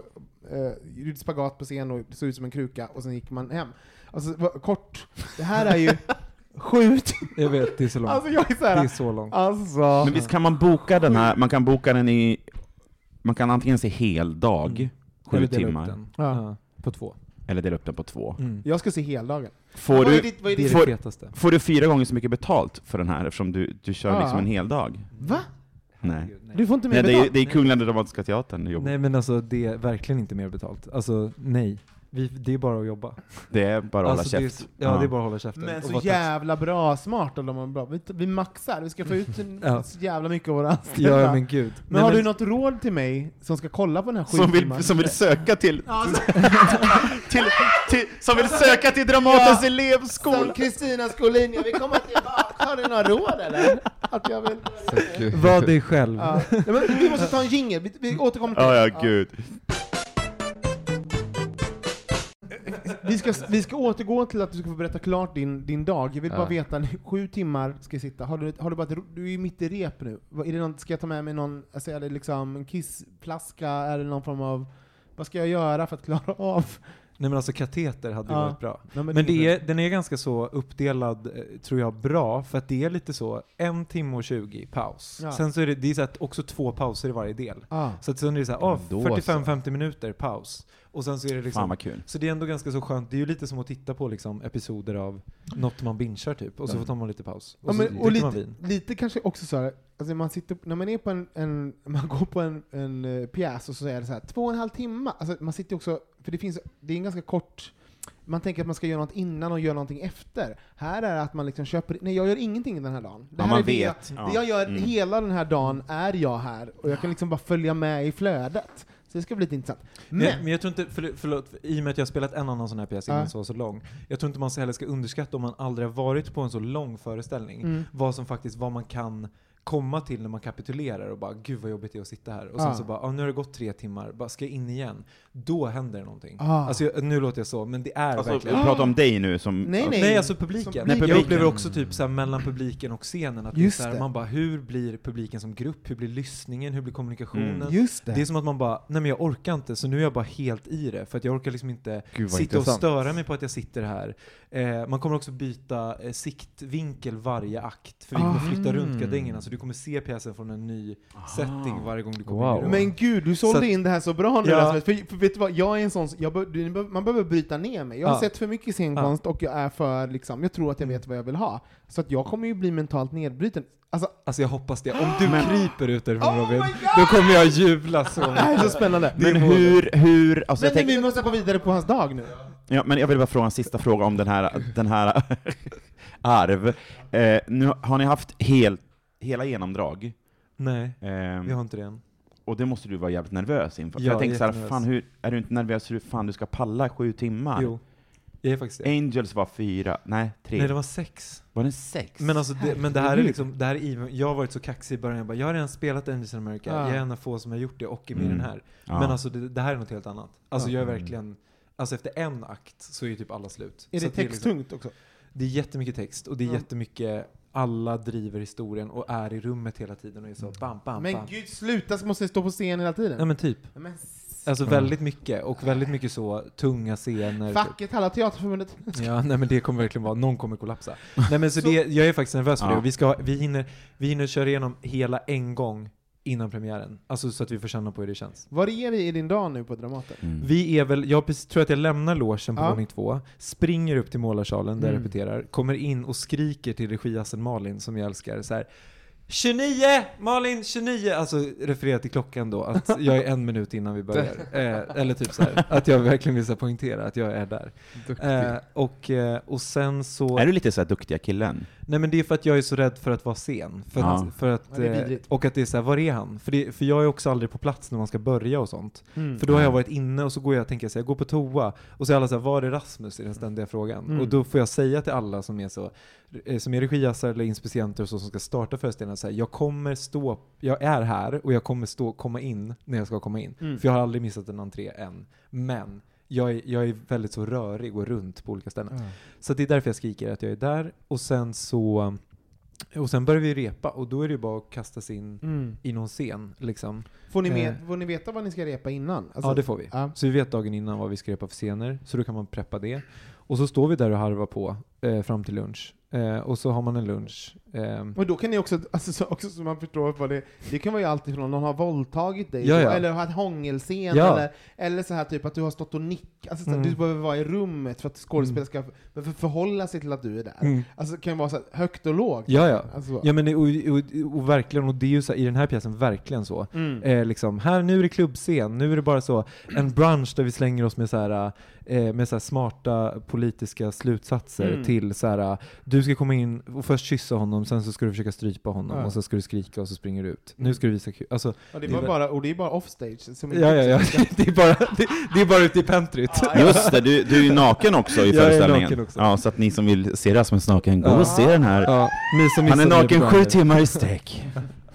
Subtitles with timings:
[0.50, 3.50] eh, gjorde spagat på scen och såg ut som en kruka, och sen gick man
[3.50, 3.68] hem.
[4.10, 5.06] Alltså, kort,
[5.36, 5.90] det här är ju
[6.56, 7.12] sjukt.
[7.36, 8.10] Jag vet, det är så långt.
[8.12, 9.34] Alltså jag är så det är här, så långt.
[9.34, 9.78] alltså.
[10.04, 12.36] Men visst kan man boka den här, man kan boka den i,
[13.22, 14.90] man kan antingen se hel dag,
[15.32, 15.48] Mm.
[15.48, 16.04] sju timmar.
[16.16, 17.14] Ja, på två.
[17.48, 18.36] Eller dela upp den på två.
[18.38, 18.62] Mm.
[18.64, 19.50] Jag ska se heldagen.
[19.78, 22.82] Får, du, ditt- vad är Det det får, får du fyra gånger så mycket betalt
[22.84, 24.20] för den här eftersom du, du kör Ja.
[24.20, 25.04] liksom en hel dag?
[25.18, 25.38] Va?
[26.00, 26.34] Nej.
[26.54, 27.32] Du får inte mer Nej, det är, betalt?
[27.32, 30.48] det är Kungliga Dramatiska Teatern du jobbar Nej men alltså det är verkligen inte mer
[30.48, 30.88] betalt.
[30.92, 31.78] Alltså nej.
[32.16, 33.14] Vi, det är bara att jobba.
[33.50, 34.60] Det är bara att alltså, hålla det är, käft.
[34.60, 35.62] s- ja, det är bara att hålla käften.
[35.62, 37.84] Men så jävla bra, smart och de är bra.
[37.84, 39.28] Vi, vi maxar, vi ska få ut
[39.62, 39.82] Ja.
[39.82, 41.20] så jävla mycket av våra anställda.
[41.20, 41.72] Ja men gud.
[41.88, 44.76] men har du något råd till mig som ska kolla på den här Som skitfilmen?
[44.76, 46.06] vill, som vill söka till, Ja,
[47.28, 47.44] till,
[47.90, 49.66] till, som vill söka till Dramatens Ja.
[49.66, 50.38] elevskola!
[50.38, 52.54] Som Kristina Skolin, jag vill komma tillbaka.
[52.58, 53.78] Har du några råd eller?
[54.00, 54.56] Att jag vill...
[55.34, 56.18] Var dig själv.
[56.18, 56.40] Ja.
[56.50, 58.88] Nej, men vi måste ta en jingle, vi, vi återkommer till Ja, det.
[58.94, 59.28] ja, gud.
[63.02, 66.16] Vi ska, vi ska återgå till att du ska få berätta klart din, din dag.
[66.16, 66.36] Jag vill Ja.
[66.38, 68.24] bara veta, sju timmar ska jag sitta.
[68.24, 70.20] Har du, har du, bara du är ju mitt i rep nu.
[70.46, 73.68] Är det någon, ska jag ta med mig någon, alltså är det liksom en kissflaska,
[73.68, 74.66] är det någon form av,
[75.16, 76.64] vad ska jag göra för att klara av?
[77.18, 78.44] Nej men alltså kateter hade ju Ja.
[78.44, 78.80] varit bra.
[78.92, 82.58] Ja, Men, det det är den är ganska så uppdelad, eh, tror jag, bra, för
[82.58, 85.20] att det är lite så, en timme och 20 paus.
[85.22, 85.32] Ja.
[85.32, 87.64] Sen så är det, det är så att också två pauser i varje del.
[87.68, 87.90] Ah.
[88.00, 88.58] Så att sen är det så här,
[88.88, 89.00] så.
[89.00, 90.66] 45-50 minuter paus.
[90.96, 92.02] Och sen så är det liksom, Fan vad kul.
[92.06, 94.08] så det är ändå ganska så skönt, det är ju lite som att titta på
[94.08, 95.20] liksom episoder av
[95.56, 97.56] något man bingear typ, och så tar man lite paus.
[97.60, 98.68] Och Ja, så men, och dricker man lite, vin.
[98.68, 102.08] lite kanske också så här, alltså man sitter, när man är på en, en man
[102.18, 104.58] går på en, en eh, pjäs och så är det så här, två och en
[104.58, 107.72] halv timme, alltså man sitter också, för det finns, det är en ganska kort,
[108.24, 110.58] man tänker att man ska göra något innan och göra någonting efter.
[110.76, 113.28] Här är det att man liksom köper, nej jag gör ingenting den här dagen.
[113.30, 114.08] Det Ja, här man är det jag, vet.
[114.08, 114.30] det Ja.
[114.34, 114.82] jag gör Mm.
[114.82, 118.12] hela den här dagen är jag här, och jag kan liksom bara följa med i
[118.12, 118.86] flödet.
[119.16, 119.80] Det ska bli lite intressant.
[120.08, 122.32] Men, Men, men jag tror inte, för, förlåt, i och med att jag har spelat
[122.32, 123.26] en annan sån här pjäs innan Ja.
[123.26, 125.92] som var så lång, jag tror inte man heller ska underskatta om man aldrig har
[125.92, 127.84] varit på en så lång föreställning, Mm.
[127.92, 129.28] vad som faktiskt, vad man kan
[129.66, 132.46] komma till när man kapitulerar och bara gud vad jobbigt det är att sitta här.
[132.48, 134.68] Och sen så bara, ah, nu har det gått tre timmar, bara ska jag in
[134.70, 135.04] igen?
[135.32, 136.36] Då händer det någonting.
[136.40, 136.66] Ah.
[136.66, 138.62] Alltså jag, nu låter jag så, men det är Alltså, verkligen...
[138.64, 139.62] prata om dig nu som...
[139.62, 140.00] Nej, nej.
[140.00, 140.72] Nej, alltså publiken.
[140.72, 141.22] Som Nej, Jag publiken.
[141.24, 144.12] upplever också typ såhär mellan publiken och scenen, att det är Just så här, man
[144.12, 145.90] bara, hur blir publiken som grupp?
[145.90, 146.72] Hur blir lyssningen?
[146.74, 147.62] Hur blir kommunikationen?
[147.62, 147.74] Mm.
[147.74, 148.12] just det.
[148.12, 150.12] Det är som att man bara, nej men jag orkar inte, så nu är jag
[150.12, 151.06] bara helt i det.
[151.06, 152.76] För att jag orkar liksom inte Gud, sitta och intressant.
[152.78, 154.16] störa mig på att jag sitter här.
[154.50, 158.52] Eh, man kommer också byta eh, siktvinkel varje akt, för vi kommer Ah.
[158.54, 160.94] flytta runt gardingerna, så du kommer se pjäsen från en ny
[161.36, 162.50] setting varje gång du kommer Wow.
[162.52, 162.80] in i rummet.
[162.80, 164.58] Men gud, du sålde Så in det här så bra nu Ja.
[164.58, 164.84] Rasmus.
[164.84, 167.58] För, för vet du vad, jag är en sån, jag bör, du- man behöver bryta
[167.58, 168.00] ner mig.
[168.00, 168.20] Jag har Ja.
[168.20, 171.18] sett för mycket scenkonst och jag är för, liksom, jag tror att jag vet vad
[171.18, 171.60] jag vill ha.
[171.88, 173.64] Så att jag kommer ju bli mentalt nedbruten.
[173.90, 174.92] Alltså, Alltså jag hoppas det.
[174.92, 176.62] Om du Men- kryper ut därifrån Oh Robin,
[176.98, 179.14] då kommer jag jubla så det här är så spännande.
[179.18, 182.24] Men hur, hur, alltså Men jag tänker, vi måste gå vidare på hans dag nu.
[182.68, 185.22] ja, men jag vill bara fråga en sista fråga om den här, den här
[186.22, 186.68] arv.
[187.10, 188.78] Eh, nu har ni haft hel,
[189.20, 190.12] hela genomdrag,
[190.56, 192.00] Nej, ehm, vi har inte det än.
[192.44, 193.98] och det måste du vara jävligt nervös inför.
[193.98, 196.46] För Ja, jag tänker såhär, fan hur, är du inte nervös hur fan du ska
[196.46, 197.62] palla sju timmar?
[197.62, 197.78] Jo,
[198.40, 198.90] jag är faktiskt det.
[198.90, 200.58] Angels var fyra, nej tre.
[200.58, 201.42] Nej, det var sex.
[201.52, 202.20] Var det sex?
[202.20, 204.60] Men alltså, det, men det här är liksom, det här är jag har varit så
[204.60, 206.86] kaxig i början, jag bara, jag har redan spelat Angels in America, Ja.
[206.88, 208.38] jag är en av få som har gjort det och är med i Mm.
[208.38, 208.62] den här.
[208.84, 209.00] Ja.
[209.00, 210.30] Men alltså det, det här är något helt annat.
[210.48, 210.72] Alltså Ja.
[210.80, 211.36] jag är verkligen,
[211.76, 213.88] alltså efter en akt så är ju typ alla slut.
[213.90, 214.90] Är Så det att liksom, texttungt också?
[215.32, 216.52] det är jättemycket text och det är Ja.
[216.54, 221.02] jättemycket, alla driver historien och är i rummet hela tiden och är så bam, bam,
[221.02, 221.26] Men bam.
[221.30, 223.18] gud, sluta, så måste jag stå på scen hela tiden.
[223.18, 223.58] Ja men typ.
[223.74, 223.92] Ja, men
[224.46, 227.48] Alltså väldigt mycket, och väldigt mycket så tunga scener.
[227.48, 227.56] typ.
[227.58, 228.76] Facket, halla Teaterförbundet.
[229.02, 230.94] Ja, nej men det kommer verkligen vara, någon kommer kollapsa.
[231.30, 232.72] Nej men så, det, jag är faktiskt nervös för Ja.
[232.72, 233.64] det, och vi, ska, vi, hinner,
[233.96, 235.90] vi hinner köra igenom hela en gång
[236.26, 236.98] innan premiären.
[237.06, 238.46] Alltså så att vi får känna på hur det känns.
[238.50, 240.16] Var är vi i din dag nu på Dramaten?
[240.20, 240.40] Mm.
[240.46, 242.70] Vi är väl, jag tror att jag lämnar logen på Ja.
[242.70, 245.02] våning två, springer upp till målarsalen där jag Mm.
[245.04, 248.64] repeterar, kommer in och skriker till regiassen Malin, som jag älskar, så här.
[249.28, 250.04] 29!
[250.18, 251.10] Malin, 29!
[251.12, 254.26] Alltså refererar till klockan då, att jag är en minut innan vi börjar.
[254.52, 257.72] Eh, eller typ så här, att jag verkligen vill poängtera att jag är där.
[258.52, 260.38] Eh, och, eh, och sen så...
[260.38, 261.66] Är du lite såhär duktiga killen?
[261.88, 263.84] Nej men det är för att jag är så rädd för att vara sen.
[263.88, 264.30] För att, Ja.
[264.36, 266.38] för att, Ja, eh, och att det är så här, var är han?
[266.38, 269.04] För, det, för jag är också aldrig på plats när man ska börja och sånt.
[269.14, 269.38] Mm.
[269.38, 271.06] För då har jag varit inne och så går jag, tänker jag så här, jag
[271.06, 273.20] går på toa, och så är alla så här, var är Rasmus?
[273.20, 274.04] i den ständiga frågan.
[274.04, 274.20] Mm.
[274.20, 275.90] Och då får jag säga till alla som är så,
[276.44, 279.50] eh, som är regiassar eller inspicienter och så som ska starta föreställningen, så här, jag
[279.50, 283.40] kommer stå, jag är här och jag kommer stå, komma in när jag ska komma
[283.40, 283.54] in.
[283.60, 283.78] Mm.
[283.78, 285.26] För jag har aldrig missat en entré än.
[285.50, 289.00] Men jag är, jag är väldigt så rörig och runt på olika ställen.
[289.40, 292.16] Så det är därför jag skriker att jag är där, och sen så
[292.96, 295.38] och sen börjar vi repa, och då är det ju bara att kasta sig in
[295.42, 295.76] Mm.
[295.82, 296.54] i någon scen.
[296.58, 297.02] Liksom.
[297.30, 297.86] Får, ni med, Eh.
[297.86, 299.24] får ni veta vad ni ska repa innan?
[299.34, 299.88] Alltså- ja, det får vi.
[299.92, 300.10] Ja.
[300.14, 302.46] Så vi vet dagen innan vad vi ska repa för scener, så då kan man
[302.46, 303.02] preppa det.
[303.48, 304.76] Och så står vi där och harvar på.
[305.00, 305.92] Eh, fram till lunch.
[306.10, 307.56] Eh, och så har man en lunch.
[307.72, 310.78] Eh, Och då kan ni också, alltså, så, också så man förstår vad det Det
[310.78, 312.92] kan vara ju alltid från någon har våldtagit dig, Ja, så, ja.
[312.92, 314.32] eller har ett hångelscen, Ja.
[314.32, 316.82] eller, eller så här typ att du har stått och nickat, alltså, Mm.
[316.82, 318.82] du behöver vara i rummet för att skådespelare ska
[319.14, 320.54] behöver förhålla sig till att du är där.
[320.60, 320.82] Mm.
[320.96, 322.44] Alltså det kan vara så här, högt och lågt.
[322.48, 322.84] Ja, ja.
[322.94, 325.44] Alltså, Ja men det- och, och, och verkligen, och det är ju så här, i
[325.44, 326.66] den här pjäsen verkligen så.
[326.72, 327.02] Mm.
[327.02, 329.44] Eh, liksom, här, nu är det klubbscen, nu är det bara så,
[329.76, 331.52] en brunch där vi slänger oss med så här,
[331.86, 334.84] eh, med så smarta politiska slutsatser Mm.
[334.86, 338.10] Till så här, du ska komma in och först kyssa honom, sen så ska du
[338.12, 339.04] försöka strypa honom, Ja.
[339.04, 340.54] och så ska du skrika och så springer du ut.
[340.56, 341.26] Nu ska du visa kul.
[341.30, 343.36] Alltså, och det, det väl- bara, och det är bara offstage.
[343.36, 343.98] Som ja, ja, ja.
[344.36, 346.30] det, är bara, det, det är bara ute i pentryt.
[346.58, 348.82] Just det, du, du är ju naken också i Jag är föreställningen.
[348.82, 349.18] naken också.
[349.18, 351.18] Ja, så att ni som vill se Rasmus naken, gå Ja.
[351.20, 351.82] och se den här.
[351.82, 352.08] Ja,
[352.42, 354.46] ni som Han är naken sju timmar i sträck.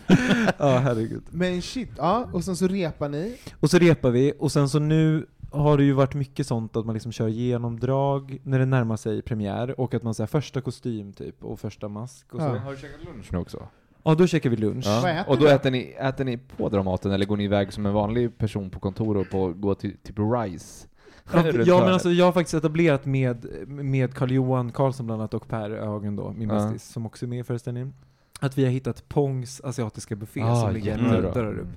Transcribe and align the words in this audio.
ja, 0.58 0.78
herregud. 0.78 1.22
Men 1.30 1.62
shit, 1.62 1.90
ja, 1.98 2.30
och 2.34 2.44
sen 2.44 2.56
så 2.56 2.68
repar 2.68 3.10
ni. 3.10 3.36
Och 3.60 3.70
så 3.70 3.78
repar 3.78 4.10
vi, 4.12 4.34
och 4.40 4.52
sen 4.52 4.70
så 4.70 4.80
nu 4.80 5.26
har 5.52 5.78
det 5.78 5.84
ju 5.84 5.92
varit 5.94 6.14
mycket 6.14 6.48
sånt 6.48 6.76
att 6.76 6.86
man 6.86 6.94
liksom 6.94 7.12
kör 7.12 7.28
genomdrag 7.28 8.38
när 8.44 8.60
det 8.60 8.66
närmar 8.66 8.98
sig 8.98 9.22
premiär, 9.22 9.80
och 9.80 9.94
att 9.94 10.04
man 10.04 10.14
säger 10.14 10.28
första 10.28 10.62
kostym 10.62 11.14
typ, 11.14 11.44
och 11.44 11.60
första 11.60 11.88
mask 11.88 12.34
och 12.34 12.40
så. 12.42 12.46
Ja. 12.48 12.58
Har 12.58 12.72
du 12.72 12.78
käkat 12.78 13.04
lunch 13.06 13.28
nu 13.34 13.38
också? 13.38 13.68
Ja, 14.04 14.16
då 14.16 14.28
käkar 14.28 14.50
vi 14.50 14.56
lunch. 14.58 14.86
Ja. 14.88 15.24
Och 15.28 15.38
då 15.38 15.46
du? 15.46 15.52
äter 15.52 15.72
ni, 15.72 15.96
äter 16.00 16.26
ni 16.26 16.38
på 16.38 16.70
Dramaten 16.70 17.12
eller 17.12 17.26
går 17.26 17.38
ni 17.38 17.44
iväg 17.44 17.74
som 17.74 17.86
en 17.86 17.94
vanlig 17.94 18.38
person 18.38 18.70
på 18.70 18.80
kontor 18.80 19.18
och 19.18 19.30
på, 19.30 19.54
går 19.54 19.76
till 19.76 19.98
typ 19.98 20.16
Rise? 20.20 20.88
Ja, 21.66 21.80
men 21.80 21.94
alltså 21.94 22.10
jag 22.12 22.26
har 22.26 22.32
faktiskt 22.32 22.54
etablerat 22.54 23.06
med, 23.06 23.46
med 23.68 24.14
Carl-Johan 24.14 24.72
Karlsson 24.72 25.06
bland 25.06 25.22
annat 25.22 25.34
och 25.34 25.48
Per 25.48 25.70
Öhagen 25.72 26.16
då, 26.16 26.32
min 26.38 26.50
Ja. 26.50 26.56
bästis, 26.56 26.84
som 26.90 27.06
också 27.06 27.26
är 27.26 27.28
med 27.30 27.40
i 27.40 27.44
föreställningen, 27.44 27.94
att 28.40 28.58
vi 28.58 28.64
har 28.64 28.72
hittat 28.72 29.10
Pongs 29.10 29.62
asiatiska 29.64 30.16
buffé 30.16 30.42
Ah, 30.42 30.56
som 30.62 30.74
ligger 30.74 30.98
jättebra. 30.98 31.32
dörrar 31.34 31.60
upp. 31.60 31.68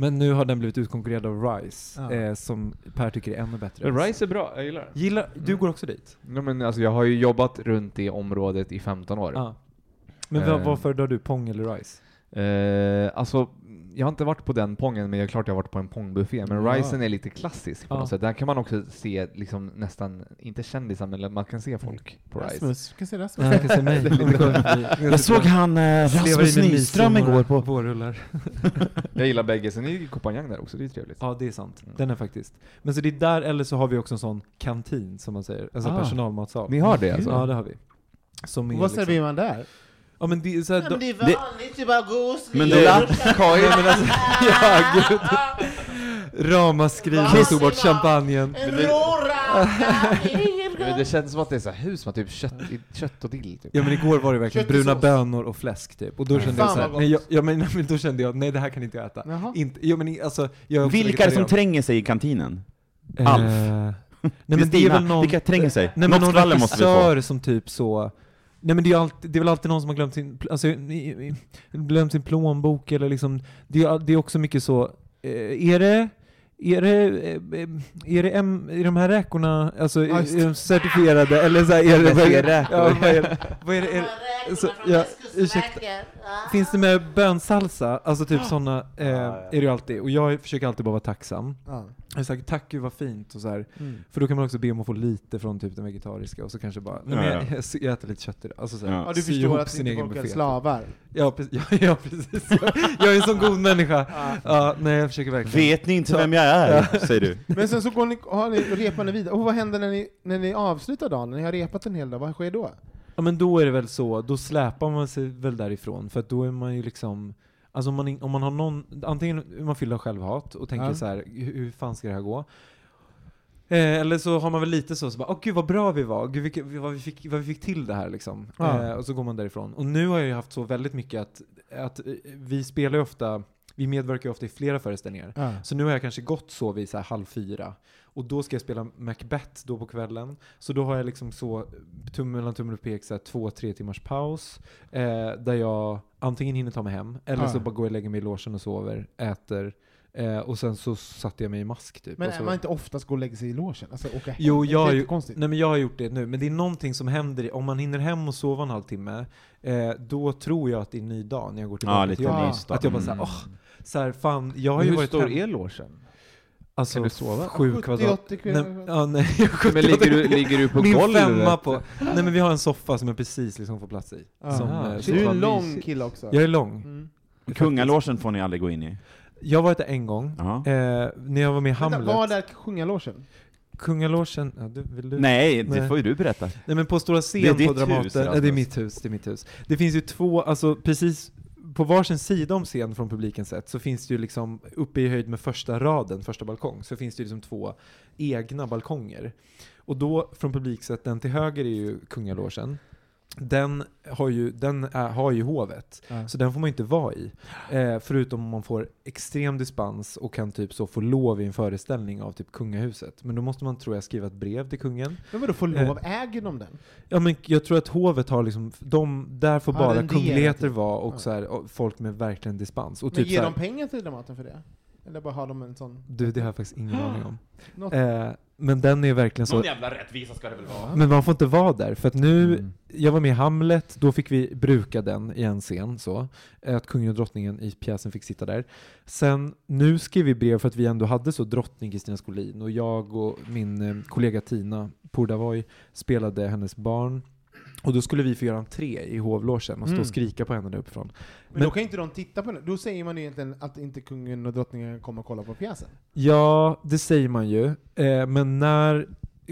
Men 0.00 0.18
nu 0.18 0.32
har 0.32 0.44
den 0.44 0.58
blivit 0.58 0.78
utkonkurrerad 0.78 1.26
av 1.26 1.42
Rise, 1.44 2.00
Ja. 2.02 2.12
eh, 2.12 2.34
som 2.34 2.72
Per 2.94 3.10
tycker 3.10 3.32
är 3.32 3.36
ännu 3.36 3.58
bättre. 3.58 3.92
Men 3.92 4.02
Rise 4.02 4.24
är 4.24 4.26
bra, 4.26 4.52
jag 4.56 4.64
gillar 4.64 4.88
det. 4.94 5.00
Gillar, 5.00 5.30
du 5.34 5.56
går 5.56 5.68
också 5.68 5.86
dit? 5.86 6.16
Ja, 6.34 6.42
men 6.42 6.62
alltså, 6.62 6.80
jag 6.80 6.90
har 6.90 7.04
ju 7.04 7.18
jobbat 7.18 7.58
runt 7.58 7.94
det 7.94 8.10
området 8.10 8.72
i 8.72 8.78
15 8.80 9.18
år. 9.18 9.32
Ja. 9.34 9.54
Men 10.28 10.46
vad, 10.50 10.60
Eh. 10.60 10.66
vad 10.66 10.78
föredrar 10.78 11.06
du, 11.06 11.18
Pong 11.18 11.48
eller 11.48 11.74
Rise? 11.76 12.02
Eh, 12.40 13.18
alltså, 13.18 13.48
jag 13.94 14.06
har 14.06 14.08
inte 14.10 14.24
varit 14.24 14.44
på 14.44 14.52
den 14.52 14.76
pongen, 14.76 15.10
men 15.10 15.18
jag 15.18 15.24
är 15.24 15.28
klart 15.28 15.48
jag 15.48 15.54
har 15.54 15.62
varit 15.62 15.70
på 15.70 15.78
en 15.78 15.88
pongbuffé. 15.88 16.44
Men 16.48 16.64
Ja. 16.64 16.74
Risen 16.78 17.02
är 17.02 17.08
lite 17.08 17.30
klassisk 17.30 17.88
på 17.88 17.94
Ja. 17.94 17.98
något 17.98 18.08
sätt. 18.08 18.20
Där 18.20 18.32
kan 18.32 18.46
man 18.46 18.58
också 18.58 18.82
se 18.88 19.26
liksom 19.34 19.66
nästan, 19.76 20.24
inte 20.38 20.62
kändisar, 20.62 21.06
men 21.06 21.32
man 21.34 21.44
kan 21.44 21.60
se 21.60 21.78
folk 21.78 22.18
på 22.30 22.40
Rise. 22.40 22.54
Rasmus, 22.54 22.94
kan 22.98 23.06
se 23.06 23.18
Rasmus. 23.18 23.46
Ja, 23.46 23.52
jag 23.52 23.60
kan 23.60 23.70
se 23.70 23.82
mig. 23.82 24.02
Jag 25.10 25.20
såg 25.20 25.42
han 25.42 25.76
eh, 25.78 26.02
Rasmus 26.08 26.56
Nyström 26.56 27.16
igår 27.16 27.42
på... 27.42 27.60
vårrullar. 27.70 28.18
Jag 29.12 29.26
gillar 29.26 29.42
bägge, 29.42 29.70
sen 29.70 29.84
är 29.84 29.88
ju 29.88 30.08
Kompanjang 30.08 30.48
där 30.48 30.60
också, 30.62 30.76
det 30.76 30.84
är 30.84 30.88
trevligt. 30.88 31.18
Ja, 31.20 31.36
det 31.38 31.46
är 31.46 31.52
sant. 31.52 31.82
Mm. 31.82 31.94
Den 31.98 32.10
är 32.10 32.14
faktiskt. 32.14 32.54
Men 32.82 32.94
så 32.94 33.00
det 33.00 33.08
är 33.08 33.12
där, 33.12 33.42
eller 33.42 33.64
så 33.64 33.76
har 33.76 33.88
vi 33.88 33.96
också 33.98 34.14
en 34.14 34.18
sån 34.18 34.40
kantin, 34.58 35.18
som 35.18 35.34
man 35.34 35.44
säger. 35.44 35.68
Alltså 35.74 35.90
Ah. 35.90 35.98
personalmatsal. 35.98 36.70
Ni 36.70 36.78
har 36.78 36.98
det 36.98 37.10
alltså? 37.10 37.30
Ja, 37.30 37.46
det 37.46 37.54
har 37.54 37.62
vi. 37.62 37.72
Som 38.44 38.70
är 38.70 38.74
Vad 38.74 38.82
liksom- 38.90 39.04
serverar 39.04 39.22
man 39.22 39.34
där? 39.36 39.64
Ja 40.20 40.26
men 40.26 40.40
det 40.42 40.56
är 40.56 40.62
såhär... 40.62 40.82
Ja, 40.82 40.90
men 40.90 40.98
det 40.98 41.10
är 41.10 41.14
vanligt, 41.14 41.72
det 41.76 41.82
är 41.82 41.86
bara 41.86 42.02
gås. 42.02 42.48
Men 42.52 42.68
Det 42.68 42.86
är 42.86 43.00
men 43.76 43.86
alltså, 43.86 44.04
ja 44.48 44.82
gud. 45.08 45.20
Ramaskri, 46.50 47.26
vi 47.34 47.44
tog 47.44 47.60
bort 47.60 47.74
champagnen. 47.74 48.56
En 48.58 48.70
råra! 48.70 49.30
Men 50.78 50.98
det 50.98 51.04
känns 51.04 51.32
som 51.32 51.40
att 51.40 51.48
det 51.50 51.56
är 51.56 51.60
så 51.60 51.70
här 51.70 51.82
hus 51.82 52.06
med 52.06 52.14
typ 52.14 52.30
kött, 52.30 52.54
kött 52.94 53.24
och 53.24 53.30
dill 53.30 53.58
typ. 53.58 53.70
Ja 53.74 53.82
men 53.82 53.92
igår 53.92 54.18
var 54.18 54.32
det 54.32 54.38
verkligen 54.38 54.66
Köttesås. 54.66 54.84
bruna 54.84 55.00
bönor 55.00 55.42
och 55.42 55.56
fläsk 55.56 55.96
typ. 55.96 56.20
Och 56.20 56.26
då 56.26 56.40
kände 56.40 56.62
jag 56.62 56.70
såhär, 56.70 56.88
nej, 56.88 57.10
jag, 57.10 57.20
ja, 57.28 57.42
men, 57.42 57.58
nej, 57.58 57.68
men 57.74 57.86
då 57.86 57.98
kände 57.98 58.22
jag, 58.22 58.36
nej 58.36 58.50
det 58.50 58.58
här 58.58 58.68
kan 58.70 58.82
inte 58.82 58.96
jag 58.96 59.06
äta. 59.06 59.22
Jaha. 59.26 59.52
Inte, 59.54 59.86
ja, 59.86 59.96
men 59.96 60.18
alltså, 60.24 60.48
jag 60.66 60.88
Vilka 60.88 61.22
är 61.24 61.28
det 61.28 61.34
som 61.34 61.46
tränger 61.46 61.82
sig 61.82 61.96
i 61.96 62.02
kantinen? 62.02 62.60
Eh, 63.18 63.26
Alf. 63.34 63.42
nej 63.42 63.92
men 64.22 64.32
det 64.46 64.54
är 64.54 64.58
Kristina, 64.58 64.94
väl 64.94 65.04
någon... 65.04 65.20
vilka 65.20 65.40
tränger 65.40 65.70
sig? 65.70 65.92
Nej 65.94 66.08
men 66.08 66.10
Något 66.10 66.20
någon 66.20 66.30
skvaller 66.30 66.58
måste 66.58 66.76
vi 66.76 66.82
få. 66.84 66.90
regissör 66.90 67.20
som 67.20 67.40
typ 67.40 67.70
så... 67.70 68.10
Nej 68.60 68.74
men 68.74 68.84
det 68.84 68.92
är, 68.92 68.96
alltid, 68.96 69.30
det 69.30 69.38
är 69.38 69.40
väl 69.40 69.48
alltid 69.48 69.68
någon 69.68 69.80
som 69.80 69.90
har 69.90 69.94
glömt 69.96 70.14
sin, 70.14 70.38
alltså, 70.50 70.68
glömt 71.72 72.12
sin 72.12 72.22
plånbok 72.22 72.92
eller 72.92 73.08
liksom, 73.08 73.40
det 73.68 73.82
är, 73.82 73.98
det 73.98 74.12
är 74.12 74.16
också 74.16 74.38
mycket 74.38 74.62
så, 74.62 74.84
eh, 75.22 75.68
är 75.70 75.78
det 75.78 76.08
är 76.62 76.80
det, 76.80 77.04
eh, 77.58 77.68
är 78.18 78.22
det 78.22 78.30
em, 78.30 78.70
är 78.72 78.84
de 78.84 78.96
här 78.96 79.08
räkorna, 79.08 79.72
alltså 79.80 80.04
är 80.04 80.44
de 80.44 80.54
certifierade 80.54 81.42
eller 81.42 81.64
så 81.64 81.72
här, 81.72 81.84
är 81.94 82.04
det, 82.04 82.14
vad 82.14 82.32
är 82.32 82.42
det, 82.42 82.66
ja, 82.70 82.96
vad 83.00 83.10
är 83.10 83.22
det, 83.22 83.36
vad 83.64 83.76
är 83.76 83.80
det, 83.80 83.88
är 83.96 84.04
det 84.48 84.56
så, 84.56 84.68
ja, 84.86 85.04
ursäkta. 85.34 85.80
Finns 86.52 86.70
det 86.70 86.78
med 86.78 87.02
bönsalsa, 87.14 88.00
alltså 88.04 88.24
typ 88.24 88.42
sådana, 88.44 88.86
eh, 88.96 89.08
är 89.08 89.50
det 89.50 89.56
ju 89.56 89.68
alltid, 89.68 90.00
och 90.00 90.10
jag 90.10 90.40
försöker 90.40 90.66
alltid 90.66 90.84
bara 90.84 90.90
vara 90.90 91.00
tacksam. 91.00 91.56
Ja. 92.12 92.18
Jag 92.18 92.26
sagt 92.26 92.46
tack 92.46 92.64
gud 92.68 92.82
vad 92.82 92.92
fint 92.92 93.34
och 93.34 93.40
så 93.40 93.48
här. 93.48 93.66
Mm. 93.80 93.98
För 94.10 94.20
då 94.20 94.26
kan 94.26 94.36
man 94.36 94.44
också 94.44 94.58
be 94.58 94.70
om 94.70 94.80
att 94.80 94.86
få 94.86 94.92
lite 94.92 95.38
från 95.38 95.58
typ 95.60 95.76
den 95.76 95.84
vegetariska 95.84 96.44
och 96.44 96.50
så 96.50 96.58
kanske 96.58 96.80
bara, 96.80 97.00
nej, 97.04 97.16
men 97.16 97.24
Ja, 97.24 97.32
jag, 97.32 97.42
ja. 97.42 97.46
jag, 97.72 97.82
jag 97.82 97.92
äter 97.92 98.08
lite 98.08 98.22
kött 98.22 98.44
idag. 98.44 98.60
Alltså 98.60 98.78
så 98.78 98.86
här, 98.86 98.92
Ja. 98.94 99.04
Ja, 99.06 99.12
du 99.12 99.22
förstår 99.22 99.58
att 99.58 99.70
sin 99.70 99.86
inte 99.86 100.02
folk 100.02 100.16
är 100.16 100.24
slavar. 100.28 100.82
Ja, 101.14 101.30
precis. 101.30 101.52
Ja, 101.70 101.78
ja, 101.80 101.96
precis. 102.02 102.50
Jag, 102.98 103.12
är 103.12 103.16
en 103.16 103.22
sån 103.22 103.38
god 103.38 103.58
människa. 103.58 104.06
Ja, 104.44 104.76
nej 104.80 104.94
jag 104.94 105.08
försöker 105.10 105.30
verkligen. 105.30 105.70
Vet 105.70 105.86
ni 105.86 105.94
inte 105.94 106.16
vem 106.16 106.32
jag 106.32 106.44
är? 106.44 106.98
Säger 107.06 107.20
du. 107.20 107.38
Men 107.46 107.68
sen 107.68 107.82
så 107.82 107.90
går 107.90 108.06
ni, 108.06 108.18
har 108.22 108.50
ni, 108.50 108.58
repar 108.58 109.04
ni 109.04 109.12
vidare. 109.12 109.34
Och 109.34 109.44
vad 109.44 109.54
händer 109.54 109.78
när 109.78 109.90
ni, 109.90 110.08
när 110.22 110.38
ni 110.38 110.54
avslutar 110.54 111.08
dagen? 111.08 111.30
När 111.30 111.38
ni 111.38 111.44
har 111.44 111.52
repat 111.52 111.86
en 111.86 111.94
hel 111.94 112.10
dag, 112.10 112.18
vad 112.18 112.34
sker 112.34 112.50
då? 112.50 112.70
Ja 113.16 113.22
men 113.22 113.38
då 113.38 113.58
är 113.58 113.64
det 113.64 113.70
väl 113.70 113.88
så, 113.88 114.22
då 114.22 114.36
släpar 114.36 114.90
man 114.90 115.08
sig 115.08 115.26
väl 115.26 115.56
därifrån, 115.56 116.10
för 116.10 116.20
att 116.20 116.28
då 116.28 116.44
är 116.44 116.50
man 116.50 116.76
ju 116.76 116.82
liksom 116.82 117.34
Alltså 117.72 117.88
om 117.88 117.94
man, 117.94 118.08
in- 118.08 118.22
om 118.22 118.30
man 118.30 118.42
har 118.42 118.50
någon, 118.50 118.84
antingen 119.06 119.64
man 119.64 119.74
fylld 119.74 119.92
av 119.92 119.98
självhat 119.98 120.54
och 120.54 120.68
tänker 120.68 120.86
Ja. 120.86 120.94
så 120.94 121.06
här, 121.06 121.24
hur, 121.26 121.54
hur 121.54 121.70
fan 121.70 121.96
ska 121.96 122.08
det 122.08 122.14
här 122.14 122.20
gå? 122.20 122.38
Eh, 123.68 124.00
eller 124.00 124.18
så 124.18 124.38
har 124.38 124.50
man 124.50 124.60
väl 124.60 124.70
lite 124.70 124.96
så, 124.96 125.10
så 125.10 125.18
bara, 125.18 125.28
åh 125.30 125.38
gud 125.42 125.54
vad 125.54 125.66
bra 125.66 125.92
vi 125.92 126.02
var, 126.02 126.28
gud 126.28 126.42
vilka, 126.42 126.64
vad, 126.64 126.92
vi 126.92 126.98
fick, 126.98 127.26
vad 127.30 127.40
vi 127.40 127.46
fick 127.54 127.60
till 127.60 127.86
det 127.86 127.94
här 127.94 128.10
liksom. 128.10 128.46
Ja. 128.58 128.84
Eh, 128.86 128.92
och 128.92 129.04
så 129.04 129.14
går 129.14 129.24
man 129.24 129.36
därifrån. 129.36 129.74
Och 129.74 129.86
nu 129.86 130.06
har 130.08 130.18
jag 130.18 130.28
ju 130.28 130.34
haft 130.34 130.52
så 130.52 130.62
väldigt 130.62 130.92
mycket 130.92 131.20
att, 131.20 131.42
att 131.78 131.98
eh, 132.06 132.12
vi 132.24 132.64
spelar 132.64 132.96
ju 132.98 133.02
ofta, 133.02 133.42
vi 133.74 133.86
medverkar 133.86 134.28
ju 134.28 134.30
ofta 134.30 134.46
i 134.46 134.48
flera 134.48 134.78
föreställningar. 134.78 135.32
Ja. 135.36 135.52
Så 135.62 135.74
nu 135.74 135.84
har 135.84 135.90
jag 135.90 136.00
kanske 136.00 136.22
gått 136.22 136.50
så 136.50 136.72
vid 136.72 136.88
så 136.88 136.96
här 136.96 137.04
halv 137.04 137.24
fyra. 137.24 137.74
Och 138.02 138.24
då 138.24 138.42
ska 138.42 138.54
jag 138.54 138.60
spela 138.60 138.86
Macbeth 138.96 139.60
då 139.64 139.78
på 139.78 139.86
kvällen. 139.86 140.36
Så 140.58 140.72
då 140.72 140.84
har 140.84 140.96
jag 140.96 141.06
liksom 141.06 141.32
så, 141.32 141.66
tum 142.12 142.30
mellan 142.30 142.54
tummen 142.54 142.74
och 142.74 142.80
pek, 142.82 143.04
så 143.04 143.14
här 143.14 143.18
två, 143.18 143.50
tre 143.50 143.72
timmars 143.72 144.00
paus. 144.00 144.60
Eh, 144.92 145.02
där 145.38 145.54
jag 145.54 145.98
antingen 146.18 146.56
hinner 146.56 146.70
ta 146.70 146.82
mig 146.82 146.92
hem, 146.92 147.18
eller 147.24 147.42
Ja. 147.42 147.48
så 147.48 147.60
bara 147.60 147.70
går 147.70 147.84
jag 147.84 147.88
och 147.90 147.92
lägger 147.92 148.08
mig 148.08 148.18
i 148.18 148.22
logen 148.24 148.54
och 148.54 148.60
sover, 148.60 149.06
äter. 149.16 149.72
Eh, 150.12 150.38
och 150.38 150.58
sen 150.58 150.76
så 150.76 150.96
satte 150.96 151.44
jag 151.44 151.50
mig 151.50 151.60
i 151.60 151.64
mask 151.64 152.00
typ. 152.00 152.18
Men 152.18 152.32
så, 152.32 152.38
är 152.40 152.44
man 152.44 152.54
inte 152.54 152.68
oftast 152.68 153.04
går 153.04 153.14
och 153.16 153.20
lägger 153.20 153.36
sig 153.36 153.50
i 153.50 153.52
logen? 153.52 153.88
Alltså 153.92 154.08
åka 154.08 154.30
hem? 154.32 154.36
Jo, 154.38 154.64
jag 154.64 154.78
har 154.78 154.86
det 154.86 154.92
är 154.92 154.96
ju- 154.96 155.04
konstigt. 155.06 155.38
Nej 155.38 155.48
men 155.48 155.58
jag 155.58 155.68
har 155.68 155.76
gjort 155.76 155.98
det 155.98 156.12
nu, 156.12 156.26
men 156.26 156.40
det 156.40 156.46
är 156.46 156.50
någonting 156.50 156.94
som 156.94 157.08
händer, 157.08 157.54
om 157.54 157.64
man 157.64 157.78
hinner 157.78 157.98
hem 157.98 158.28
och 158.28 158.34
sova 158.34 158.62
en 158.62 158.70
halvtimme, 158.70 159.26
eh, 159.62 159.90
då 159.98 160.32
tror 160.32 160.70
jag 160.70 160.80
att 160.82 160.90
det 160.90 160.98
är 160.98 161.02
en 161.02 161.08
ny 161.08 161.22
dag 161.22 161.54
när 161.54 161.60
jag 161.60 161.70
går 161.70 161.76
tillbaka 161.78 162.10
Ja, 162.10 162.16
till 162.16 162.24
jobbet. 162.24 162.70
Att 162.70 162.84
jag 162.84 162.92
bara 162.92 163.02
såhär, 163.02 163.12
Mm. 163.12 163.22
åh, 163.28 163.44
så 163.84 163.98
här, 163.98 164.12
fan, 164.12 164.52
jag 164.56 164.72
har 164.72 164.82
ju 164.82 164.90
hur 164.90 164.96
varit 164.96 165.08
stor 165.08 165.20
hem, 165.20 165.32
är 165.38 165.46
logen? 165.46 165.86
alltså 166.74 166.94
Kan 166.94 167.02
du 167.02 167.10
sova? 167.10 167.48
sju 167.48 167.72
70, 167.72 167.82
kvadrat. 167.82 168.20
80 168.32 168.38
Nej, 168.44 168.84
ja, 168.86 169.06
nej, 169.06 169.24
70, 169.50 169.74
Men 169.74 169.84
ligger 169.84 170.10
du, 170.10 170.28
ligger 170.28 170.58
du 170.58 170.68
på 170.68 170.82
Min 170.82 170.92
golvet? 170.92 171.22
femma 171.22 171.56
på, 171.56 171.82
nej 172.00 172.24
men 172.24 172.32
vi 172.32 172.38
har 172.38 172.50
en 172.50 172.58
soffa 172.58 172.98
som 172.98 173.08
jag 173.08 173.16
precis 173.16 173.58
liksom 173.58 173.80
får 173.80 173.86
plats 173.86 174.12
i. 174.12 174.24
Ja. 174.42 174.58
Som, 174.58 174.68
eh, 174.68 174.98
Så 175.00 175.10
du 175.12 175.24
är 175.24 175.30
en 175.30 175.40
lång 175.40 175.80
kille 175.80 176.04
också? 176.04 176.28
jag 176.32 176.42
är 176.42 176.48
lång. 176.48 176.82
Mm. 176.82 177.08
Kungalogen 177.54 178.18
får 178.18 178.30
ni 178.30 178.40
aldrig 178.40 178.60
gå 178.60 178.70
in 178.70 178.82
i. 178.82 178.96
Jag 179.42 179.62
varit 179.62 179.78
där 179.78 179.84
en 179.84 180.06
gång, 180.06 180.26
eh, 180.26 181.08
när 181.16 181.40
jag 181.40 181.52
var 181.52 181.60
med 181.60 181.70
i 181.70 181.72
Vänta, 181.72 181.96
Hamlet. 181.96 182.14
var 182.14 182.28
där 182.28 182.42
sjungalogen? 182.54 183.26
Kungalogen, 183.78 184.52
ja, 184.58 184.68
du, 184.68 184.82
vill 184.82 185.10
du? 185.10 185.18
Nej, 185.18 185.62
det 185.62 185.80
Nej. 185.80 185.88
får 185.88 185.96
ju 185.96 186.02
du 186.02 186.14
berätta. 186.14 186.46
Nej 186.64 186.76
men 186.76 186.86
på 186.86 187.00
stora 187.00 187.20
scen 187.20 187.42
Det 187.56 187.64
är 187.64 187.68
på 187.68 187.72
Dramaten, 187.72 188.02
hus, 188.04 188.12
det 188.12 188.48
är 188.48 188.52
mitt 188.52 188.78
hus, 188.78 188.94
det 188.94 189.08
är 189.08 189.10
mitt 189.10 189.26
hus. 189.26 189.46
Det 189.66 189.76
finns 189.76 189.94
ju 189.94 190.00
två, 190.00 190.42
alltså 190.42 190.76
precis 190.76 191.32
på 191.74 191.84
varsin 191.84 192.18
sida 192.18 192.54
om 192.54 192.64
scen 192.64 192.94
från 192.94 193.08
publiken 193.08 193.44
sett 193.44 193.68
så 193.68 193.78
finns 193.78 194.06
det 194.06 194.14
ju 194.14 194.18
liksom 194.18 194.60
uppe 194.76 195.00
i 195.00 195.08
höjd 195.08 195.28
med 195.28 195.40
första 195.40 195.80
raden, 195.80 196.22
första 196.22 196.44
balkong, 196.44 196.82
så 196.82 196.96
finns 196.96 197.16
det 197.16 197.20
ju 197.20 197.24
liksom 197.24 197.40
två 197.40 197.74
egna 198.16 198.66
balkonger. 198.66 199.32
Och 199.76 199.96
då 199.96 200.30
från 200.32 200.52
publiksätt, 200.52 201.04
den 201.04 201.20
till 201.20 201.30
höger 201.30 201.64
är 201.64 201.68
ju 201.68 201.98
kungalogen 202.00 202.78
den 203.36 203.84
har 204.10 204.28
ju, 204.28 204.50
den 204.50 204.84
är, 204.84 205.08
har 205.08 205.30
ju 205.30 205.42
hovet. 205.42 206.02
Ja. 206.08 206.28
Så 206.28 206.38
den 206.38 206.52
får 206.52 206.60
man 206.60 206.68
inte 206.68 206.82
vara 206.82 207.14
i. 207.14 207.32
Eh, 207.70 207.98
förutom 207.98 208.40
om 208.44 208.48
man 208.48 208.62
får 208.62 208.88
extrem 209.04 209.58
dispens 209.58 210.16
och 210.16 210.34
kan 210.34 210.52
typ 210.52 210.74
så 210.74 210.86
få 210.86 211.00
lov 211.00 211.40
i 211.40 211.44
en 211.46 211.52
föreställning 211.52 212.22
av 212.22 212.32
typ 212.32 212.52
kungahuset. 212.52 213.24
Men 213.24 213.36
då 213.36 213.42
måste 213.42 213.64
man, 213.64 213.76
tror 213.76 213.96
jag, 213.96 214.04
skriva 214.04 214.26
ett 214.26 214.32
brev 214.32 214.68
till 214.68 214.78
kungen. 214.78 215.16
Men 215.32 215.40
vadå, 215.40 215.52
får 215.52 215.76
Eh. 215.76 215.86
lov? 215.88 215.98
Äger 216.02 216.40
de 216.40 216.58
den? 216.58 216.78
Ja 217.08 217.20
men 217.20 217.34
jag 217.46 217.64
tror 217.64 217.78
att 217.78 217.88
hovet 217.88 218.28
har 218.28 218.42
liksom, 218.42 218.72
de, 218.78 219.26
där 219.30 219.58
får 219.60 219.72
bara 219.72 219.84
Arrendera, 219.90 220.08
kungligheter 220.08 220.68
typ. 220.68 220.76
vara 220.76 220.96
och 220.98 221.14
Ja. 221.14 221.18
så 221.18 221.30
här, 221.30 221.46
och 221.46 221.70
folk 221.70 221.98
med 221.98 222.18
verkligen 222.18 222.58
dispens. 222.58 223.02
Och 223.02 223.06
Men 223.06 223.16
typ 223.16 223.26
ger 223.26 223.36
så 223.38 223.42
här, 223.44 223.50
de 223.50 223.60
pengar 223.60 223.86
till 223.86 224.02
Dramaten 224.02 224.36
för 224.36 224.44
det? 224.44 224.62
Eller 225.06 225.20
bara 225.20 225.34
har 225.34 225.46
de 225.46 225.62
en 225.62 225.74
sån... 225.74 226.04
Du, 226.08 226.32
det 226.32 226.40
har 226.40 226.48
jag 226.48 226.56
faktiskt 226.56 226.76
ingen 226.78 226.94
aning 227.00 227.22
om. 227.24 227.38
Något. 227.74 227.92
Eh, 227.92 228.30
men 228.56 228.80
den 228.80 229.04
är 229.04 229.14
verkligen 229.14 229.46
så... 229.46 229.56
Någon 229.56 229.64
jävla 229.64 229.90
rättvisa 229.90 230.34
ska 230.34 230.50
det 230.50 230.56
väl 230.56 230.64
vara? 230.66 230.96
Men 230.96 231.08
man 231.08 231.22
får 231.22 231.32
inte 231.32 231.46
vara 231.46 231.72
där, 231.72 231.94
för 231.94 232.08
att 232.08 232.14
nu, 232.14 232.54
Mm. 232.54 232.72
jag 232.88 233.12
var 233.12 233.20
med 233.20 233.28
i 233.28 233.34
Hamlet, 233.34 233.96
då 234.00 234.12
fick 234.12 234.30
vi 234.30 234.54
bruka 234.54 235.02
den 235.02 235.32
i 235.36 235.42
en 235.42 235.60
scen, 235.60 235.98
så. 235.98 236.28
Att 236.66 236.86
kungen 236.86 237.08
och 237.08 237.14
drottningen 237.14 237.60
i 237.60 237.70
pjäsen 237.70 238.12
fick 238.12 238.24
sitta 238.24 238.46
där. 238.46 238.64
Sen, 239.06 239.54
nu 239.66 239.98
skrev 239.98 240.24
vi 240.24 240.34
brev 240.34 240.58
för 240.58 240.68
att 240.68 240.76
vi 240.76 240.86
ändå 240.86 241.06
hade 241.06 241.32
så 241.32 241.44
drottning 241.44 241.90
Kristina 241.90 242.16
Skolin, 242.16 242.62
och 242.62 242.70
jag 242.70 243.14
och 243.14 243.38
min 243.48 243.82
eh, 243.82 244.02
kollega 244.08 244.40
Tina 244.40 244.90
Purdavoy 245.10 245.64
spelade 245.92 246.48
hennes 246.48 246.76
barn. 246.76 247.22
Och 247.82 247.92
då 247.92 248.02
skulle 248.02 248.22
vi 248.22 248.34
få 248.34 248.44
göra 248.44 248.58
entré 248.58 249.00
i 249.02 249.18
hovlogen 249.18 249.82
och 249.82 249.88
stå 249.88 249.94
Mm. 249.94 250.00
och 250.00 250.06
skrika 250.06 250.44
på 250.44 250.54
henne 250.54 250.68
där 250.70 250.78
uppifrån. 250.78 251.12
Men, 251.52 251.62
då 251.62 251.70
kan 251.70 251.82
inte 251.82 251.96
de 251.96 252.10
titta 252.10 252.42
på 252.42 252.52
den. 252.52 252.62
Då 252.66 252.76
säger 252.76 253.04
man 253.04 253.16
ju 253.16 253.22
egentligen 253.22 253.54
att 253.60 253.78
inte 253.78 254.00
kungen 254.00 254.46
och 254.46 254.52
drottningen 254.52 255.00
kommer 255.00 255.22
kolla 255.22 255.42
på 255.42 255.54
pjäsen. 255.54 255.88
Ja, 256.12 256.80
det 256.84 256.98
säger 256.98 257.28
man 257.28 257.48
ju. 257.48 257.64
Eh, 257.94 258.26
men 258.26 258.58
när 258.58 259.08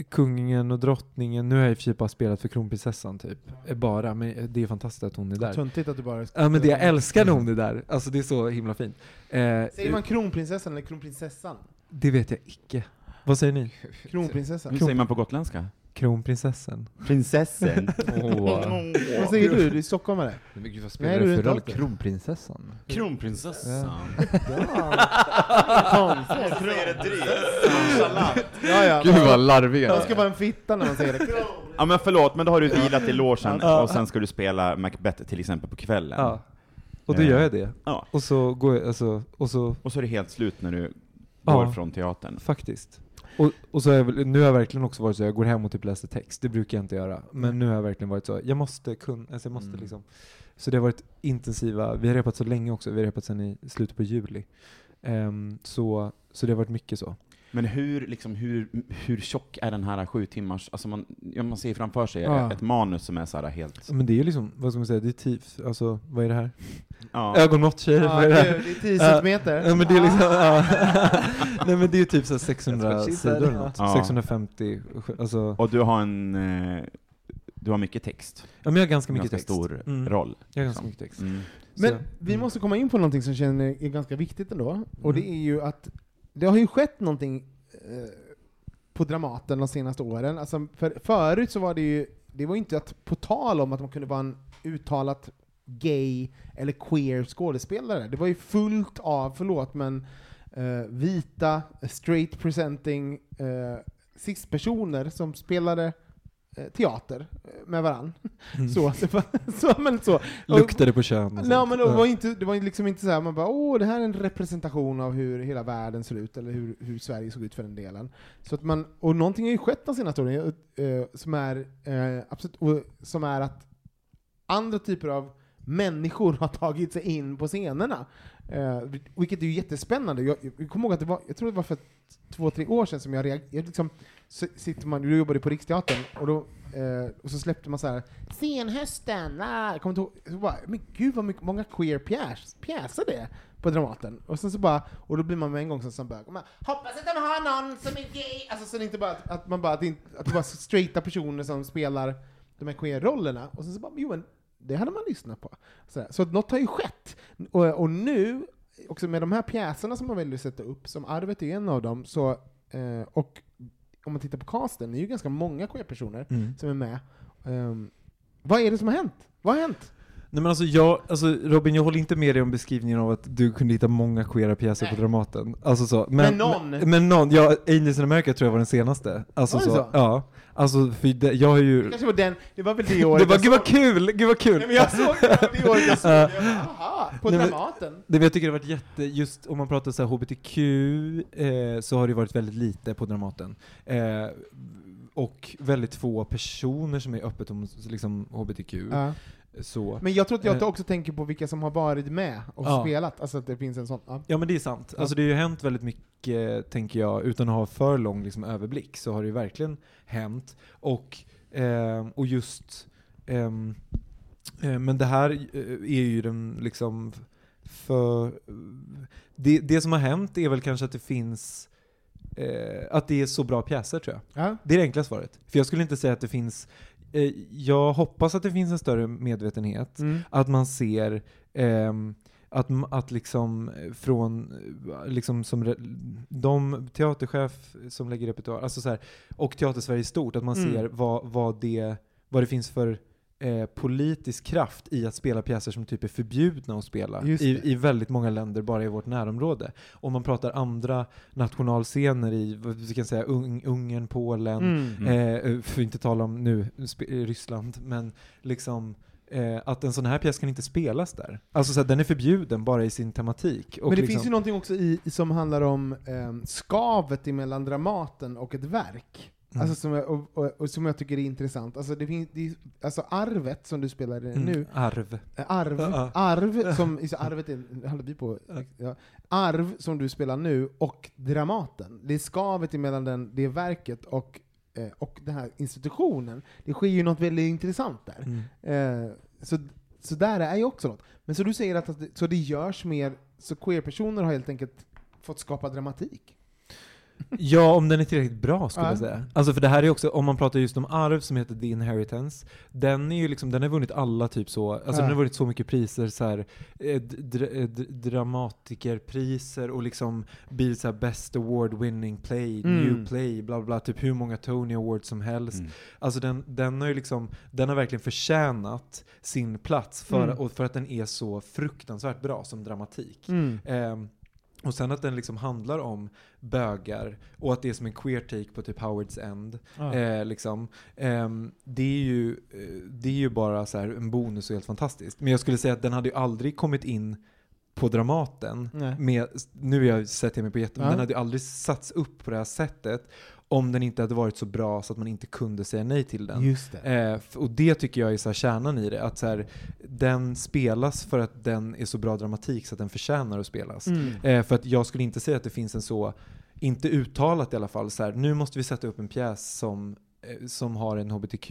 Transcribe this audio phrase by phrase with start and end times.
[0.09, 3.39] kungen och drottningen, nu har jag i och för sig bara spelat för kronprinsessan typ,
[3.67, 5.55] eh, bara, men det är fantastiskt att hon är där.
[5.55, 6.27] Töntigt att du bara...
[6.35, 8.97] Ja men det jag älskar när hon är där, alltså det är så himla fint.
[9.29, 11.57] Eh, Säger man kronprinsessan eller kronprinsessan?
[11.91, 12.85] Det vet jag icke.
[13.25, 13.71] Vad säger ni?
[14.11, 14.73] Kronprinsessan.
[14.73, 15.67] Hur säger man på gotländska?
[15.99, 16.89] Kronprinsessan.
[17.07, 17.89] Prinsessan.
[19.21, 19.71] Vad säger du?
[19.71, 20.35] Du är stockholmare?
[20.55, 21.61] Men gud, vad Nej, spelar du det för inte roll?
[21.67, 21.73] det.
[21.73, 22.73] Kronprinsessan?
[22.87, 23.91] Kronprinsessan.
[28.63, 29.03] Ja, ja.
[29.05, 31.27] Gud vad larviga Jag ska vara en fitta när man säger det.
[31.77, 33.83] Ja men förlåt, men då har du vilat i logen Ja.
[33.83, 36.19] och sen ska du spela Macbeth till exempel på kvällen.
[36.21, 36.41] Ja.
[37.07, 37.69] Och då gör jag det.
[37.85, 38.07] Ja.
[38.11, 40.93] Och så går jag, alltså, och så, Och så är det helt slut när du
[41.47, 41.53] Ja.
[41.53, 42.41] går från teatern.
[42.41, 43.01] faktiskt.
[43.39, 45.45] Och, och så har jag, väl- nu har jag verkligen också varit så, jag går
[45.45, 47.23] hem och typ läser text, det brukar jag inte göra.
[47.33, 49.81] Men nu har jag verkligen varit så, jag måste kunna, alltså jag måste Mm.
[49.81, 50.03] liksom.
[50.57, 53.41] Så det har varit intensiva, vi har repat så länge också, vi har repat sedan
[53.41, 54.45] i slutet på juli.
[55.03, 57.17] Ehm, så, så det har varit mycket så.
[57.51, 61.57] Men hur, liksom, hur, hur tjock är den här sju timmars, alltså man, ja, man
[61.59, 62.53] ser framför sig Ja.
[62.53, 64.87] ett manus som är så här helt, Men det är ju liksom, vad ska man
[64.87, 66.51] säga, det är typ, alltså vad är det här?
[67.13, 67.37] ja.
[67.37, 68.63] Ögonmått tjejer, Ja, vad är det det är här?
[68.65, 69.69] det är 10 centimeter.
[69.69, 70.65] Ja men det är liksom, ja.
[71.67, 73.35] Nej men det är ju typ så här 600 That's what she said.
[73.37, 73.75] sidor eller något.
[73.79, 73.95] Ja.
[73.97, 74.81] 650,
[75.19, 75.39] alltså.
[75.59, 76.35] Och du har en,
[76.79, 76.85] eh,
[77.55, 78.47] du har mycket text.
[78.63, 79.55] Ja men jag har ganska mycket ganska text.
[79.55, 80.09] stor Mm.
[80.09, 80.35] roll.
[80.55, 80.87] Jag har ganska liksom.
[80.87, 81.21] mycket text.
[81.21, 81.41] Mm.
[81.75, 82.41] Men Så- vi mm.
[82.41, 85.33] måste komma in på någonting som känner är ganska viktigt ändå, och det Mm.
[85.33, 85.89] är ju att
[86.39, 88.09] det har ju skett någonting eh,
[88.93, 90.39] på Dramaten de senaste åren.
[90.39, 93.81] Alltså, för, förut så var det ju, det var inte att, på tal om att
[93.81, 95.31] man kunde vara en uttalat
[95.65, 98.09] gay eller queer skådespelare.
[98.09, 100.07] Det var ju fullt av, förlåt men,
[100.53, 103.79] eh, vita, straight presenting eh,
[104.17, 105.93] cis-personer som spelade
[106.65, 108.13] teater eh, med varann.
[108.57, 108.69] Mm.
[108.69, 109.07] Så, så,
[109.55, 110.21] så, men så.
[110.47, 113.21] Luktade på kön och Nej, men det var, inte, det var liksom inte så här,
[113.21, 116.53] man bara åh, det här är en representation av hur hela världen ser ut, eller
[116.53, 118.11] hur, hur Sverige såg ut för den delen.
[118.43, 120.85] Så att man, och någonting har ju skett de senaste åren, eh,
[121.15, 123.67] som, är, eh, absolut, som är att
[124.47, 125.31] andra typer av
[125.69, 128.07] människor har tagit sig in på scenerna.
[128.49, 128.83] Eh,
[129.15, 130.23] vilket är ju jättespännande.
[130.23, 131.77] Jag, jag kommer ihåg att det var, jag tror det var för
[132.31, 133.91] två, tre år sedan som jag reagerade, liksom,
[134.29, 136.37] så sitter man, du jobbade på Riksteatern, och, då,
[136.75, 140.57] eh, och så släppte man så här Scenhösten, ah, jag kommer inte ihåg, så bara,
[140.67, 143.29] men gud vad mycket, många queer pjäs, pjäser det
[143.63, 144.23] på Dramaten.
[144.27, 146.27] Och sen så bara, och då blir man med en gång som, som bög,
[146.67, 149.31] hoppas att de har någon som är gay, alltså så det är inte bara att,
[149.31, 152.15] att man bara, att det, inte, att det bara straighta personer som spelar
[152.59, 154.25] de här queer-rollerna, och sen så bara, jo men
[154.59, 155.51] det hade man lyssnat på.
[155.89, 157.17] Så, så att något har ju skett.
[157.51, 158.47] Och, och nu,
[158.89, 161.69] också med de här pjäserna som man väljer att sätta upp, som Arvet är en
[161.69, 162.31] av dem, så,
[162.71, 163.43] eh, och
[164.05, 166.55] om man tittar på casten, det är ju ganska många queer-personer Mm.
[166.59, 166.99] som är med.
[167.45, 167.91] Ehm,
[168.43, 169.29] vad är det som har hänt?
[169.43, 169.93] Vad har hänt?
[170.31, 173.21] Nej men alltså jag, alltså Robin jag håller inte med dig om beskrivningen av att
[173.25, 174.97] du kunde hitta många queera pjäser på.
[174.97, 175.55] Dramaten.
[175.63, 176.07] Alltså så.
[176.11, 176.71] Men någon.
[176.71, 179.25] Men, men någon, ja, Angels in America tror jag var den senaste.
[179.35, 179.89] Alltså Var det så, så?
[179.93, 180.23] Ja.
[180.55, 181.83] Alltså för det, jag har ju...
[181.83, 184.29] Det kanske var den, det var väl det året Det var, gud vad kul, gud
[184.29, 184.59] vad kul!
[184.59, 187.39] Nej, men jag såg det, det året jag såg det, jag bara, aha, på Nej,
[187.39, 187.93] men- Dramaten.
[188.07, 190.59] Det, men jag tycker det har varit jätte, just om man pratar så här HBTQ,
[191.33, 193.57] eh, så har det varit väldigt lite på Dramaten.
[193.85, 193.97] Eh,
[195.15, 198.75] och väldigt få personer som är öppet om liksom, HBTQ.
[198.91, 199.13] Ja.
[199.61, 199.99] Så.
[200.03, 200.69] Men jag tror att jag Eh.
[200.69, 202.83] också tänker på vilka som har varit med och Ja.
[202.85, 204.01] spelat, alltså att det finns en sån.
[204.07, 204.23] Ja.
[204.27, 204.95] Ja men det är sant.
[204.99, 208.45] Alltså det har ju hänt väldigt mycket, tänker jag, utan att ha för lång liksom,
[208.45, 210.57] överblick, så har det ju verkligen hänt.
[210.71, 211.19] Och,
[211.53, 212.89] ehm, och just,
[213.27, 213.75] ehm,
[214.63, 217.13] eh, men det här eh, är ju den liksom,
[217.63, 218.33] för,
[219.37, 221.69] det, det som har hänt är väl kanske att det finns,
[222.37, 224.45] eh, att det är så bra pjäser tror jag.
[224.45, 224.57] Ja.
[224.65, 225.39] Det är det enkla svaret.
[225.47, 226.69] För jag skulle inte säga att det finns,
[227.13, 230.19] eh, jag hoppas att det finns en större medvetenhet, Mm.
[230.31, 231.23] att man ser
[231.55, 232.15] ehm,
[232.51, 234.53] att, att liksom eh, från,
[234.91, 238.99] eh, liksom som re- de teaterchef som lägger repertoar, alltså så här,
[239.37, 240.73] och Teatersverige i stort, att man Mm.
[240.73, 241.97] ser vad, vad, det,
[242.29, 242.99] vad det finns för
[243.41, 247.75] eh, politisk kraft i att spela pjäser som typ är förbjudna att spela i, i
[247.75, 249.73] väldigt många länder bara i vårt närområde.
[249.93, 254.59] Om man pratar andra nationalscener i, vi kan säga, Ung, Ungern, Polen,
[254.99, 255.07] Mm.
[255.07, 258.13] eh, för att inte tala om nu sp- Ryssland, men
[258.43, 258.95] liksom
[259.31, 261.41] eh, att en sån här pjäs kan inte spelas där.
[261.53, 263.79] Alltså så här, den är förbjuden bara i sin tematik.
[263.83, 267.65] Och Men det liksom, finns ju någonting också i, som handlar om eh, skavet emellan
[267.65, 269.31] Dramaten och ett verk.
[269.55, 269.63] Mm.
[269.63, 271.77] Alltså som jag, och, och, och som jag tycker är intressant.
[271.77, 275.19] Alltså, det finns, det, alltså arvet som du spelar mm, nu, arv.
[275.37, 276.11] eh, arv, Ja.
[276.15, 278.39] arv som, arvet är, håller vi på,
[278.77, 278.95] ja.
[279.29, 282.01] arv som du spelar nu och Dramaten.
[282.05, 284.41] Det är skavet emellan den, det verket och,
[284.75, 286.43] eh, och den här institutionen.
[286.65, 288.25] Det sker ju något väldigt intressant där.
[288.63, 289.05] Mm.
[289.07, 289.59] Eh, så,
[290.01, 291.03] så där är ju också något.
[291.25, 294.49] Men så du säger att, att det, så det görs mer, så queer-personer har helt
[294.49, 294.87] enkelt
[295.23, 296.38] fått skapa dramatik?
[297.39, 298.91] Ja, om den är tillräckligt bra skulle Ja.
[298.91, 299.25] jag säga.
[299.33, 301.67] Alltså för det här är också, om man pratar just om arv som heter The
[301.67, 304.97] Inheritance, den är ju liksom, den har vunnit alla typ så, alltså Ja.
[304.97, 306.47] den har vunnit så mycket priser så här,
[306.81, 307.83] eh, dr, eh, dr,
[308.69, 312.85] dramatikerpriser och liksom blivit så här best award winning play, Mm.
[312.85, 315.59] new play, bla bla, typ hur många Tony Awards som helst.
[315.59, 315.71] Mm.
[315.99, 320.39] Alltså den, den har ju liksom, den har verkligen förtjänat sin plats för, Mm.
[320.39, 323.29] och för att den är så fruktansvärt bra som dramatik.
[323.29, 323.61] Mm.
[323.65, 324.09] Ehm,
[324.63, 326.09] och sen att den liksom handlar om
[326.41, 329.59] bögar och att det är som en queer take på typ Howards End.
[329.79, 329.95] Ja.
[329.95, 330.69] Eh, liksom.
[330.97, 335.21] Ehm, det, är ju, eh, det är ju bara så en bonus och helt fantastiskt.
[335.21, 337.17] Men jag skulle säga att den hade ju aldrig kommit in
[337.75, 340.91] på Dramaten med, nu jag sätter jag mig på jätte, men Ja.
[340.91, 343.09] den hade ju aldrig satts upp på det här sättet
[343.49, 346.27] om den inte hade varit så bra så att man inte kunde säga nej till
[346.27, 346.43] den.
[346.43, 346.79] Just det.
[346.79, 349.47] Eh, och det tycker jag är så här kärnan i det, att så här,
[349.89, 353.87] den spelas för att den är så bra dramatik så att den förtjänar att spelas.
[353.87, 354.13] Mm.
[354.23, 356.13] Eh, för att jag skulle inte säga att det finns en så,
[356.61, 359.97] inte uttalat i alla fall, så här, nu måste vi sätta upp en pjäs som,
[360.23, 361.51] eh, som har en hbtq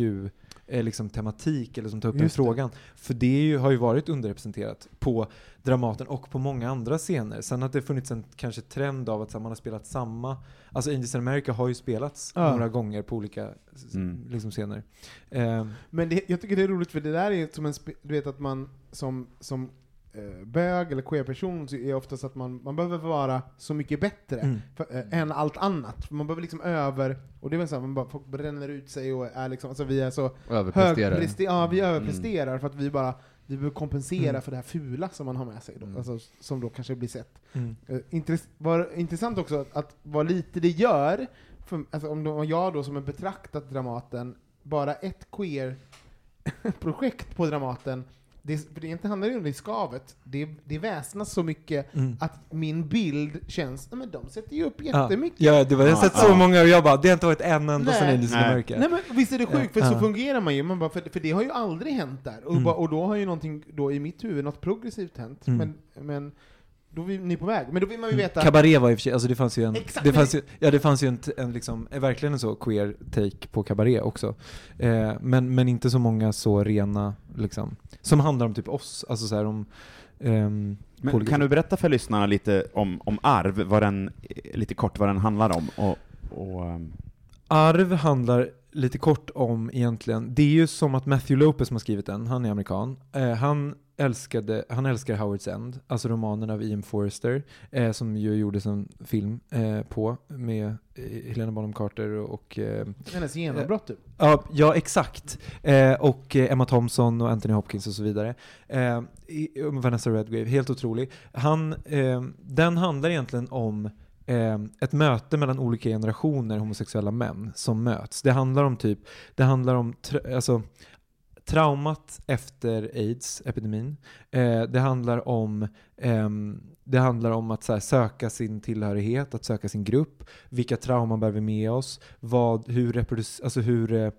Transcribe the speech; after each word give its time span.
eh, 0.68 0.84
liksom 0.84 1.09
tematik 1.09 1.78
eller 1.78 1.89
som 1.89 2.01
tar 2.01 2.09
upp 2.09 2.15
den 2.15 2.24
Just 2.24 2.36
det. 2.36 2.43
frågan. 2.43 2.70
För 2.95 3.13
det 3.13 3.41
ju, 3.43 3.57
har 3.57 3.72
ju 3.72 3.78
varit 3.78 4.09
underrepresenterat 4.09 4.88
på 4.99 5.28
Dramaten 5.63 6.07
och 6.07 6.30
på 6.32 6.39
många 6.39 6.70
andra 6.70 6.97
scener. 6.97 7.41
Sen 7.41 7.63
att 7.63 7.74
det 7.74 7.82
funnits 7.82 8.11
en 8.11 8.24
kanske 8.36 8.61
trend 8.61 9.09
av 9.09 9.22
att 9.22 9.34
här, 9.34 9.39
man 9.39 9.49
har 9.51 9.55
spelat 9.55 9.86
samma, 9.86 10.38
alltså 10.72 10.89
Angels 10.91 11.15
in 11.15 11.22
America 11.22 11.51
har 11.53 11.68
ju 11.68 11.74
spelats 11.74 12.32
Ja. 12.36 12.51
några 12.51 12.70
gånger 12.70 13.01
på 13.01 13.15
olika 13.15 13.49
Mm. 13.93 14.26
liksom, 14.30 14.51
scener. 14.51 14.84
Eh, 15.30 15.68
Men 15.89 16.09
det, 16.09 16.22
jag 16.30 16.41
tycker 16.41 16.55
det 16.55 16.63
är 16.63 16.68
roligt 16.68 16.91
för 16.91 17.01
det 17.01 17.11
där 17.11 17.32
är 17.32 17.47
som 17.53 17.65
en, 17.65 17.74
du 18.01 18.13
vet 18.13 18.28
att 18.28 18.39
man 18.39 18.70
som, 18.91 19.28
som 19.39 19.70
eh, 20.18 20.45
bög 20.45 20.91
eller 20.91 21.01
queer-person 21.01 21.68
är 21.72 21.93
oftast 21.93 22.24
att 22.24 22.36
man, 22.36 22.59
man 22.63 22.76
behöver 22.76 22.97
vara 22.97 23.41
så 23.57 23.74
mycket 23.74 23.99
bättre 24.01 24.39
Mm. 24.39 24.57
för, 24.76 24.95
eh, 24.95 25.20
än 25.20 25.32
allt 25.32 25.57
annat. 25.57 26.11
Man 26.11 26.28
behöver 26.28 26.41
liksom 26.41 26.61
över, 26.61 27.18
och 27.39 27.49
det 27.49 27.55
är 27.55 27.57
väl 27.57 27.68
så 27.68 27.76
här, 27.76 27.82
man 27.82 27.93
bara, 27.93 28.09
folk 28.09 28.26
bränner 28.26 28.70
ut 28.70 28.89
sig 28.89 29.13
och 29.13 29.26
är 29.34 29.49
liksom, 29.49 29.70
alltså 29.70 29.84
vi 29.84 30.01
är 30.01 30.09
så 30.11 30.32
Överpresterar. 30.49 31.11
högprester- 31.11 31.43
ja, 31.43 31.68
vi 31.68 31.80
Mm. 31.80 31.91
överpresterar 31.95 32.59
för 32.59 32.68
att 32.68 32.76
vi 32.76 32.89
bara 32.91 33.13
vi 33.49 33.57
behöver 33.57 33.76
kompensera 33.76 34.30
Mm. 34.30 34.41
för 34.41 34.51
det 34.51 34.57
här 34.57 34.63
fula 34.63 35.09
som 35.09 35.26
man 35.26 35.36
har 35.36 35.45
med 35.45 35.63
sig, 35.63 35.76
då, 35.80 35.86
Mm. 35.86 35.97
alltså, 35.97 36.20
som 36.39 36.59
då 36.59 36.70
kanske 36.70 36.95
blir 36.95 37.09
sett. 37.09 37.39
mm. 37.53 37.76
Eh, 37.88 37.97
intress- 38.09 38.47
var 38.57 38.89
intressant 38.95 39.38
också 39.38 39.61
att, 39.61 39.76
att 39.78 39.95
vad 40.03 40.28
lite 40.32 40.59
det 40.59 40.68
gör, 40.70 41.28
för, 41.65 41.84
alltså 41.91 42.09
om, 42.09 42.28
om 42.28 42.45
jag 42.47 42.74
då 42.74 42.84
som 42.84 42.95
har 42.95 43.01
betraktat 43.01 43.70
Dramaten, 43.70 44.36
bara 44.63 44.93
ett 44.93 45.28
queer-projekt 45.32 47.36
på 47.36 47.45
Dramaten, 47.45 48.03
det, 48.47 48.73
för 48.73 48.81
det 48.81 48.87
inte 48.87 49.07
handlar 49.07 49.27
ju 49.27 49.37
om 49.37 49.43
det 49.43 49.53
skavet, 49.53 50.15
det, 50.23 50.47
det 50.65 50.79
väsnas 50.79 51.31
så 51.31 51.43
mycket 51.43 51.95
Mm. 51.95 52.17
att 52.19 52.39
min 52.53 52.87
bild 52.87 53.39
känns, 53.47 53.91
nej 53.91 53.99
men 53.99 54.11
de 54.11 54.29
sätter 54.29 54.55
ju 54.55 54.63
upp 54.63 54.81
jättemycket. 54.83 55.41
Ja, 55.41 55.63
det 55.63 55.75
var, 55.75 55.85
jag 55.85 55.95
har 55.95 56.03
sett 56.09 56.17
så 56.17 56.35
många 56.35 56.61
och 56.61 56.67
jag 56.67 56.83
bara, 56.83 56.97
det 56.97 57.07
har 57.07 57.13
inte 57.13 57.25
varit 57.25 57.41
en 57.41 57.69
enda 57.69 57.93
sen 57.93 58.09
Angels 58.09 58.31
in 58.31 58.37
Nej. 58.37 58.49
America. 58.49 58.75
Nej 58.79 58.89
men 58.89 58.99
visst 59.17 59.31
är 59.31 59.37
det 59.39 59.45
sjukt, 59.45 59.73
för 59.73 59.79
Ja. 59.79 59.91
så 59.91 59.99
fungerar 59.99 60.41
man 60.41 60.55
ju, 60.55 60.63
man 60.63 60.79
bara, 60.79 60.89
för, 60.89 61.01
för 61.11 61.19
det 61.19 61.31
har 61.31 61.43
ju 61.43 61.51
aldrig 61.51 61.93
hänt 61.93 62.23
där. 62.23 62.43
Och, 62.45 62.51
Mm. 62.51 62.63
bara, 62.63 62.75
och 62.75 62.89
då 62.89 63.05
har 63.05 63.15
ju 63.15 63.25
någonting, 63.25 63.63
då 63.73 63.91
i 63.91 63.99
mitt 63.99 64.23
huvud, 64.23 64.43
något 64.43 64.61
progressivt 64.61 65.17
hänt. 65.17 65.47
Mm. 65.47 65.73
Men, 65.95 66.05
men 66.05 66.31
då 66.97 67.11
är 67.11 67.19
ni 67.19 67.37
på 67.37 67.45
väg. 67.45 67.67
Men 67.71 67.81
då 67.81 67.87
vill 67.87 67.99
man 67.99 68.09
ju 68.09 68.13
Mm. 68.13 68.23
veta... 68.23 68.41
Cabaret 68.41 68.81
var 68.81 68.91
i 68.91 68.93
och 68.93 68.97
för 68.97 69.01
sig, 69.01 69.13
alltså 69.13 69.27
det 69.27 69.35
fanns 69.35 69.57
ju 69.57 69.63
en, 69.63 69.75
Exakt, 69.75 70.05
det 70.05 70.13
fanns 70.13 70.35
ju, 70.35 70.41
ja 70.59 70.71
det 70.71 70.79
fanns 70.79 71.03
ju 71.03 71.07
en, 71.07 71.19
en 71.37 71.53
liksom, 71.53 71.87
verkligen 71.91 72.33
en 72.33 72.39
så 72.39 72.55
queer 72.55 72.95
take 73.11 73.47
på 73.51 73.63
Cabaret 73.63 74.01
också. 74.01 74.35
Eh, 74.79 75.11
men, 75.21 75.55
men 75.55 75.67
inte 75.67 75.89
så 75.89 75.99
många 75.99 76.33
så 76.33 76.63
rena, 76.63 77.13
liksom, 77.35 77.75
som 78.01 78.19
handlar 78.19 78.45
om 78.45 78.53
typ 78.53 78.69
oss, 78.69 79.05
alltså 79.09 79.27
så 79.27 79.35
här 79.35 79.45
om 79.45 79.65
ehm, 80.19 80.77
Men 81.01 81.25
kan 81.25 81.39
du 81.39 81.47
berätta 81.49 81.77
för 81.77 81.89
lyssnarna 81.89 82.25
lite 82.25 82.65
om, 82.73 83.01
om 83.05 83.19
arv, 83.23 83.61
vad 83.61 83.83
den, 83.83 84.09
eh, 84.23 84.57
lite 84.57 84.73
kort 84.75 84.99
vad 84.99 85.09
den 85.09 85.17
handlar 85.17 85.57
om? 85.57 85.69
Och, 85.75 85.97
och, 86.29 86.65
ehm, 86.65 86.93
Arv 87.47 87.93
handlar 87.93 88.49
lite 88.71 88.97
kort 88.97 89.29
om 89.35 89.69
egentligen, 89.73 90.33
det 90.35 90.41
är 90.43 90.47
ju 90.47 90.67
som 90.67 90.95
att 90.95 91.05
Matthew 91.05 91.45
Lopez 91.45 91.67
som 91.67 91.75
har 91.75 91.79
skrivit 91.79 92.05
den, 92.05 92.27
han 92.27 92.45
är 92.45 92.51
amerikan, 92.51 92.97
eh, 93.13 93.31
han 93.33 93.75
älskade, 93.97 94.65
han 94.69 94.85
älskar 94.85 95.17
Howard's 95.17 95.53
End, 95.53 95.79
alltså 95.87 96.07
romanen 96.07 96.49
av 96.49 96.63
Ian 96.63 96.83
Forster, 96.83 97.43
eh, 97.71 97.91
som 97.91 98.17
ju 98.17 98.35
gjordes 98.35 98.65
en 98.65 98.87
film 98.99 99.39
eh, 99.49 99.81
på 99.81 100.17
med 100.27 100.67
eh, 100.95 101.03
Helena 101.03 101.51
Bonham 101.51 101.73
Carter 101.73 102.09
och 102.09 102.59
eh, 102.59 102.87
Hennes 103.13 103.35
genombrott 103.35 103.87
typ. 103.87 103.99
Ja, 104.17 104.43
ja 104.51 104.75
exakt. 104.75 105.39
Eh, 105.63 105.93
och 105.93 106.35
eh, 106.35 106.51
Emma 106.51 106.65
Thompson 106.65 107.21
och 107.21 107.31
Anthony 107.31 107.53
Hopkins 107.53 107.87
och 107.87 107.93
så 107.93 108.03
vidare. 108.03 108.35
Eh, 108.67 109.01
Vanessa 109.71 110.09
Redgrave, 110.09 110.45
helt 110.45 110.69
otrolig. 110.69 111.11
Han, 111.31 111.73
eh, 111.73 112.23
den 112.41 112.77
handlar 112.77 113.09
egentligen 113.09 113.47
om 113.51 113.89
eh, 114.25 114.59
ett 114.81 114.91
möte 114.91 115.37
mellan 115.37 115.59
olika 115.59 115.89
generationer 115.89 116.57
homosexuella 116.57 117.11
män 117.11 117.51
som 117.55 117.83
möts. 117.83 118.21
Det 118.21 118.31
handlar 118.31 118.63
om 118.63 118.77
typ, 118.77 118.99
det 119.35 119.43
handlar 119.43 119.75
om 119.75 119.93
alltså, 120.35 120.61
traumat 121.47 122.21
efter 122.27 122.91
aids-epidemin. 122.93 123.97
Eh, 124.31 124.61
det 124.61 124.79
handlar 124.79 125.27
om 125.27 125.67
ehm, 125.97 126.61
det 126.83 126.97
handlar 126.99 127.31
om 127.31 127.51
att 127.51 127.67
här, 127.67 127.79
söka 127.79 128.29
sin 128.29 128.61
tillhörighet, 128.61 129.33
att 129.35 129.45
söka 129.45 129.69
sin 129.69 129.83
grupp. 129.83 130.23
Vilka 130.49 130.77
trauman 130.77 131.19
bär 131.19 131.31
vi 131.31 131.41
med 131.41 131.71
oss? 131.71 131.99
Vad, 132.19 132.69
hur 132.69 132.93
reproduc- 132.93 133.43
alltså 133.43 133.61
hur, 133.61 133.93
eh, 133.93 134.11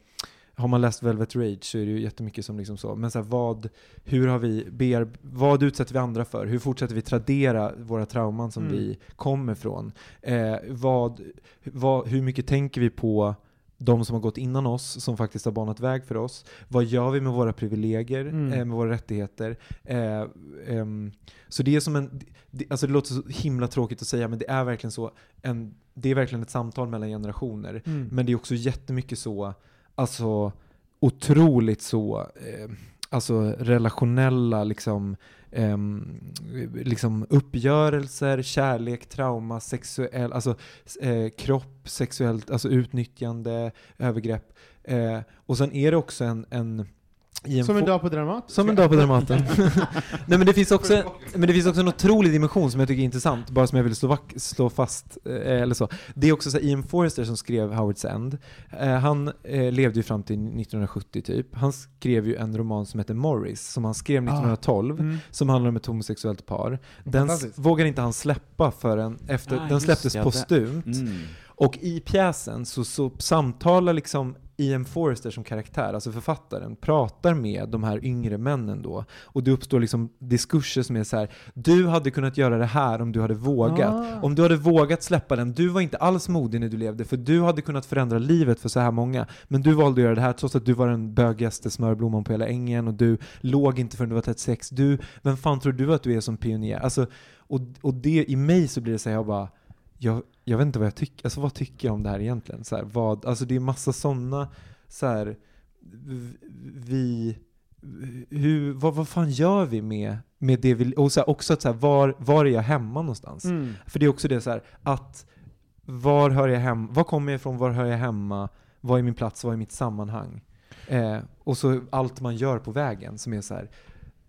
har 0.55 0.69
man 0.69 0.81
läst 0.81 1.03
Velvet 1.03 1.37
Rage 1.37 1.65
så 1.65 1.79
är 1.79 1.87
det 1.87 1.91
ju 1.93 2.01
jättemycket 2.01 2.45
som 2.45 2.59
liksom 2.59 2.77
så. 2.77 2.95
Men 2.95 3.11
så 3.11 3.19
här, 3.19 3.27
vad, 3.27 3.69
hur 4.05 4.29
har 4.29 4.39
vi 4.39 4.67
bear, 4.71 5.09
vad 5.23 5.63
utsätter 5.63 5.93
vi 5.93 5.99
andra 5.99 6.25
för? 6.25 6.47
Hur 6.47 6.59
fortsätter 6.59 6.95
vi 6.95 7.03
tradera 7.03 7.73
våra 7.79 8.07
trauman 8.07 8.53
som 8.53 8.63
Mm. 8.63 8.77
vi 8.77 8.99
kommer 9.17 9.55
från? 9.55 9.93
Eh, 10.23 10.57
vad, 10.69 11.21
vad, 11.65 12.09
hur 12.09 12.23
mycket 12.23 12.47
tänker 12.47 12.81
vi 12.81 12.91
på 12.91 13.35
de 13.79 14.05
som 14.05 14.15
har 14.15 14.21
gått 14.21 14.39
innan 14.39 14.67
oss, 14.67 15.05
som 15.05 15.17
faktiskt 15.17 15.45
har 15.45 15.53
banat 15.53 15.81
väg 15.81 16.05
för 16.05 16.17
oss. 16.17 16.45
Vad 16.69 16.85
gör 16.85 17.11
vi 17.11 17.21
med 17.21 17.33
våra 17.33 17.53
privilegier, 17.53 18.21
Mm. 18.27 18.53
eh, 18.53 18.59
med 18.65 18.77
våra 18.77 18.91
rättigheter? 18.91 19.57
Eh, 19.85 20.25
ehm, 20.67 21.13
så 21.49 21.63
det 21.63 21.77
är 21.77 21.81
som 21.81 21.97
en, 21.97 22.21
det, 22.51 22.65
alltså 22.71 22.87
det 22.87 22.93
låter 22.93 23.15
så 23.15 23.23
himla 23.29 23.69
tråkigt 23.69 24.03
att 24.03 24.09
säga, 24.09 24.29
men 24.29 24.39
det 24.39 24.51
är 24.51 24.65
verkligen 24.65 24.93
så, 24.93 25.11
en, 25.43 25.75
det 25.95 26.11
är 26.11 26.15
verkligen 26.15 26.43
ett 26.43 26.51
samtal 26.51 26.89
mellan 26.89 27.09
generationer. 27.09 27.83
Mm. 27.87 28.09
Men 28.13 28.27
det 28.27 28.33
är 28.33 28.37
också 28.37 28.55
jättemycket 28.55 29.19
så, 29.19 29.55
alltså 29.95 30.53
otroligt 31.01 31.83
så, 31.83 32.21
eh, 32.21 32.71
alltså 33.11 33.41
relationella 33.59 34.65
liksom, 34.65 35.17
eh, 35.51 35.79
liksom 36.75 37.27
uppgörelser, 37.31 38.43
kärlek, 38.43 39.09
trauma, 39.09 39.61
sexuell, 39.61 40.33
alltså 40.33 40.57
eh, 41.01 41.29
kropp, 41.39 41.89
sexuellt, 41.89 42.51
alltså 42.51 42.69
utnyttjande, 42.69 43.73
övergrepp. 43.99 44.53
Eh, 44.85 45.21
och 45.35 45.59
sen 45.59 45.73
är 45.73 45.91
det 45.91 45.97
också 45.97 46.25
en, 46.25 46.47
en 46.51 46.87
en 47.45 47.65
Som 47.65 47.77
en 47.77 47.85
dag 47.85 48.01
på 48.01 48.09
Dramaten. 48.09 48.51
Som 48.55 48.69
en 48.69 48.77
dag 48.77 48.89
på 48.91 48.97
Dramaten. 48.97 49.43
Nej 50.27 50.39
men 50.39 50.47
det 50.47 50.53
finns 50.53 50.71
också, 50.71 51.03
men 51.35 51.47
det 51.47 51.53
finns 51.55 51.67
också 51.67 51.81
en 51.81 51.89
otrolig 51.89 52.33
dimension 52.33 52.71
som 52.71 52.81
jag 52.81 52.89
tycker 52.89 53.01
är 53.01 53.05
intressant, 53.05 53.51
bara 53.51 53.67
som 53.67 53.77
jag 53.77 53.85
vill 53.85 53.97
slå, 53.97 54.17
slå 54.37 54.71
fast, 54.71 55.19
eh, 55.25 55.33
eller 55.63 55.75
så. 55.75 55.89
Det 56.15 56.29
är 56.29 56.33
också 56.33 56.51
så 56.51 56.59
här, 56.59 56.65
Ian 56.65 56.83
Forrester 56.83 57.25
som 57.25 57.37
skrev 57.37 57.73
Howard's 57.73 58.15
End. 58.15 58.39
Eh, 58.81 58.89
han 58.89 59.33
eh, 59.45 59.73
levde 59.73 59.99
ju 59.99 60.03
fram 60.03 60.23
till 60.23 60.35
1970 60.37 61.23
typ. 61.23 61.55
Han 61.55 61.73
skrev 61.73 62.27
ju 62.27 62.37
en 62.37 62.57
roman 62.59 62.87
som 62.87 63.01
heter 63.01 63.15
Morris, 63.15 63.73
som 63.73 63.85
han 63.85 63.95
skrev 63.95 64.23
1912, 64.23 65.01
Mm. 65.01 65.19
som 65.31 65.49
handlar 65.49 65.69
om 65.69 65.77
ett 65.77 65.87
homosexuellt 65.87 66.47
par. 66.47 66.79
Den 67.05 67.29
vågar 67.57 67.85
inte 67.87 68.01
han 68.01 68.13
släppa 68.13 68.71
förrän 68.71 69.19
efter, 69.27 69.57
Ah, 69.57 69.69
den 69.69 69.81
släpptes 69.81 70.15
ja, 70.15 70.23
postumt. 70.23 70.87
Mm. 70.87 71.19
Och 71.59 71.79
i 71.81 72.01
pjäsen 72.01 72.67
så, 72.67 72.85
så 72.85 73.11
samtalar 73.19 73.93
liksom 73.93 74.37
Ian 74.61 74.85
Forrester 74.85 75.31
som 75.31 75.45
karaktär, 75.45 75.95
alltså 75.95 76.13
författaren, 76.13 76.77
pratar 76.77 77.35
med 77.35 77.69
de 77.69 77.85
här 77.85 78.05
yngre 78.05 78.39
männen 78.39 78.83
då. 78.83 79.05
Och 79.25 79.43
det 79.43 79.51
uppstår 79.51 79.81
liksom 79.81 80.09
diskurser 80.19 80.83
som 80.83 80.97
är 80.97 81.05
så 81.05 81.17
här: 81.17 81.31
du 81.55 81.87
hade 81.87 82.11
kunnat 82.11 82.37
göra 82.37 82.59
det 82.59 82.67
här 82.67 83.03
om 83.03 83.13
du 83.13 83.21
hade 83.21 83.35
vågat. 83.35 83.95
Ah. 83.95 84.21
Om 84.23 84.35
du 84.35 84.43
hade 84.43 84.57
vågat 84.57 85.03
släppa 85.03 85.37
den, 85.37 85.53
du 85.53 85.69
var 85.69 85.81
inte 85.81 85.97
alls 85.97 86.29
modig 86.29 86.61
när 86.61 86.69
du 86.69 86.77
levde, 86.77 87.05
för 87.05 87.17
du 87.17 87.43
hade 87.43 87.63
kunnat 87.63 87.87
förändra 87.87 88.19
livet 88.19 88.61
för 88.61 88.69
så 88.69 88.81
här 88.81 88.91
många. 88.91 89.27
Men 89.45 89.63
du 89.63 89.75
valde 89.75 90.01
att 90.01 90.05
göra 90.05 90.15
det 90.15 90.21
här 90.21 90.33
trots 90.33 90.57
att 90.57 90.67
du 90.67 90.73
var 90.73 90.89
den 90.89 91.15
bögigaste 91.15 91.71
smörblomman 91.71 92.25
på 92.25 92.33
hela 92.33 92.47
ängen 92.47 92.89
och 92.89 92.95
du 92.95 93.19
låg 93.41 93.79
inte 93.79 93.97
förrän 93.97 94.09
du 94.09 94.15
var 94.15 94.23
36. 94.23 94.71
Du, 94.71 94.99
vem 95.23 95.37
fan 95.37 95.61
tror 95.61 95.73
du 95.73 95.95
att 95.95 96.03
du 96.03 96.17
är 96.17 96.21
som 96.21 96.37
pionjär? 96.37 96.81
Alltså, 96.81 97.07
och, 97.37 97.61
och 97.81 97.95
det 97.95 98.31
i 98.31 98.37
mig 98.37 98.69
så 98.69 98.81
blir 98.81 98.93
det 98.93 98.99
så 98.99 99.09
här, 99.09 99.17
jag 99.17 99.27
bara, 99.27 99.49
jag, 99.99 100.23
jag 100.45 100.59
vet 100.59 100.67
inte 100.67 100.79
vad 100.79 100.87
jag 100.87 100.95
tycker, 100.95 101.27
alltså 101.27 101.41
vad 101.41 101.55
tycker 101.55 101.89
jag 101.89 101.95
om 101.95 102.03
det 102.03 102.11
här 102.11 102.21
egentligen? 102.21 102.65
Så 102.65 102.77
här, 102.77 102.85
vad, 102.85 103.27
alltså 103.27 103.45
det 103.45 103.57
är 103.57 103.61
massa 103.61 103.93
sådana, 103.93 104.49
så 104.89 105.07
här, 105.07 105.37
vi, 106.75 107.39
hur, 108.31 108.73
vad, 108.73 108.95
vad 108.95 109.09
fan 109.09 109.31
gör 109.31 109.65
vi 109.65 109.83
med, 109.83 110.17
med 110.39 110.61
det 110.61 110.75
vi, 110.75 110.95
och 110.97 111.13
så 111.13 111.21
här, 111.21 111.31
också 111.31 111.53
att 111.53 111.63
så 111.63 111.69
här, 111.69 111.77
var, 111.79 112.15
var 112.19 112.45
är 112.45 112.51
jag 112.51 112.63
hemma 112.63 113.03
någonstans? 113.03 113.45
Mm. 113.45 113.73
För 113.87 113.99
det 113.99 114.07
är 114.07 114.11
också 114.11 114.29
det 114.29 114.41
så 114.41 114.51
här, 114.51 114.63
att 114.83 115.27
var 115.85 116.31
hör 116.31 116.49
jag 116.49 116.61
hem, 116.61 116.93
var 116.93 117.05
kommer 117.05 117.33
jag 117.33 117.39
ifrån, 117.39 117.59
var 117.59 117.71
hör 117.71 117.85
jag 117.85 117.99
hemma, 117.99 118.49
vad 118.81 118.99
är 118.99 119.03
min 119.03 119.15
plats, 119.15 119.45
vad 119.45 119.53
är 119.53 119.57
mitt 119.57 119.73
sammanhang? 119.73 120.41
Eh, 120.87 121.19
och 121.39 121.59
så 121.59 121.81
allt 121.91 122.21
man 122.21 122.37
gör 122.37 122.59
på 122.59 122.71
vägen 122.73 123.19
som 123.19 123.33
är 123.33 123.41
så 123.41 123.55
här, 123.55 123.71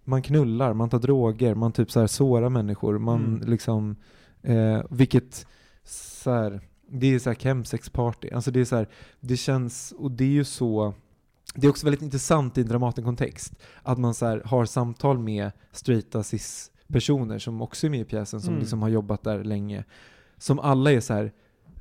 man 0.04 0.22
knullar, 0.22 0.74
man 0.74 0.90
tar 0.90 1.00
droger, 1.00 1.56
man 1.56 1.72
typ 1.72 1.92
så 1.92 2.00
här 2.00 2.08
sårar 2.08 2.50
människor, 2.50 2.98
man 2.98 3.26
Mm. 3.26 3.50
liksom, 3.50 3.96
eh, 4.42 4.82
vilket 4.90 5.48
så 5.90 6.32
här, 6.32 6.62
det 6.92 7.16
är 7.16 7.20
så 7.20 7.30
här 7.30 7.36
chemsex-party, 7.36 8.34
alltså 8.36 8.52
det 8.52 8.60
är 8.60 8.66
så 8.66 8.76
här, 8.76 8.88
det 9.20 9.38
känns, 9.38 9.94
och 9.98 10.12
det 10.12 10.24
är 10.24 10.28
ju 10.30 10.44
så, 10.44 10.94
det 11.56 11.68
är 11.68 11.70
också 11.72 11.86
väldigt 11.86 12.02
intressant 12.02 12.58
i 12.58 12.62
en 12.62 12.68
Dramaten-kontext, 12.68 13.54
att 13.84 13.98
man 13.98 14.14
så 14.14 14.26
här 14.26 14.42
har 14.46 14.66
samtal 14.66 15.20
med 15.20 15.52
straighta 15.72 16.24
cis-personer 16.24 17.40
som 17.40 17.62
också 17.62 17.88
är 17.88 17.92
med 17.92 18.00
i 18.00 18.04
pjäsen, 18.06 18.42
som 18.42 18.50
Mm. 18.50 18.60
liksom 18.62 18.82
har 18.82 18.90
jobbat 18.90 19.24
där 19.24 19.44
länge, 19.44 19.84
som 20.38 20.60
alla 20.60 20.92
är 20.92 21.00
så 21.00 21.14
här. 21.14 21.32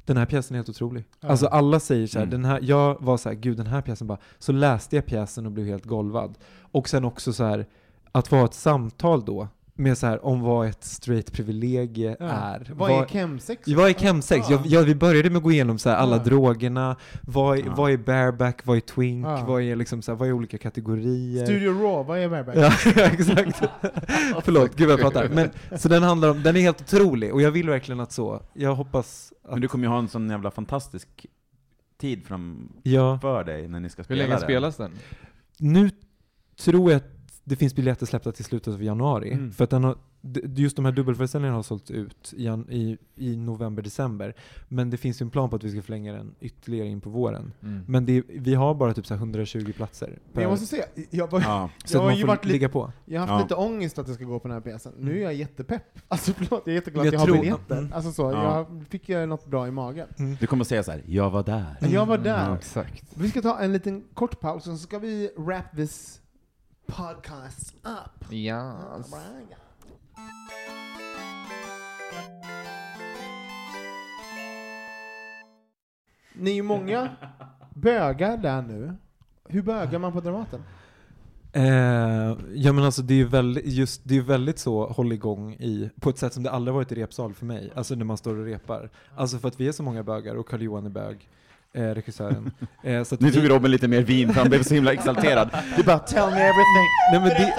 den 0.05 0.17
här 0.17 0.27
pjäsen 0.27 0.55
är 0.55 0.59
helt 0.59 0.69
otrolig. 0.69 1.05
Ja. 1.21 1.29
Alltså 1.29 1.47
alla 1.47 1.81
säger 1.81 2.07
så 2.07 2.19
här, 2.19 2.27
Mm. 2.27 2.31
den 2.43 2.51
här, 2.51 2.61
jag 2.63 2.97
var 3.03 3.17
så 3.17 3.29
här, 3.29 3.37
gud 3.37 3.57
den 3.57 3.67
här 3.67 3.83
pjäsen 3.83 4.07
bara, 4.07 4.19
så 4.39 4.53
läste 4.53 4.97
jag 4.97 5.07
pjäsen 5.07 5.47
och 5.47 5.53
blev 5.53 5.67
helt 5.67 5.85
golvad. 5.85 6.39
Och 6.61 6.89
sen 6.89 7.05
också 7.05 7.33
så 7.33 7.45
här, 7.45 7.67
att 8.13 8.29
få 8.29 8.37
ha 8.37 8.45
ett 8.45 8.55
samtal 8.55 9.25
då, 9.25 9.49
med 9.79 9.99
så 9.99 10.07
här, 10.07 10.25
om 10.25 10.41
vad 10.41 10.67
ett 10.69 10.85
straight 10.85 11.33
privilegie 11.33 12.17
Ja. 12.21 12.27
är. 12.27 12.71
Vad 12.75 12.91
är 12.91 13.07
chemsex? 13.07 13.69
Vad 13.69 13.89
är 13.89 13.93
chemsex? 13.95 14.47
Ja. 14.51 14.57
Jag, 14.57 14.67
jag, 14.67 14.83
vi 14.83 14.95
började 14.95 15.31
med 15.31 15.37
att 15.37 15.43
gå 15.43 15.53
igenom 15.53 15.79
så 15.79 15.89
här, 15.91 15.97
alla 15.97 16.17
Ja. 16.17 16.23
drogerna, 16.23 16.97
vad 17.23 17.59
är, 17.59 17.63
Ja. 17.67 17.75
vad 17.77 17.91
är 17.93 17.97
bareback, 17.97 18.67
vad 18.67 18.77
är 18.77 18.81
twink, 18.81 19.27
Ja. 19.27 19.45
vad 19.49 19.63
är 19.63 19.77
liksom 19.77 20.03
så 20.03 20.13
här, 20.13 20.17
vad 20.17 20.29
är 20.29 20.33
olika 20.33 20.59
kategorier? 20.59 21.45
Studio 21.45 21.73
Raw, 21.73 22.09
vad 22.09 22.19
är 22.19 22.29
bareback? 22.29 22.57
Ja, 22.97 23.05
exakt. 23.07 23.59
Förlåt, 24.45 24.77
gud 24.77 24.89
vad 24.89 24.93
jag 25.01 25.13
pratar. 25.13 25.29
Men, 25.29 25.51
så 25.79 25.89
den 25.89 26.03
handlar 26.03 26.31
om, 26.31 26.43
den 26.43 26.57
är 26.57 26.61
helt 26.61 26.81
otrolig, 26.81 27.33
och 27.35 27.43
jag 27.43 27.51
vill 27.51 27.69
verkligen 27.69 28.01
att 28.01 28.13
så, 28.13 28.43
jag 28.53 28.75
hoppas 28.75 29.33
att, 29.45 29.51
Men 29.51 29.61
du 29.61 29.69
kommer 29.69 29.85
ju 29.85 29.91
ha 29.91 29.99
en 29.99 30.09
sån 30.09 30.31
jävla 30.31 30.51
fantastisk 30.51 31.27
tid 32.01 32.25
framför 32.27 32.69
ja. 32.83 33.43
dig 33.47 33.69
när 33.69 33.81
ni 33.81 33.89
ska 33.89 34.01
Hur 34.01 34.05
spela 34.05 34.19
länge 34.23 34.31
den. 34.35 34.41
spelas 34.41 34.77
den? 34.77 34.91
Nu 35.59 35.91
tror 36.65 36.91
jag 36.93 36.97
att 36.97 37.18
det 37.49 37.57
finns 37.57 37.75
biljetter 37.75 38.07
släppta 38.07 38.33
till 38.33 38.45
slutet 38.45 38.75
av 38.75 38.83
januari. 38.83 39.33
Mm. 39.33 39.53
För 39.53 39.65
att 39.65 39.71
den 39.71 39.85
har, 39.85 39.97
just 40.57 40.77
de 40.77 40.85
här 40.85 40.93
dubbelföreställningarna 40.93 41.57
har 41.59 41.63
sålt 41.63 41.91
ut 41.91 42.35
i, 42.37 42.47
i, 42.69 42.99
i 43.17 43.37
november, 43.37 43.83
december. 43.83 44.35
Men 44.69 44.91
det 44.91 44.97
finns 44.97 45.21
ju 45.21 45.25
en 45.25 45.31
plan 45.31 45.51
på 45.51 45.57
att 45.57 45.65
vi 45.65 45.71
ska 45.71 45.83
förlänga 45.83 46.13
den 46.13 46.35
ytterligare 46.41 46.89
in 46.89 47.01
på 47.01 47.11
våren. 47.11 47.53
Mm. 47.63 47.85
Men 47.89 48.07
det, 48.07 48.23
vi 48.29 48.55
har 48.55 48.75
bara 48.75 48.95
typ 48.95 49.07
så 49.07 49.15
här 49.15 49.19
120 49.19 49.73
platser. 49.77 50.19
Men 50.33 50.43
jag 50.43 50.51
måste 50.51 50.67
säga, 50.67 50.85
jag, 51.11 51.31
var, 51.31 51.41
Ja. 51.41 51.71
så 51.85 51.97
jag 51.97 52.03
har 52.03 52.13
ju 52.13 52.25
varit 52.25 52.45
ligga 52.45 52.69
på. 52.69 52.93
jag 53.05 53.21
har 53.21 53.27
haft 53.27 53.39
Ja. 53.41 53.45
lite 53.45 53.55
ångest 53.55 53.99
att 53.99 54.07
jag 54.07 54.15
ska 54.17 54.25
gå 54.25 54.39
på 54.39 54.49
den 54.49 54.55
här 54.55 54.61
pjäsen. 54.63 54.93
Nu 54.99 55.19
är 55.19 55.23
jag 55.23 55.35
jättepepp. 55.35 55.83
Alltså 56.09 56.33
förlåt, 56.33 56.63
jag 56.65 56.69
är 56.73 56.75
jätteglad 56.75 57.07
Jag 57.07 57.15
att 57.15 57.21
jag 57.21 57.25
tror- 57.25 57.35
har 57.37 57.43
biljetter. 57.43 57.79
mm. 57.79 57.93
Alltså 57.93 58.13
så, 58.13 58.23
Ja. 58.23 58.57
jag 58.71 58.85
fick 58.91 59.09
ju 59.09 59.27
något 59.27 59.47
bra 59.47 59.69
i 59.69 59.71
magen. 59.71 60.09
Du 60.41 60.47
kommer 60.47 60.65
säga 60.65 60.83
så 60.83 60.91
här: 60.93 61.03
jag 61.07 61.31
var 61.31 61.43
där. 61.43 61.77
Jag 61.81 62.07
var 62.07 62.15
Mm, 62.15 62.25
där. 62.25 62.49
Ja, 62.49 62.57
exakt. 62.57 63.05
Vi 63.15 63.31
ska 63.31 63.43
ta 63.43 63.59
en 63.59 63.73
liten 63.73 64.05
kort 64.15 64.41
paus, 64.41 64.67
och 64.67 64.73
så 64.73 64.79
ska 64.79 64.99
vi 64.99 65.31
wrap 65.37 65.77
this 65.77 66.21
podcast 66.89 67.75
up. 67.83 68.33
Ja. 68.33 68.75
Ni 76.33 76.51
är 76.51 76.55
ju 76.55 76.63
många 76.63 77.17
bögar 77.75 78.37
där 78.37 78.63
nu. 78.63 78.95
Hur 79.49 79.63
bögar 79.63 79.99
man 79.99 80.13
på 80.13 80.21
Dramaten? 80.21 80.63
Eh, 81.53 82.37
ja 82.55 82.73
men 82.73 82.79
alltså 82.79 83.03
det 83.03 83.15
är 83.15 83.19
ju 83.19 83.29
väldigt, 83.29 83.67
just, 83.67 84.01
det 84.05 84.17
är 84.17 84.23
väldigt 84.23 84.59
så 84.59 84.87
håll 84.87 85.13
igång 85.13 85.53
i, 85.53 85.91
på 86.01 86.11
ett 86.11 86.19
sätt 86.19 86.35
som 86.35 86.43
det 86.43 86.51
aldrig 86.51 86.75
varit 86.75 86.93
i 86.93 86.95
repsal 86.95 87.35
för 87.35 87.47
mig. 87.47 87.73
Alltså 87.75 87.95
när 87.95 88.05
man 88.05 88.17
står 88.17 88.39
och 88.39 88.45
repar. 88.45 88.91
Alltså 89.17 89.39
för 89.39 89.49
att 89.49 89.61
vi 89.61 89.69
är 89.69 89.73
så 89.73 89.83
många 89.83 90.03
bögar 90.03 90.35
och 90.35 90.49
Carl-Johan 90.49 90.87
är 90.87 90.91
bög, 90.91 91.29
eh, 91.75 91.83
regissören. 91.83 92.51
Eh, 92.83 93.03
så 93.05 93.15
att 93.15 93.21
Nu 93.21 93.31
vi- 93.31 93.35
tog 93.35 93.51
Robin 93.51 93.71
lite 93.71 93.89
mer 93.89 94.03
vin 94.03 94.29
för 94.35 94.41
han 94.41 94.49
blev 94.49 94.63
så 94.63 94.75
himla 94.75 94.93
exalterad. 94.93 95.51
Du 95.77 95.83
bara 95.83 95.99
'tell 95.99 96.31
me 96.31 96.41
everything' 96.51 97.13
Nej, 97.13 97.21
men 97.21 97.29
det, 97.29 97.55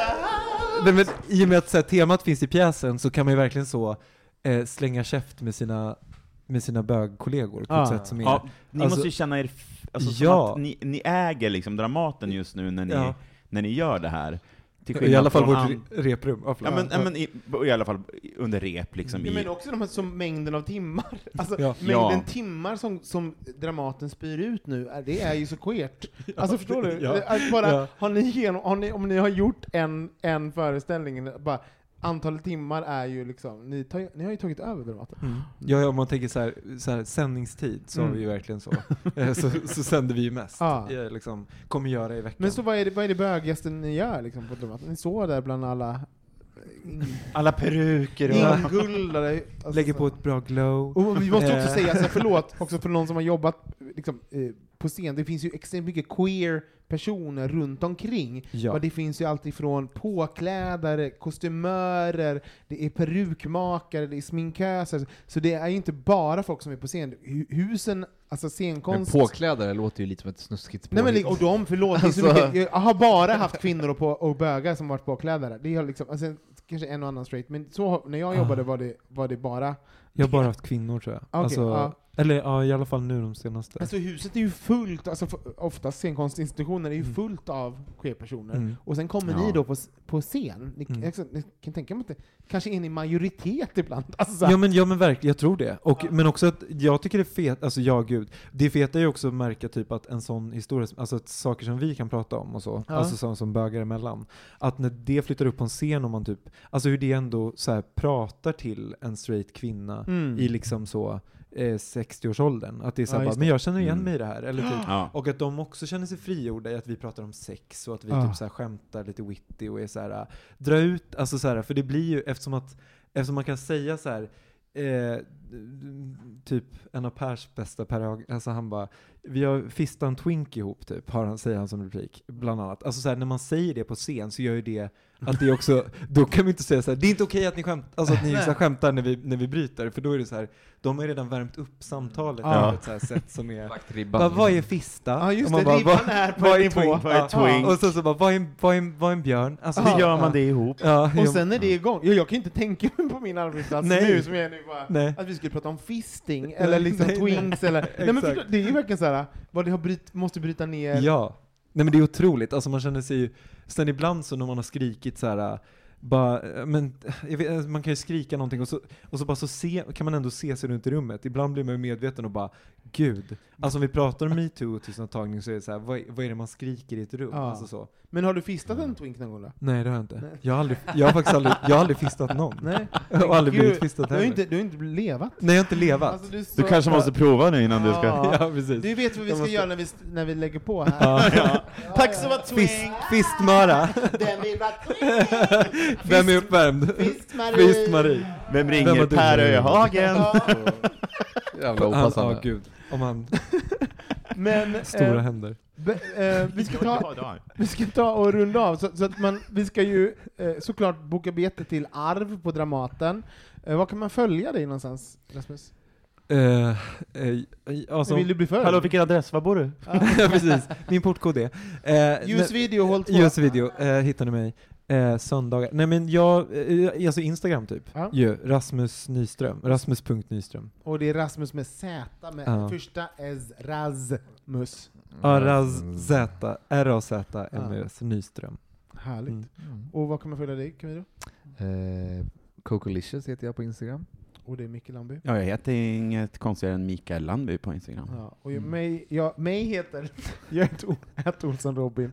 nej, 0.85 0.93
men 0.93 1.05
I 1.27 1.45
och 1.45 1.49
med 1.49 1.57
att 1.57 1.69
så 1.69 1.77
här, 1.77 1.81
temat 1.81 2.23
finns 2.23 2.43
i 2.43 2.47
pjäsen 2.47 2.99
så 2.99 3.09
kan 3.09 3.25
man 3.25 3.33
ju 3.33 3.37
verkligen 3.37 3.65
så 3.65 3.95
eh, 4.43 4.65
slänga 4.65 5.03
käft 5.03 5.41
med 5.41 5.55
sina, 5.55 5.95
med 6.47 6.63
sina 6.63 6.83
bögkollegor 6.83 7.63
på 7.65 7.73
Ah. 7.73 7.83
ett 7.83 7.89
sätt 7.89 8.07
som 8.07 8.19
är... 8.19 8.23
Ja, 8.23 8.43
ni 8.71 8.83
Alltså- 8.83 8.95
måste 8.97 9.07
ju 9.07 9.11
känna 9.11 9.39
er, 9.39 9.45
f- 9.55 9.85
alltså, 9.91 10.11
som 10.11 10.25
Ja. 10.25 10.51
att 10.51 10.57
ni, 10.59 10.77
ni 10.81 11.01
äger 11.05 11.49
liksom 11.49 11.75
Dramaten 11.75 12.31
just 12.31 12.55
nu 12.55 12.71
när 12.71 12.85
ni, 12.85 12.93
Ja. 12.93 13.13
när 13.49 13.61
ni 13.61 13.73
gör 13.73 13.99
det 13.99 14.09
här. 14.09 14.39
Till 14.85 15.03
I 15.03 15.15
alla 15.15 15.29
fall 15.29 15.45
vårt 15.45 15.57
an- 15.57 15.83
reprum. 15.91 16.43
Ja, 16.45 16.55
men, 16.61 16.87
ja, 16.91 16.99
men 17.03 17.15
i, 17.15 17.27
i 17.65 17.71
alla 17.71 17.85
fall 17.85 17.99
under 18.37 18.59
rep 18.59 18.95
liksom. 18.95 19.25
Ja, 19.25 19.31
i, 19.31 19.33
men 19.35 19.47
också 19.47 19.71
de 19.71 19.81
här, 19.81 19.87
som 19.87 20.17
mängden 20.17 20.55
av 20.55 20.61
timmar. 20.61 21.05
Alltså, 21.37 21.55
Ja. 21.61 21.75
mängden 21.79 21.91
Ja. 22.11 22.23
timmar 22.27 22.75
som, 22.75 22.99
som 23.03 23.35
Dramaten 23.57 24.09
spyr 24.09 24.37
ut 24.37 24.67
nu, 24.67 24.87
är- 24.87 25.01
det 25.01 25.21
är 25.21 25.33
ju 25.33 25.45
så 25.45 25.57
queert. 25.57 26.05
Alltså 26.37 26.57
förstår 26.57 26.83
du? 26.83 26.99
Ja. 27.01 27.21
Att 27.27 27.51
bara, 27.51 27.71
Ja. 27.71 27.87
har 27.97 28.09
ni 28.09 28.21
genom, 28.21 28.61
har 28.63 28.75
ni, 28.75 28.91
om 28.91 29.07
ni 29.07 29.17
har 29.17 29.27
gjort 29.29 29.65
en, 29.73 30.09
en 30.21 30.51
föreställning, 30.51 31.29
bara, 31.43 31.59
antalet 32.01 32.43
timmar 32.43 32.81
är 32.81 33.05
ju 33.05 33.25
liksom, 33.25 33.69
ni, 33.69 33.83
tar, 33.83 34.09
ni 34.17 34.23
har 34.23 34.31
ju 34.31 34.37
tagit 34.37 34.59
över 34.59 34.83
Dramaten. 34.83 35.17
Mm. 35.21 35.39
Ja, 35.59 35.87
om 35.87 35.95
man 35.95 36.07
tänker 36.07 36.27
så 36.27 36.39
här, 36.39 36.53
så 36.79 36.91
här 36.91 37.03
sändningstid 37.03 37.81
så 37.87 37.99
har 38.01 38.05
Mm. 38.05 38.17
vi 38.17 38.23
ju 38.23 38.29
verkligen 38.29 38.61
så. 38.61 38.71
Eh, 39.15 39.33
så, 39.33 39.49
så 39.67 39.83
sänder 39.83 40.15
vi 40.15 40.21
ju 40.21 40.31
mest. 40.31 40.57
Ja. 40.59 40.91
Eh, 40.91 41.11
liksom, 41.11 41.45
kommer 41.67 41.89
göra 41.89 42.17
i 42.17 42.21
veckan. 42.21 42.35
Men 42.37 42.51
så 42.51 42.61
vad 42.61 42.77
är 42.77 42.85
det, 42.85 42.91
vad 42.91 43.03
är 43.05 43.09
det 43.09 43.15
bögigaste 43.15 43.69
ni 43.69 43.95
gör 43.95 44.21
liksom, 44.21 44.47
på 44.47 44.55
Dramaten? 44.55 44.89
Ni 44.89 44.95
står 44.95 45.27
där 45.27 45.41
bland 45.41 45.65
alla 45.65 45.99
in, 46.83 47.05
alla 47.33 47.51
peruker 47.51 48.29
inguldare. 48.83 49.39
Alltså, 49.55 49.71
Lägger 49.71 49.93
på 49.93 50.07
ett 50.07 50.23
bra 50.23 50.39
glow. 50.39 50.97
Och 50.97 51.21
vi 51.21 51.31
måste 51.31 51.45
också 51.47 51.57
Eh. 51.57 51.73
säga, 51.73 51.95
så 51.95 52.01
här, 52.01 52.09
förlåt, 52.09 52.55
också 52.57 52.77
för 52.79 52.89
någon 52.89 53.07
som 53.07 53.15
har 53.15 53.23
jobbat 53.23 53.55
liksom, 53.95 54.19
eh, 54.31 54.39
på 54.79 54.87
scen, 54.87 55.15
det 55.15 55.25
finns 55.25 55.43
ju 55.43 55.49
extremt 55.53 55.85
mycket 55.85 56.09
queer 56.09 56.63
personer 56.87 57.47
runt 57.47 57.83
omkring. 57.83 58.47
Ja. 58.51 58.71
Och 58.71 58.81
det 58.81 58.89
finns 58.89 59.21
ju 59.21 59.25
allt 59.25 59.45
ifrån 59.45 59.87
påklädare, 59.87 61.09
kostymörer, 61.09 62.41
det 62.67 62.85
är 62.85 62.89
perukmakare, 62.89 64.07
det 64.07 64.17
är 64.17 64.21
sminköser. 64.21 65.05
Så 65.27 65.39
det 65.39 65.53
är 65.53 65.67
ju 65.67 65.75
inte 65.75 65.91
bara 65.91 66.43
folk 66.43 66.61
som 66.61 66.71
är 66.71 66.75
på 66.75 66.87
scen. 66.87 67.15
Hu- 67.23 67.45
Husen, 67.55 68.05
alltså 68.29 68.45
Men 68.45 68.51
scenkonst... 68.51 69.11
påklädare 69.11 69.73
låter 69.73 70.03
ju 70.03 70.09
lite 70.09 70.21
som 70.21 70.29
ett 70.31 70.39
snuskigt 70.39 70.87
Nej 70.91 71.03
men 71.03 71.25
och 71.25 71.37
de, 71.37 71.65
förlåt, 71.65 72.03
Alltså- 72.03 72.25
mycket, 72.25 72.55
jag 72.55 72.69
har 72.79 72.93
bara 72.93 73.33
haft 73.33 73.61
kvinnor 73.61 73.89
och, 73.89 73.97
på, 73.97 74.07
och 74.07 74.35
bögar 74.35 74.75
som 74.75 74.87
varit 74.87 75.05
påklädare. 75.05 75.59
Det 75.61 75.75
är 75.75 75.83
liksom, 75.83 76.09
alltså, 76.09 76.33
kanske 76.67 76.87
en 76.87 77.03
och 77.03 77.09
annan 77.09 77.25
straight, 77.25 77.49
men 77.49 77.67
så, 77.71 78.03
när 78.07 78.17
jag 78.17 78.37
jobbade 78.37 78.63
var 78.63 78.77
det, 78.77 78.93
var 79.07 79.27
det 79.27 79.37
bara 79.37 79.75
Jag 80.13 80.25
har 80.25 80.31
bara 80.31 80.45
haft 80.45 80.61
kvinnor 80.61 80.99
tror 80.99 81.13
jag. 81.13 81.23
Okej, 81.23 81.39
alltså, 81.43 81.61
ja. 81.61 81.93
Eller 82.15 82.35
ja, 82.35 82.65
i 82.65 82.71
alla 82.73 82.85
fall 82.85 83.01
nu 83.01 83.21
de 83.21 83.35
senaste. 83.35 83.79
Alltså 83.79 83.97
huset 83.97 84.35
är 84.35 84.39
ju 84.39 84.49
fullt, 84.49 85.07
alltså 85.07 85.27
oftast 85.57 85.99
scenkonstinstitutioner 85.99 86.89
är 86.89 86.93
ju 86.95 87.01
Mm. 87.01 87.13
fullt 87.13 87.49
av 87.49 87.83
queer-personer. 88.01 88.55
Mm. 88.55 88.75
Och 88.83 88.95
sen 88.95 89.07
kommer 89.07 89.31
Ja. 89.33 89.45
ni 89.45 89.51
då 89.51 89.63
på, 89.63 89.75
på 90.05 90.21
scen. 90.21 90.73
Ni, 90.77 90.85
Mm. 90.89 91.03
alltså, 91.05 91.25
ni 91.31 91.43
kan 91.61 91.73
tänka 91.73 91.95
mig 91.95 92.01
att 92.01 92.07
det 92.07 92.15
kanske 92.47 92.69
är 92.69 92.79
ni 92.79 92.89
majoritet 92.89 93.77
ibland. 93.77 94.05
Alltså, 94.17 94.45
Ja 94.45 94.57
men, 94.57 94.73
ja 94.73 94.85
men 94.85 94.97
verkligen, 94.97 95.27
jag 95.29 95.37
tror 95.37 95.57
det. 95.57 95.77
Och, 95.83 96.05
Men 96.11 96.27
också 96.27 96.47
att 96.47 96.63
jag 96.69 97.01
tycker 97.01 97.17
det 97.17 97.21
är 97.21 97.33
fet, 97.33 97.63
alltså 97.63 97.81
ja 97.81 98.01
gud, 98.01 98.31
det 98.51 98.69
feta 98.69 98.97
är 98.99 99.01
ju 99.01 99.07
också 99.07 99.27
att 99.27 99.33
märka 99.33 99.69
typ 99.69 99.91
att 99.91 100.05
en 100.05 100.21
sån 100.21 100.51
historia, 100.51 100.87
alltså 100.97 101.15
att 101.15 101.27
saker 101.29 101.65
som 101.65 101.77
vi 101.77 101.95
kan 101.95 102.09
prata 102.09 102.37
om 102.37 102.55
och 102.55 102.63
så, 102.63 102.83
Ja. 102.87 102.95
alltså 102.95 103.17
som, 103.17 103.35
som 103.35 103.53
bögar 103.53 103.81
emellan, 103.81 104.25
att 104.57 104.79
när 104.79 104.89
det 104.89 105.21
flyttar 105.21 105.45
upp 105.45 105.57
på 105.57 105.63
en 105.63 105.69
scen 105.69 106.05
och 106.05 106.11
man 106.11 106.25
typ, 106.25 106.49
alltså 106.69 106.89
hur 106.89 106.97
det 106.97 107.11
ändå 107.11 107.53
så 107.55 107.71
här 107.71 107.83
pratar 107.95 108.51
till 108.51 108.95
en 109.01 109.17
straight 109.17 109.53
kvinna 109.53 110.03
Mm. 110.07 110.39
i 110.39 110.47
liksom 110.47 110.85
så 110.85 111.19
eh, 111.51 111.73
60-årsåldern, 111.75 112.81
att 112.81 112.95
det 112.95 113.01
är 113.01 113.05
så 113.05 113.15
Ja, 113.15 113.25
bara, 113.25 113.35
men 113.35 113.47
jag 113.47 113.61
känner 113.61 113.79
igen 113.79 113.91
Mm. 113.93 114.03
mig 114.05 114.15
i 114.15 114.17
det 114.17 114.25
här, 114.25 114.43
eller 114.43 114.63
typ 114.63 114.71
Ja. 114.87 115.09
och 115.13 115.27
att 115.27 115.39
de 115.39 115.59
också 115.59 115.87
känner 115.87 116.05
sig 116.05 116.17
frigjorda 116.17 116.71
i 116.71 116.75
att 116.75 116.87
vi 116.87 116.95
pratar 116.95 117.23
om 117.23 117.33
sex 117.33 117.87
och 117.87 117.95
att 117.95 118.03
vi 118.03 118.11
Ah. 118.11 118.27
typ 118.27 118.35
så 118.35 118.43
här 118.45 118.49
skämtar 118.49 119.03
lite 119.03 119.21
witty 119.23 119.69
och 119.69 119.81
är 119.81 119.87
så 119.87 119.99
här, 119.99 120.27
dra 120.57 120.77
ut, 120.77 121.15
alltså 121.15 121.39
så 121.39 121.47
här, 121.47 121.61
för 121.61 121.73
det 121.73 121.83
blir 121.83 122.03
ju 122.09 122.21
eftersom 122.21 122.53
att, 122.53 122.77
eftersom 123.13 123.35
man 123.35 123.43
kan 123.43 123.57
säga 123.57 123.97
så 123.97 124.09
här, 124.09 124.29
eh, 124.73 125.17
typ 126.45 126.63
en 126.93 127.05
av 127.05 127.09
Pers 127.09 127.49
bästa, 127.55 127.85
Per 127.85 128.31
alltså 128.33 128.49
han 128.51 128.69
bara, 128.69 128.87
vi 129.23 129.43
har 129.43 129.69
fistat 129.69 130.07
en 130.07 130.15
twink 130.15 130.57
ihop 130.57 130.87
typ, 130.87 131.09
har 131.09 131.25
han, 131.25 131.37
säger 131.37 131.57
han 131.57 131.67
som 131.67 131.83
replik, 131.83 132.23
bland 132.27 132.61
annat. 132.61 132.83
Alltså 132.83 133.01
så 133.01 133.09
här, 133.09 133.15
när 133.15 133.25
man 133.25 133.39
säger 133.39 133.73
det 133.73 133.83
på 133.83 133.95
scen 133.95 134.31
så 134.31 134.41
gör 134.41 134.53
ju 134.53 134.61
det 134.61 134.89
att 135.21 135.39
det 135.39 135.51
också, 135.51 135.85
då 136.09 136.25
kan 136.25 136.45
vi 136.45 136.51
inte 136.51 136.63
säga 136.63 136.81
så 136.81 136.91
här, 136.91 136.95
det 136.95 137.07
är 137.07 137.09
inte 137.09 137.23
okej 137.23 137.45
att 137.47 137.55
ni 137.57 137.63
skämt, 137.63 137.85
alltså 137.95 138.13
att 138.13 138.23
ni 138.23 138.31
så 138.31 138.37
här, 138.37 138.53
skämtar 138.53 138.91
när 138.91 139.01
vi, 139.01 139.15
när 139.23 139.37
vi 139.37 139.47
bryter, 139.47 139.89
för 139.89 140.01
då 140.01 140.11
är 140.11 140.17
det 140.17 140.25
så 140.25 140.35
här, 140.35 140.49
de 140.81 140.97
har 140.97 141.03
ju 141.05 141.09
redan 141.09 141.29
värmt 141.29 141.57
upp 141.57 141.75
samtalet 141.79 142.39
Ja. 142.43 142.69
på 142.71 142.75
ett 142.77 142.83
så 142.83 142.91
här 142.91 142.99
sätt 142.99 143.31
som 143.31 143.51
är 143.51 143.69
ribban. 143.87 144.35
vad, 144.35 144.51
är 144.51 144.61
fista? 144.61 145.11
Ja 145.11 145.33
just 145.33 145.55
det, 145.57 145.63
bara, 145.65 145.75
ribban 145.77 145.97
vad- 146.05 146.15
är 146.15 146.31
på 146.31 146.41
vad 146.41 146.55
en 146.59 146.65
är 146.65 146.69
twink? 146.69 147.03
Vad 147.03 147.13
är 147.13 147.17
Ja. 147.17 147.27
twink? 147.29 147.67
Och 147.67 147.73
sen 147.79 147.93
så 147.93 148.01
bara, 148.01 148.13
vad 148.13 148.33
är, 148.33 148.45
vad 148.59 148.75
är, 148.75 148.93
vad 148.99 149.09
är 149.11 149.13
en 149.15 149.21
björn? 149.21 149.57
Alltså, 149.61 149.81
Ja. 149.81 149.87
Hur 149.93 149.99
gör 149.99 150.15
man 150.17 150.25
ja. 150.25 150.29
det 150.29 150.47
ihop? 150.47 150.77
Ja, 150.83 151.11
Och 151.17 151.27
sen 151.29 151.51
är 151.51 151.59
det 151.59 151.71
igång. 151.73 151.99
Ja, 152.03 152.13
jag 152.13 152.27
kan 152.29 152.35
inte 152.35 152.49
tänka 152.49 152.89
mig 152.97 153.09
på 153.09 153.19
min 153.19 153.37
arbetsplats 153.37 153.87
Nej. 153.87 154.03
nu 154.13 154.21
som 154.23 154.33
jag 154.35 154.45
är 154.45 154.49
nu 154.49 154.63
bara, 154.67 154.85
nej. 154.89 155.13
att 155.17 155.27
vi 155.27 155.35
skulle 155.39 155.51
prata 155.51 155.69
om 155.69 155.77
fisting, 155.77 156.51
eller 156.57 156.79
liksom 156.79 157.07
Nej, 157.07 157.19
nej. 157.19 157.35
twinks, 157.35 157.63
eller... 157.63 157.89
Nej, 157.97 158.13
men 158.13 158.21
förstå, 158.21 158.41
det 158.49 158.57
är 158.57 158.61
ju 158.61 158.71
verkligen 158.71 158.97
såhär, 158.97 159.25
vad 159.51 159.65
det 159.65 159.71
har 159.71 159.77
bryt, 159.77 160.13
måste 160.13 160.39
bryta 160.39 160.65
ner... 160.65 161.01
Ja. 161.01 161.37
Nej 161.73 161.83
men 161.85 161.91
det 161.91 161.97
är 161.97 162.03
otroligt, 162.03 162.53
alltså 162.53 162.69
man 162.69 162.79
känner 162.81 163.01
sig 163.01 163.17
ju, 163.17 163.29
sen 163.67 163.87
ibland 163.89 164.25
så 164.25 164.35
när 164.35 164.45
man 164.45 164.57
har 164.57 164.63
skrikit 164.63 165.17
så 165.17 165.27
här. 165.27 165.59
Bara, 165.99 166.65
men, 166.65 166.93
jag 167.29 167.37
vet, 167.37 167.69
man 167.69 167.83
kan 167.83 167.91
ju 167.91 167.95
skrika 167.95 168.37
någonting 168.37 168.61
och 168.61 168.67
så, 168.67 168.79
och 169.09 169.19
så, 169.19 169.25
bara 169.25 169.35
så 169.35 169.47
se, 169.47 169.83
kan 169.93 170.05
man 170.05 170.13
ändå 170.13 170.29
se 170.31 170.55
sig 170.57 170.69
runt 170.69 170.87
i 170.87 170.91
rummet. 170.91 171.25
Ibland 171.25 171.53
blir 171.53 171.63
man 171.63 171.73
ju 171.73 171.77
medveten 171.77 172.25
och 172.25 172.31
bara, 172.31 172.49
gud. 172.91 173.37
Alltså 173.61 173.77
om 173.77 173.81
vi 173.81 173.87
pratar 173.87 174.25
om 174.25 174.35
metoo 174.35 174.75
och 174.75 174.83
tystnadtagning 174.83 175.41
så 175.41 175.51
är 175.51 175.55
det 175.55 175.61
så 175.61 175.71
här, 175.71 175.79
vad, 175.79 175.99
vad 176.09 176.25
är 176.25 176.29
det 176.29 176.35
man 176.35 176.47
skriker 176.47 176.97
i 176.97 177.01
ett 177.01 177.13
rum? 177.13 177.29
Ja. 177.33 177.49
Alltså 177.49 177.67
så. 177.67 177.87
Men 178.11 178.23
har 178.23 178.33
du 178.33 178.41
fistat 178.41 178.79
en 178.79 178.95
twink 178.95 179.19
någon 179.19 179.31
gång 179.31 179.41
då? 179.41 179.51
Nej 179.59 179.83
det 179.83 179.89
har 179.89 179.95
jag 179.97 180.03
inte. 180.03 180.19
Nej. 180.21 180.31
Jag 180.41 180.53
har, 180.53 180.59
aldrig, 180.59 180.77
jag 180.95 181.05
har 181.07 181.13
faktiskt 181.13 181.35
aldrig, 181.35 181.53
jag 181.67 181.75
har 181.75 181.79
aldrig 181.79 181.97
fistat 181.97 182.37
någon. 182.37 182.59
Nej. 182.63 182.87
Jag 183.11 183.19
har 183.27 183.35
aldrig 183.35 183.53
Gud, 183.53 183.61
blivit 183.61 183.79
fistad 183.79 184.03
Du 184.03 184.09
har 184.13 184.15
heller. 184.21 184.27
inte, 184.27 184.45
du 184.45 184.55
har 184.55 184.61
inte 184.63 184.77
levat. 184.83 185.31
Nej 185.39 185.55
jag 185.55 185.63
har 185.63 185.65
inte 185.65 185.75
levat. 185.75 186.13
Alltså, 186.13 186.31
du, 186.31 186.45
Du 186.55 186.63
kanske 186.63 186.91
måste 186.91 187.11
prova 187.11 187.49
nu 187.49 187.63
innan 187.63 187.83
du 187.83 187.89
ska... 187.93 188.05
Ja. 188.05 188.35
Ja, 188.39 188.51
precis. 188.51 188.81
Du 188.81 188.95
vet 188.95 189.17
vad 189.17 189.25
vi 189.25 189.29
Jag 189.31 189.37
ska 189.37 189.43
måste- 189.43 189.53
göra 189.53 189.65
när 189.65 189.75
vi, 189.75 189.87
när 190.11 190.25
vi 190.25 190.35
lägger 190.35 190.59
på 190.59 190.83
här? 190.83 190.93
Ja. 191.37 191.61
Tack 191.95 192.15
så 192.15 192.29
mycket 192.29 192.49
Fist, 192.49 192.83
fistmöra. 193.11 193.89
Den 194.19 194.41
vill 194.41 194.59
vara 194.59 194.71
Vem 196.03 196.29
är 196.29 196.37
uppvärmd? 196.37 196.95
Fist-Marie! 196.97 197.67
Fist-Marie. 197.67 198.25
Vem 198.51 198.67
Vem 198.67 198.69
ringer 198.71 198.95
du? 198.95 199.07
Per 199.07 199.39
Öhagen? 199.39 200.17
Jävla 201.61 201.87
opassande. 201.87 202.33
ja, 202.33 202.39
gud. 202.43 202.61
Om 202.91 203.01
han, 203.01 203.27
Men, 204.35 204.85
stora 204.85 205.15
eh, 205.15 205.21
händer. 205.21 205.55
be, 205.75 205.93
eh, 205.93 206.47
vi, 206.55 206.65
ska 206.65 206.77
ta, 206.77 207.35
vi 207.55 207.67
ska 207.67 207.85
ta 207.85 208.11
och 208.11 208.33
runda 208.33 208.59
av, 208.59 208.75
så, 208.75 208.89
så 208.93 209.05
att 209.05 209.19
man, 209.19 209.39
vi 209.51 209.65
ska 209.65 209.81
ju 209.81 210.15
eh, 210.37 210.51
såklart 210.59 211.01
boka 211.03 211.31
biljetter 211.31 211.63
till 211.63 211.87
Arv 211.91 212.41
på 212.41 212.51
Dramaten. 212.51 213.23
Eh, 213.63 213.77
var 213.77 213.85
kan 213.85 213.99
man 213.99 214.09
följa 214.09 214.51
dig 214.51 214.65
någonstans, 214.65 215.17
Rasmus? 215.33 215.73
Eh, 216.31 216.69
eh, 216.69 216.75
alltså, 217.91 218.15
Vill 218.15 218.27
du 218.27 218.33
bli 218.33 218.47
följd? 218.47 218.65
Hallå, 218.65 218.79
vilken 218.79 219.01
adress? 219.01 219.33
Var 219.33 219.41
bor 219.41 219.55
du? 219.55 219.71
ja, 220.17 220.29
precis. 220.29 220.67
Min 220.87 221.01
portkod 221.01 221.37
är... 221.37 221.49
Eh, 221.83 222.27
Ljus 222.29 222.51
video, 222.51 222.85
håll 222.85 223.03
två. 223.03 223.13
Ljus 223.13 223.37
video, 223.37 223.71
eh, 223.79 224.01
hittar 224.01 224.25
ni 224.25 224.31
mig. 224.31 224.55
Eh, 224.89 225.17
söndagar. 225.17 225.69
Nej 225.71 225.87
men 225.87 226.09
jag, 226.09 226.47
eh, 226.83 227.07
alltså 227.07 227.21
Instagram 227.21 227.67
typ. 227.67 227.89
Ja. 227.93 228.09
Ju, 228.13 228.35
Rasmus 228.35 229.09
Nyström. 229.09 229.61
Rasmus.nyström. 229.63 230.69
Och 230.83 230.99
det 230.99 231.09
är 231.09 231.13
Rasmus 231.13 231.53
med 231.53 231.67
Z, 231.67 232.05
med 232.33 232.47
Ja. 232.47 232.69
första 232.69 233.05
S, 233.17 233.51
Rasmus. 233.59 234.91
Ja, 235.21 235.41
Raz 235.41 235.83
Z, 236.07 236.57
R-A-Z-M-U-S, 236.69 238.01
Nyström. 238.01 238.57
Härligt. 238.97 239.29
Mm. 239.33 239.89
Och 239.93 240.07
vad 240.07 240.21
kan 240.21 240.29
man 240.29 240.37
följa 240.39 240.55
dig, 240.55 240.71
Camilo? 240.71 241.03
Eh, 241.57 242.25
Cocolicious 242.63 243.29
heter 243.29 243.47
jag 243.47 243.55
på 243.55 243.63
Instagram. 243.63 244.05
Och 244.49 244.57
det 244.57 244.63
är 244.63 244.67
Micke 244.67 244.89
Landby. 244.89 245.19
Ja, 245.23 245.37
jag 245.37 245.43
heter 245.45 245.71
inget 245.71 246.37
konstigare 246.37 246.75
än 246.75 246.85
Mikael 246.85 247.25
Landby 247.25 247.57
på 247.57 247.73
Instagram. 247.73 248.09
Ja, 248.15 248.35
och 248.41 248.51
jag, 248.51 248.57
Mm. 248.57 248.69
mig, 248.71 249.05
jag, 249.09 249.39
mig 249.39 249.63
heter, 249.63 250.09
jag 250.49 250.65
heter 250.65 250.89
O- 250.89 250.95
heter 251.15 251.47
Olsson 251.47 251.75
Robin. 251.75 252.11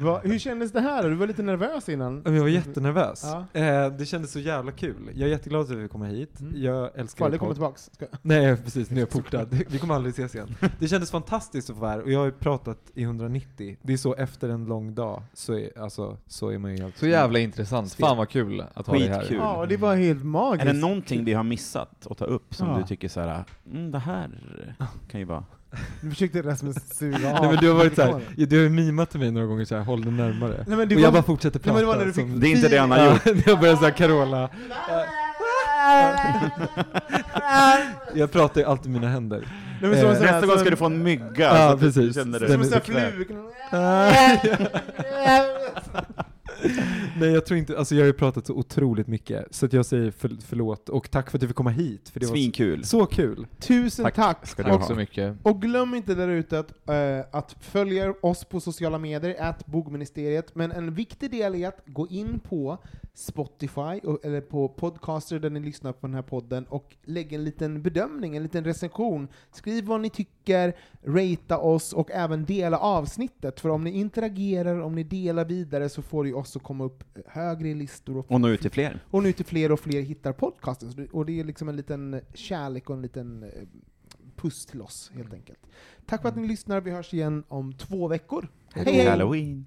Va, 0.00 0.20
hur 0.24 0.38
kändes 0.38 0.72
det 0.72 0.80
här? 0.80 1.08
Du 1.10 1.14
var 1.14 1.26
lite 1.26 1.42
nervös 1.42 1.88
innan. 1.88 2.22
Jag 2.24 2.32
var 2.32 2.48
jättenervös. 2.48 3.22
Ja. 3.52 3.60
Eh, 3.60 3.92
det 3.92 4.06
kändes 4.06 4.32
så 4.32 4.38
jävla 4.40 4.72
kul. 4.72 5.10
Jag 5.14 5.26
är 5.28 5.30
jätteglad 5.32 5.60
att 5.62 5.70
vi 5.70 5.82
fick 5.82 5.92
komma 5.92 6.06
hit. 6.06 6.40
Mm. 6.40 6.62
Jag 6.62 6.90
älskar 6.98 7.24
Farlig 7.24 7.34
er 7.34 7.38
kommer 7.38 7.52
tillbaks. 7.54 7.90
Ska. 7.92 8.06
Nej 8.22 8.56
precis, 8.56 8.90
nu 8.90 8.96
är 8.96 9.00
jag 9.00 9.10
portad. 9.10 9.48
Vi 9.68 9.78
kommer 9.78 9.94
aldrig 9.94 10.12
ses 10.12 10.34
igen. 10.34 10.54
Det 10.78 10.88
kändes 10.88 11.10
fantastiskt 11.10 11.70
att 11.70 11.76
vara 11.76 11.90
här 11.90 12.00
och 12.02 12.10
jag 12.10 12.18
har 12.18 12.26
ju 12.26 12.32
pratat 12.32 12.78
i 12.94 13.02
190. 13.02 13.76
Det 13.82 13.92
är 13.92 13.96
så 13.96 14.14
efter 14.14 14.48
en 14.48 14.64
lång 14.64 14.94
dag 14.94 15.22
så 15.34 15.54
är, 15.54 15.78
alltså, 15.78 16.16
så 16.26 16.48
är 16.48 16.58
man 16.58 16.76
ju 16.76 16.82
helt... 16.82 16.96
Så 16.98 17.06
jävla 17.06 17.38
intressant. 17.38 17.92
Fan 17.94 18.16
vad 18.16 18.28
kul 18.28 18.64
att 18.74 18.86
ha 18.86 18.94
dig 18.94 19.08
här. 19.08 19.20
Skitkul. 19.20 19.36
Ja, 19.38 19.56
och 19.56 19.68
det 19.68 19.76
var 19.76 19.96
helt 19.96 20.24
magiskt. 20.24 20.66
Är 20.68 20.72
det 20.72 20.78
någonting 20.80 21.24
vi 21.24 21.32
har 21.32 21.42
missat 21.44 21.75
att 21.82 22.18
ta 22.18 22.24
upp 22.24 22.54
som 22.54 22.68
Ja. 22.68 22.76
du 22.78 22.82
tycker 22.84 23.08
så 23.08 23.20
här, 23.20 23.44
mm, 23.72 23.90
det 23.90 23.98
här 23.98 24.30
kan 25.10 25.20
ju 25.20 25.26
vara... 25.26 25.44
Nu 26.00 26.10
försökte 26.10 26.42
Rasmus 26.42 26.76
suga 26.98 27.16
av 27.16 27.22
Nej 27.40 27.50
men 27.50 27.56
du 27.56 27.68
har 27.68 27.74
varit 27.76 27.94
såhär, 27.94 28.14
mikrofonen. 28.14 28.48
du 28.48 28.62
har 28.62 28.68
mimat 28.70 29.10
till 29.10 29.20
mig 29.20 29.30
några 29.30 29.46
gånger 29.46 29.64
såhär, 29.64 29.82
håll 29.82 30.04
den 30.04 30.16
närmare. 30.16 30.64
Nej, 30.68 30.76
men 30.76 30.88
det 30.88 30.94
och 30.94 31.00
jag 31.00 31.06
var- 31.06 31.12
bara 31.12 31.22
fortsätter 31.22 31.58
Nej, 31.58 31.62
prata. 31.64 31.74
men 31.74 31.80
det 31.82 31.86
var 31.86 31.96
när 31.96 32.04
du 32.06 32.12
fick 32.12 32.26
som- 32.30 32.40
Det 32.40 32.46
är 32.48 32.50
inte 32.56 32.68
det 32.68 32.78
han 32.78 32.90
har 32.90 33.06
gjort. 33.12 33.20
jag 33.46 33.60
börjar 33.60 33.76
såhär 33.76 33.90
Carola. 33.90 34.50
Jag 38.14 38.32
pratar 38.32 38.60
ju 38.60 38.66
alltid 38.66 38.92
med 38.92 39.00
mina 39.00 39.12
händer. 39.12 39.38
Nej, 39.80 39.90
men 39.90 40.00
så, 40.00 40.06
Eh, 40.06 40.14
så 40.16 40.24
här, 40.24 40.32
Nästa 40.32 40.46
gång 40.46 40.56
så- 40.56 40.60
ska 40.60 40.70
du 40.70 40.76
få 40.76 40.86
en 40.86 41.02
mygga. 41.02 41.24
Ja, 41.38 41.70
så 41.70 41.76
du 41.76 41.80
precis. 41.80 42.14
dig 42.16 42.24
Som 42.24 42.34
en 42.34 42.64
sån 42.64 42.72
här 42.72 42.80
flug. 42.80 43.28
Nej 47.20 47.28
jag 47.30 47.46
tror 47.46 47.58
inte, 47.58 47.78
alltså 47.78 47.94
jag 47.94 48.02
har 48.02 48.06
ju 48.06 48.12
pratat 48.12 48.46
så 48.46 48.54
otroligt 48.54 49.06
mycket, 49.06 49.54
så 49.54 49.66
att 49.66 49.72
jag 49.72 49.86
säger 49.86 50.10
för, 50.10 50.36
förlåt, 50.46 50.88
och 50.88 51.10
tack 51.10 51.30
för 51.30 51.38
att 51.38 51.40
du 51.40 51.46
fick 51.46 51.56
komma 51.56 51.70
hit, 51.70 52.08
för 52.08 52.20
det 52.20 52.26
var 52.26 52.34
Svinkul. 52.34 52.84
så, 52.84 53.00
så 53.00 53.06
kul. 53.06 53.46
Tusen 53.58 54.04
tack. 54.04 54.14
Tack 54.14 54.46
ska 54.46 54.62
du 54.62 54.70
Tack 54.70 54.80
ha. 54.80 54.86
så 54.88 54.94
mycket. 54.94 55.36
Och 55.42 55.62
glöm 55.62 55.94
inte 55.94 56.14
där 56.14 56.28
ute 56.28 56.58
att, 56.58 56.88
eh, 56.88 57.20
att 57.32 57.56
följa 57.60 58.14
oss 58.22 58.44
på 58.44 58.60
sociala 58.60 58.98
medier, 58.98 59.36
att 59.42 59.66
bogministeriet, 59.66 60.54
men 60.54 60.72
en 60.72 60.94
viktig 60.94 61.30
del 61.30 61.54
är 61.54 61.68
att 61.68 61.82
gå 61.86 62.08
in 62.08 62.38
på 62.40 62.78
Spotify, 63.14 64.00
och, 64.04 64.24
eller 64.24 64.40
på 64.40 64.68
podcaster 64.68 65.38
där 65.38 65.50
ni 65.50 65.60
lyssnar 65.60 65.92
på 65.92 66.06
den 66.06 66.14
här 66.14 66.22
podden, 66.22 66.64
och 66.64 66.96
lägga 67.04 67.38
en 67.38 67.44
liten 67.44 67.82
bedömning, 67.82 68.36
en 68.36 68.42
liten 68.42 68.64
recension. 68.64 69.28
Skriv 69.52 69.84
vad 69.84 70.00
ni 70.00 70.10
tycker, 70.10 70.76
ratea 71.04 71.58
oss 71.58 71.92
och 71.92 72.10
även 72.10 72.44
dela 72.44 72.78
avsnittet, 72.78 73.60
för 73.60 73.68
om 73.68 73.84
ni 73.84 73.90
interagerar, 73.90 74.80
om 74.80 74.94
ni 74.94 75.02
delar 75.02 75.44
vidare 75.44 75.88
så 75.88 76.02
får 76.02 76.24
det 76.24 76.34
oss 76.34 76.56
att 76.56 76.62
komma 76.62 76.84
upp 76.84 77.04
högre 77.26 77.68
i 77.68 77.74
listor 77.74 78.16
och, 78.16 78.30
Och 78.32 78.40
nå 78.40 78.48
ut 78.48 78.60
till 78.60 78.70
fler. 78.70 79.04
och 79.10 79.22
nu 79.22 79.32
till 79.32 79.46
fler 79.46 79.72
och 79.72 79.80
fler 79.80 80.00
hittar 80.02 80.32
podcasten. 80.32 81.08
Och 81.12 81.26
det 81.26 81.40
är 81.40 81.44
liksom 81.44 81.68
en 81.68 81.76
liten 81.76 82.20
kärlek 82.34 82.90
och 82.90 82.96
en 82.96 83.02
liten 83.02 83.42
eh, 83.42 83.50
puss 84.36 84.66
till 84.66 84.82
oss, 84.82 85.10
helt 85.14 85.32
enkelt. 85.34 85.58
Tack 86.06 86.22
för 86.22 86.28
att 86.28 86.36
ni 86.36 86.48
lyssnar, 86.48 86.80
vi 86.80 86.90
hörs 86.90 87.14
igen 87.14 87.44
om 87.48 87.72
två 87.72 88.08
veckor. 88.08 88.48
Hej 88.74 88.84
God 88.84 88.94
hej! 88.94 89.06
Halloween. 89.06 89.66